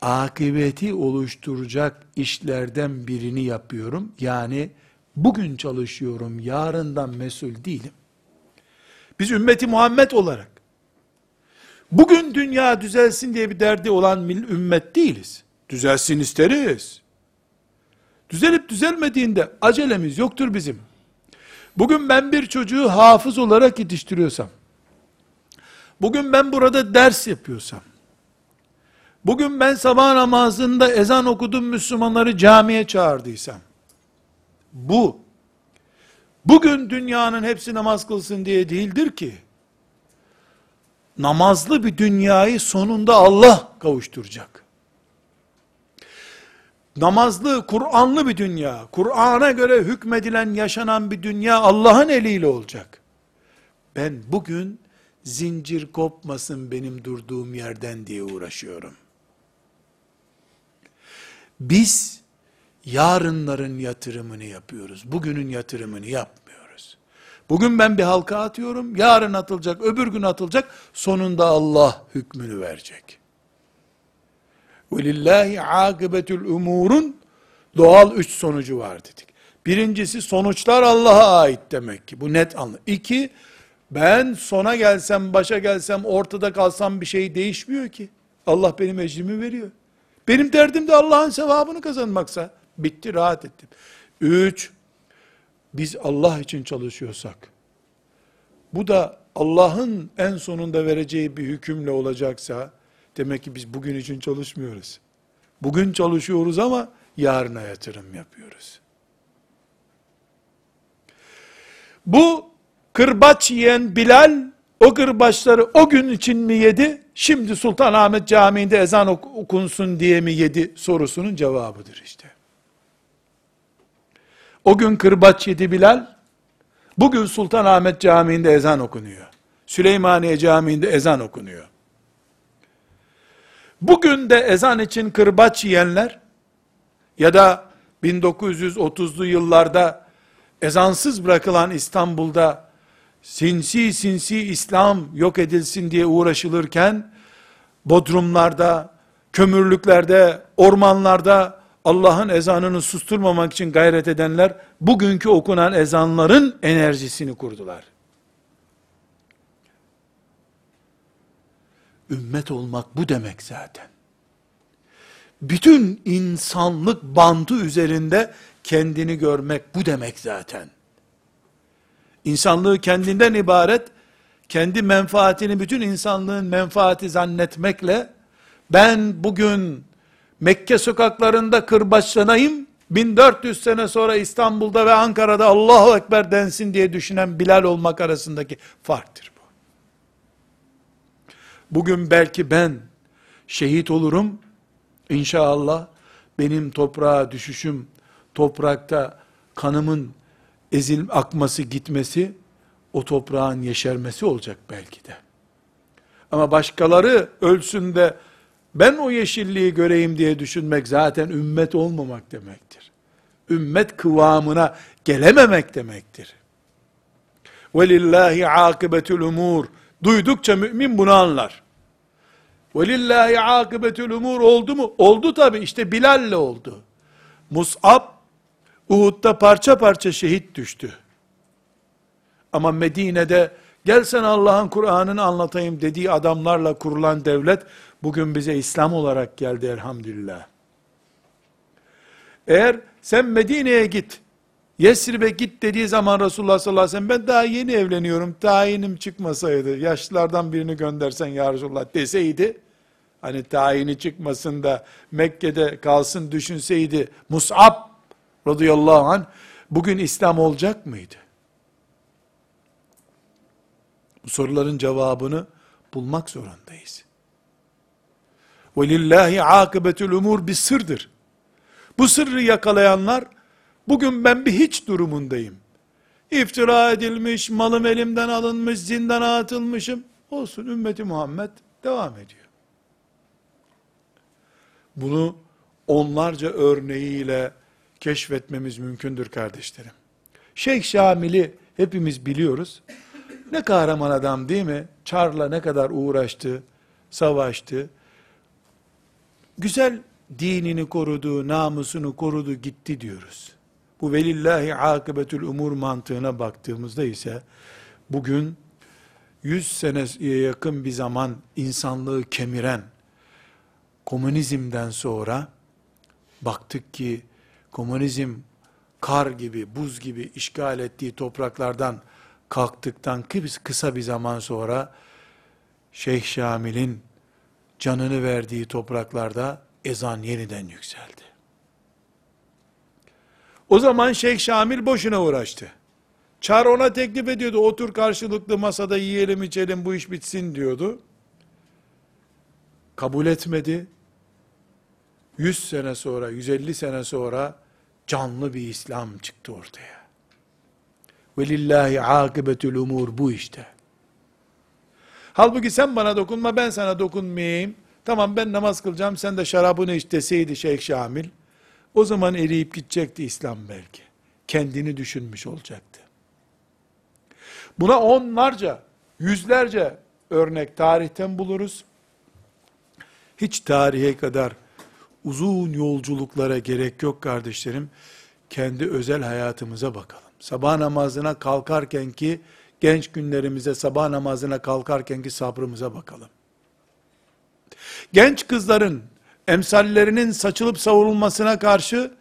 akıbeti 0.00 0.94
oluşturacak 0.94 2.02
işlerden 2.16 3.06
birini 3.06 3.42
yapıyorum. 3.42 4.12
Yani 4.20 4.70
bugün 5.24 5.56
çalışıyorum, 5.56 6.40
yarından 6.40 7.16
mesul 7.16 7.64
değilim. 7.64 7.92
Biz 9.20 9.30
ümmeti 9.30 9.66
Muhammed 9.66 10.10
olarak, 10.10 10.50
bugün 11.92 12.34
dünya 12.34 12.80
düzelsin 12.80 13.34
diye 13.34 13.50
bir 13.50 13.60
derdi 13.60 13.90
olan 13.90 14.28
ümmet 14.28 14.96
değiliz. 14.96 15.44
Düzelsin 15.68 16.20
isteriz. 16.20 17.00
Düzelip 18.30 18.68
düzelmediğinde 18.68 19.50
acelemiz 19.60 20.18
yoktur 20.18 20.54
bizim. 20.54 20.80
Bugün 21.76 22.08
ben 22.08 22.32
bir 22.32 22.46
çocuğu 22.46 22.88
hafız 22.88 23.38
olarak 23.38 23.78
yetiştiriyorsam, 23.78 24.48
bugün 26.00 26.32
ben 26.32 26.52
burada 26.52 26.94
ders 26.94 27.26
yapıyorsam, 27.26 27.80
bugün 29.24 29.60
ben 29.60 29.74
sabah 29.74 30.14
namazında 30.14 30.92
ezan 30.92 31.26
okudum 31.26 31.64
Müslümanları 31.64 32.36
camiye 32.36 32.86
çağırdıysam, 32.86 33.58
bu, 34.78 35.20
bugün 36.44 36.90
dünyanın 36.90 37.42
hepsi 37.42 37.74
namaz 37.74 38.06
kılsın 38.06 38.44
diye 38.44 38.68
değildir 38.68 39.16
ki, 39.16 39.34
namazlı 41.18 41.84
bir 41.84 41.98
dünyayı 41.98 42.60
sonunda 42.60 43.14
Allah 43.14 43.72
kavuşturacak. 43.78 44.64
Namazlı, 46.96 47.66
Kur'anlı 47.66 48.28
bir 48.28 48.36
dünya, 48.36 48.86
Kur'an'a 48.92 49.50
göre 49.50 49.78
hükmedilen, 49.78 50.54
yaşanan 50.54 51.10
bir 51.10 51.22
dünya 51.22 51.58
Allah'ın 51.58 52.08
eliyle 52.08 52.46
olacak. 52.46 53.02
Ben 53.96 54.22
bugün 54.28 54.80
zincir 55.24 55.92
kopmasın 55.92 56.70
benim 56.70 57.04
durduğum 57.04 57.54
yerden 57.54 58.06
diye 58.06 58.22
uğraşıyorum. 58.22 58.94
Biz 61.60 62.17
yarınların 62.87 63.79
yatırımını 63.79 64.43
yapıyoruz. 64.43 65.03
Bugünün 65.05 65.49
yatırımını 65.49 66.05
yapmıyoruz. 66.05 66.97
Bugün 67.49 67.79
ben 67.79 67.97
bir 67.97 68.03
halka 68.03 68.37
atıyorum, 68.37 68.95
yarın 68.95 69.33
atılacak, 69.33 69.81
öbür 69.81 70.07
gün 70.07 70.21
atılacak, 70.21 70.71
sonunda 70.93 71.45
Allah 71.45 72.01
hükmünü 72.15 72.61
verecek. 72.61 73.19
وَلِلَّهِ 74.91 75.59
عَاقِبَةُ 75.59 76.47
umurun 76.47 77.17
doğal 77.77 78.11
üç 78.15 78.29
sonucu 78.29 78.77
var 78.77 78.99
dedik. 79.03 79.27
Birincisi 79.65 80.21
sonuçlar 80.21 80.83
Allah'a 80.83 81.41
ait 81.41 81.59
demek 81.71 82.07
ki. 82.07 82.21
Bu 82.21 82.33
net 82.33 82.59
anlı. 82.59 82.79
İki, 82.87 83.29
ben 83.91 84.33
sona 84.33 84.75
gelsem, 84.75 85.33
başa 85.33 85.57
gelsem, 85.57 86.05
ortada 86.05 86.53
kalsam 86.53 87.01
bir 87.01 87.05
şey 87.05 87.35
değişmiyor 87.35 87.89
ki. 87.89 88.09
Allah 88.47 88.79
benim 88.79 88.99
ecrimi 88.99 89.41
veriyor. 89.41 89.67
Benim 90.27 90.53
derdim 90.53 90.87
de 90.87 90.95
Allah'ın 90.95 91.29
sevabını 91.29 91.81
kazanmaksa, 91.81 92.49
bitti 92.78 93.14
rahat 93.14 93.44
ettim. 93.44 93.68
Üç, 94.20 94.70
biz 95.74 95.96
Allah 95.96 96.38
için 96.38 96.64
çalışıyorsak, 96.64 97.52
bu 98.72 98.86
da 98.86 99.18
Allah'ın 99.34 100.10
en 100.18 100.36
sonunda 100.36 100.86
vereceği 100.86 101.36
bir 101.36 101.42
hükümle 101.42 101.90
olacaksa, 101.90 102.70
demek 103.16 103.42
ki 103.42 103.54
biz 103.54 103.74
bugün 103.74 103.94
için 103.94 104.20
çalışmıyoruz. 104.20 105.00
Bugün 105.62 105.92
çalışıyoruz 105.92 106.58
ama 106.58 106.88
yarına 107.16 107.60
yatırım 107.60 108.14
yapıyoruz. 108.14 108.80
Bu 112.06 112.50
kırbaç 112.92 113.50
yiyen 113.50 113.96
Bilal, 113.96 114.50
o 114.80 114.94
kırbaçları 114.94 115.64
o 115.74 115.88
gün 115.88 116.08
için 116.08 116.38
mi 116.38 116.54
yedi, 116.54 117.02
şimdi 117.14 117.56
Sultanahmet 117.56 118.28
Camii'nde 118.28 118.78
ezan 118.78 119.06
okunsun 119.08 120.00
diye 120.00 120.20
mi 120.20 120.32
yedi 120.32 120.72
sorusunun 120.76 121.36
cevabıdır 121.36 122.02
işte. 122.04 122.37
O 124.68 124.78
gün 124.78 124.96
kırbaç 124.96 125.48
yedi 125.48 125.72
Bilal, 125.72 126.06
bugün 126.98 127.26
Sultanahmet 127.26 128.00
Camii'nde 128.00 128.52
ezan 128.52 128.80
okunuyor. 128.80 129.26
Süleymaniye 129.66 130.38
Camii'nde 130.38 130.88
ezan 130.88 131.20
okunuyor. 131.20 131.68
Bugün 133.80 134.30
de 134.30 134.38
ezan 134.38 134.78
için 134.78 135.10
kırbaç 135.10 135.64
yiyenler, 135.64 136.18
ya 137.18 137.34
da 137.34 137.64
1930'lu 138.02 139.26
yıllarda 139.26 140.06
ezansız 140.62 141.24
bırakılan 141.24 141.70
İstanbul'da 141.70 142.64
sinsi 143.22 143.92
sinsi 143.92 144.38
İslam 144.38 145.08
yok 145.14 145.38
edilsin 145.38 145.90
diye 145.90 146.06
uğraşılırken, 146.06 147.12
bodrumlarda, 147.84 148.90
kömürlüklerde, 149.32 150.42
ormanlarda 150.56 151.57
Allah'ın 151.88 152.28
ezanını 152.28 152.82
susturmamak 152.82 153.52
için 153.52 153.72
gayret 153.72 154.08
edenler, 154.08 154.54
bugünkü 154.80 155.28
okunan 155.28 155.72
ezanların 155.72 156.58
enerjisini 156.62 157.34
kurdular. 157.34 157.84
Ümmet 162.10 162.50
olmak 162.50 162.96
bu 162.96 163.08
demek 163.08 163.42
zaten. 163.42 163.86
Bütün 165.42 166.00
insanlık 166.04 167.02
bandı 167.02 167.54
üzerinde 167.54 168.34
kendini 168.64 169.18
görmek 169.18 169.74
bu 169.74 169.86
demek 169.86 170.18
zaten. 170.18 170.70
İnsanlığı 172.24 172.80
kendinden 172.80 173.34
ibaret, 173.34 173.88
kendi 174.48 174.82
menfaatini 174.82 175.60
bütün 175.60 175.80
insanlığın 175.80 176.44
menfaati 176.44 177.10
zannetmekle, 177.10 178.10
ben 178.70 179.24
bugün 179.24 179.87
Mekke 180.40 180.78
sokaklarında 180.78 181.66
kırbaçlanayım, 181.66 182.66
1400 182.90 183.62
sene 183.62 183.88
sonra 183.88 184.16
İstanbul'da 184.16 184.86
ve 184.86 184.92
Ankara'da 184.92 185.46
Allahu 185.46 185.96
Ekber 185.96 186.30
densin 186.30 186.74
diye 186.74 186.92
düşünen 186.92 187.38
Bilal 187.38 187.62
olmak 187.62 188.00
arasındaki 188.00 188.56
farktır 188.82 189.32
bu. 189.36 189.40
Bugün 191.70 192.10
belki 192.10 192.50
ben 192.50 192.80
şehit 193.46 193.90
olurum, 193.90 194.38
inşallah 195.10 195.86
benim 196.38 196.70
toprağa 196.70 197.30
düşüşüm, 197.30 197.86
toprakta 198.34 199.18
kanımın 199.54 200.10
ezil 200.72 201.06
akması 201.10 201.62
gitmesi, 201.62 202.32
o 202.92 203.04
toprağın 203.04 203.62
yeşermesi 203.62 204.26
olacak 204.26 204.56
belki 204.70 205.04
de. 205.04 205.16
Ama 206.32 206.50
başkaları 206.50 207.28
ölsün 207.40 207.94
de 207.94 208.16
ben 208.74 208.96
o 208.96 209.10
yeşilliği 209.10 209.74
göreyim 209.74 210.18
diye 210.18 210.38
düşünmek 210.38 210.88
zaten 210.88 211.28
ümmet 211.28 211.74
olmamak 211.74 212.32
demektir. 212.32 212.90
Ümmet 213.50 213.96
kıvamına 213.96 214.76
gelememek 215.04 215.74
demektir. 215.74 216.34
Velillahi 217.74 218.48
akibetul 218.48 219.20
umur. 219.20 219.66
Duydukça 220.02 220.56
mümin 220.56 220.98
bunu 220.98 221.12
anlar. 221.12 221.62
Velillahi 222.76 223.40
akibetul 223.40 224.10
umur 224.10 224.40
oldu 224.40 224.76
mu? 224.76 224.94
Oldu 224.98 225.34
tabi 225.34 225.58
işte 225.58 225.92
Bilal'le 225.92 226.34
oldu. 226.34 226.82
Mus'ab 227.50 228.02
Uhud'da 228.88 229.38
parça 229.38 229.78
parça 229.78 230.12
şehit 230.12 230.54
düştü. 230.54 230.92
Ama 232.52 232.72
Medine'de 232.72 233.52
gel 233.88 234.04
sen 234.04 234.22
Allah'ın 234.22 234.68
Kur'an'ını 234.68 235.22
anlatayım 235.22 235.80
dediği 235.80 236.10
adamlarla 236.10 236.74
kurulan 236.74 237.24
devlet 237.24 237.62
bugün 238.02 238.34
bize 238.34 238.54
İslam 238.54 238.94
olarak 238.94 239.36
geldi 239.36 239.66
elhamdülillah. 239.66 240.46
Eğer 242.48 242.80
sen 243.02 243.26
Medine'ye 243.26 243.86
git, 243.86 244.20
Yesrib'e 244.78 245.30
git 245.30 245.62
dediği 245.62 245.88
zaman 245.88 246.20
Resulullah 246.20 246.58
sallallahu 246.58 246.82
aleyhi 246.84 246.96
ve 246.96 247.08
sellem 247.08 247.20
ben 247.20 247.26
daha 247.26 247.42
yeni 247.42 247.72
evleniyorum, 247.72 248.36
tayinim 248.40 248.96
çıkmasaydı, 248.96 249.76
yaşlılardan 249.76 250.52
birini 250.52 250.76
göndersen 250.76 251.26
ya 251.26 251.52
Resulullah 251.52 251.94
deseydi, 251.94 252.60
hani 253.20 253.42
tayini 253.42 253.98
çıkmasın 253.98 254.62
da 254.62 254.84
Mekke'de 255.12 255.80
kalsın 255.80 256.32
düşünseydi, 256.32 257.08
Mus'ab 257.28 257.74
radıyallahu 258.46 259.06
anh, 259.06 259.24
bugün 259.70 259.98
İslam 259.98 260.38
olacak 260.38 260.86
mıydı? 260.86 261.27
Bu 264.27 264.29
soruların 264.29 264.77
cevabını 264.77 265.45
bulmak 265.93 266.29
zorundayız. 266.29 267.05
وَلِلَّهِ 268.77 269.39
عَاقِبَةُ 269.39 270.13
umur 270.13 270.47
bir 270.47 270.53
sırdır. 270.53 271.09
Bu 271.97 272.07
sırrı 272.07 272.41
yakalayanlar, 272.41 273.25
bugün 273.87 274.23
ben 274.23 274.45
bir 274.45 274.51
hiç 274.51 274.87
durumundayım. 274.87 275.57
İftira 276.31 276.91
edilmiş, 276.91 277.49
malım 277.49 277.85
elimden 277.85 278.29
alınmış, 278.29 278.79
zindana 278.79 279.37
atılmışım. 279.37 280.03
Olsun 280.31 280.67
ümmeti 280.67 281.03
Muhammed 281.03 281.49
devam 281.83 282.13
ediyor. 282.13 282.43
Bunu 284.95 285.35
onlarca 285.87 286.49
örneğiyle 286.49 287.51
keşfetmemiz 287.99 288.77
mümkündür 288.77 289.29
kardeşlerim. 289.29 289.91
Şeyh 290.55 290.83
Şamil'i 290.83 291.55
hepimiz 291.77 292.25
biliyoruz. 292.25 292.83
Ne 293.52 293.62
kahraman 293.62 294.10
adam 294.10 294.48
değil 294.48 294.64
mi? 294.64 294.88
Çarla 295.04 295.48
ne 295.48 295.60
kadar 295.60 295.90
uğraştı, 295.90 296.62
savaştı. 297.10 297.90
Güzel 299.58 300.00
dinini 300.38 300.88
korudu, 300.88 301.48
namusunu 301.48 302.16
korudu, 302.16 302.54
gitti 302.54 303.00
diyoruz. 303.00 303.52
Bu 304.00 304.12
velillahi 304.12 304.74
akıbetül 304.74 305.42
umur 305.42 305.72
mantığına 305.72 306.38
baktığımızda 306.38 307.04
ise 307.04 307.42
bugün 308.10 308.56
100 309.42 309.72
seneye 309.72 310.38
yakın 310.40 310.84
bir 310.84 310.90
zaman 310.90 311.36
insanlığı 311.56 312.24
kemiren 312.24 312.82
komünizmden 314.06 314.90
sonra 314.90 315.48
baktık 316.42 316.94
ki 316.94 317.22
komünizm 317.70 318.34
kar 319.00 319.26
gibi, 319.26 319.76
buz 319.76 320.00
gibi 320.00 320.32
işgal 320.34 320.78
ettiği 320.78 321.12
topraklardan 321.12 322.00
kalktıktan 322.48 323.24
kısa 323.64 323.96
bir 323.96 324.02
zaman 324.02 324.38
sonra 324.38 324.94
Şeyh 325.92 326.24
Şamil'in 326.24 327.02
canını 327.78 328.22
verdiği 328.22 328.66
topraklarda 328.66 329.62
ezan 329.84 330.22
yeniden 330.22 330.68
yükseldi. 330.68 331.22
O 333.68 333.78
zaman 333.78 334.12
Şeyh 334.12 334.38
Şamil 334.38 334.86
boşuna 334.86 335.22
uğraştı. 335.22 335.72
Çar 336.40 336.66
ona 336.66 336.92
teklif 336.92 337.28
ediyordu, 337.28 337.58
otur 337.58 337.94
karşılıklı 337.94 338.58
masada 338.58 338.96
yiyelim 338.96 339.42
içelim 339.42 339.84
bu 339.84 339.94
iş 339.94 340.10
bitsin 340.10 340.54
diyordu. 340.54 340.98
Kabul 342.96 343.26
etmedi. 343.26 343.86
100 345.38 345.68
sene 345.68 345.94
sonra, 345.94 346.30
150 346.30 346.74
sene 346.74 347.04
sonra 347.04 347.58
canlı 348.06 348.54
bir 348.54 348.60
İslam 348.60 349.18
çıktı 349.18 349.54
ortaya. 349.54 349.97
Velillahi 351.38 352.00
akıbetül 352.00 352.74
umur 352.74 353.18
bu 353.18 353.32
işte. 353.32 353.66
Halbuki 355.32 355.70
sen 355.70 355.96
bana 355.96 356.16
dokunma 356.16 356.56
ben 356.56 356.70
sana 356.70 356.98
dokunmayayım. 356.98 357.74
Tamam 358.04 358.36
ben 358.36 358.52
namaz 358.52 358.80
kılacağım 358.80 359.16
sen 359.16 359.36
de 359.36 359.44
şarabını 359.44 359.94
iç 359.94 360.12
deseydi 360.12 360.56
Şeyh 360.56 360.80
Şamil. 360.80 361.28
O 361.94 362.04
zaman 362.04 362.34
eriyip 362.34 362.74
gidecekti 362.74 363.24
İslam 363.24 363.58
belki. 363.68 364.02
Kendini 364.48 364.96
düşünmüş 364.96 365.46
olacaktı. 365.46 366.00
Buna 367.78 368.00
onlarca, 368.00 368.82
yüzlerce 369.18 369.96
örnek 370.30 370.76
tarihten 370.76 371.38
buluruz. 371.38 371.84
Hiç 373.36 373.60
tarihe 373.60 374.16
kadar 374.16 374.52
uzun 375.24 375.70
yolculuklara 375.72 376.58
gerek 376.58 377.02
yok 377.02 377.22
kardeşlerim. 377.22 377.90
Kendi 378.50 378.90
özel 378.90 379.22
hayatımıza 379.22 379.94
bakalım 379.94 380.27
Sabah 380.39 380.77
namazına 380.77 381.33
kalkarken 381.33 382.11
ki 382.11 382.41
genç 382.81 383.11
günlerimize 383.11 383.75
sabah 383.75 384.09
namazına 384.09 384.59
kalkarken 384.59 385.23
ki 385.23 385.31
sabrımıza 385.31 385.95
bakalım. 385.95 386.29
Genç 388.13 388.47
kızların 388.47 389.03
emsallerinin 389.47 390.31
saçılıp 390.31 390.79
savrulmasına 390.79 391.59
karşı 391.59 392.11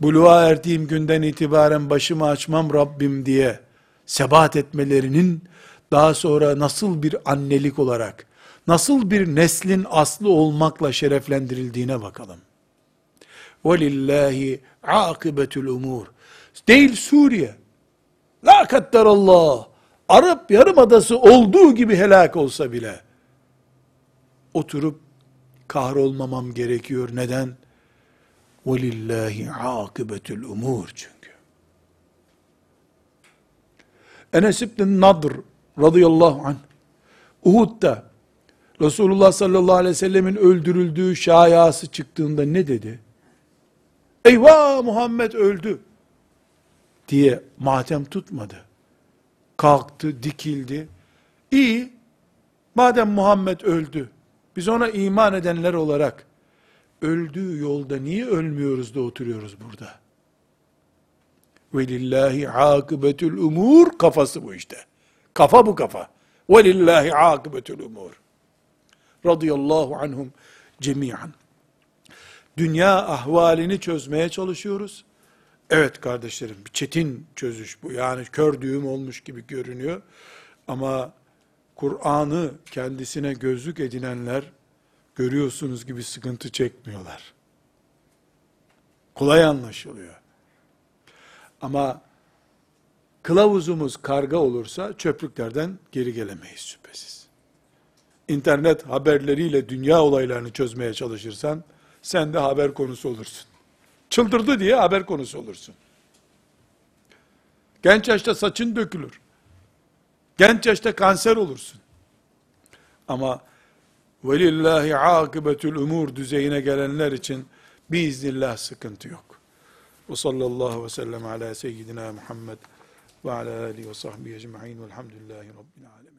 buluğa 0.00 0.42
erdiğim 0.42 0.86
günden 0.86 1.22
itibaren 1.22 1.90
başımı 1.90 2.28
açmam 2.28 2.74
Rabbim 2.74 3.26
diye 3.26 3.60
sebat 4.06 4.56
etmelerinin 4.56 5.42
daha 5.92 6.14
sonra 6.14 6.58
nasıl 6.58 7.02
bir 7.02 7.16
annelik 7.24 7.78
olarak, 7.78 8.26
nasıl 8.66 9.10
bir 9.10 9.34
neslin 9.34 9.86
aslı 9.90 10.28
olmakla 10.28 10.92
şereflendirildiğine 10.92 12.02
bakalım. 12.02 12.38
وَلِلَّهِ 13.64 14.58
عَاقِبَةُ 14.84 15.52
الْاُمُورِ 15.62 16.04
Değil 16.68 16.96
Suriye. 16.96 17.54
La 18.44 18.68
Allah. 18.94 19.68
Arap 20.08 20.50
Yarımadası 20.50 21.18
olduğu 21.18 21.74
gibi 21.74 21.96
helak 21.96 22.36
olsa 22.36 22.72
bile 22.72 23.00
oturup 24.54 25.00
kahrolmamam 25.68 26.54
gerekiyor. 26.54 27.08
Neden? 27.14 27.56
وَلِلَّهِ 28.66 29.50
عَاقِبَةُ 29.50 30.44
umur 30.44 30.88
çünkü. 30.94 31.30
Enes 34.32 34.62
İbn 34.62 35.00
Nadr 35.00 35.32
radıyallahu 35.78 36.46
anh 36.46 36.56
Uhud'da 37.44 38.12
Resulullah 38.80 39.32
sallallahu 39.32 39.76
aleyhi 39.76 39.90
ve 39.90 39.94
sellemin 39.94 40.36
öldürüldüğü 40.36 41.16
şayası 41.16 41.86
çıktığında 41.86 42.44
ne 42.44 42.66
dedi? 42.66 43.00
Eyvah 44.24 44.84
Muhammed 44.84 45.32
öldü 45.32 45.80
diye 47.07 47.43
matem 47.59 48.05
tutmadı. 48.05 48.65
Kalktı, 49.57 50.23
dikildi. 50.23 50.87
İyi, 51.51 51.93
madem 52.75 53.09
Muhammed 53.09 53.61
öldü, 53.61 54.09
biz 54.55 54.67
ona 54.67 54.89
iman 54.89 55.33
edenler 55.33 55.73
olarak 55.73 56.25
öldüğü 57.01 57.57
yolda 57.57 57.97
niye 57.97 58.25
ölmüyoruz 58.25 58.95
da 58.95 59.01
oturuyoruz 59.01 59.55
burada? 59.61 59.93
Velillahi 61.73 62.49
akıbetül 62.49 63.37
umur 63.37 63.97
kafası 63.97 64.43
bu 64.43 64.53
işte. 64.53 64.77
Kafa 65.33 65.65
bu 65.65 65.75
kafa. 65.75 66.09
Velillahi 66.49 67.15
akıbetül 67.15 67.79
umur. 67.79 68.21
Radıyallahu 69.25 69.95
anhum 69.95 70.33
cemiyan. 70.81 71.33
Dünya 72.57 72.97
ahvalini 72.97 73.79
çözmeye 73.79 74.29
çalışıyoruz. 74.29 75.05
Evet 75.69 76.01
kardeşlerim, 76.01 76.57
bir 76.65 76.71
çetin 76.71 77.27
çözüş 77.35 77.83
bu. 77.83 77.91
Yani 77.91 78.25
kör 78.25 78.61
düğüm 78.61 78.87
olmuş 78.87 79.21
gibi 79.21 79.47
görünüyor. 79.47 80.01
Ama 80.67 81.13
Kur'an'ı 81.75 82.51
kendisine 82.71 83.33
gözlük 83.33 83.79
edinenler, 83.79 84.51
görüyorsunuz 85.15 85.85
gibi 85.85 86.03
sıkıntı 86.03 86.51
çekmiyorlar. 86.51 87.33
Kolay 89.15 89.43
anlaşılıyor. 89.43 90.21
Ama 91.61 92.01
kılavuzumuz 93.23 93.97
karga 93.97 94.37
olursa 94.37 94.97
çöplüklerden 94.97 95.79
geri 95.91 96.13
gelemeyiz 96.13 96.59
şüphesiz. 96.59 97.27
İnternet 98.27 98.87
haberleriyle 98.87 99.69
dünya 99.69 100.01
olaylarını 100.01 100.51
çözmeye 100.51 100.93
çalışırsan 100.93 101.63
sen 102.01 102.33
de 102.33 102.37
haber 102.39 102.73
konusu 102.73 103.09
olursun. 103.09 103.46
Çıldırdı 104.09 104.59
diye 104.59 104.75
haber 104.75 105.05
konusu 105.05 105.39
olursun. 105.39 105.75
Genç 107.83 108.07
yaşta 108.07 108.35
saçın 108.35 108.75
dökülür. 108.75 109.19
Genç 110.37 110.65
yaşta 110.65 110.95
kanser 110.95 111.35
olursun. 111.35 111.79
Ama 113.07 113.41
velillahi 114.23 114.97
akıbetül 114.97 115.75
umur 115.75 116.15
düzeyine 116.15 116.61
gelenler 116.61 117.11
için 117.11 117.45
biiznillah 117.89 118.57
sıkıntı 118.57 119.07
yok. 119.07 119.39
Ve 120.09 120.15
sallallahu 120.15 120.83
ve 120.83 120.89
sellem 120.89 121.25
ala 121.25 121.55
seyyidina 121.55 122.13
Muhammed 122.13 122.57
ve 123.25 123.31
ala 123.31 123.63
alihi 123.63 123.89
ve 123.89 123.93
sahbihi 123.93 124.35
ecma'in 124.35 124.83
velhamdülillahi 124.83 125.47
rabbil 125.49 125.87
alemin. 125.99 126.16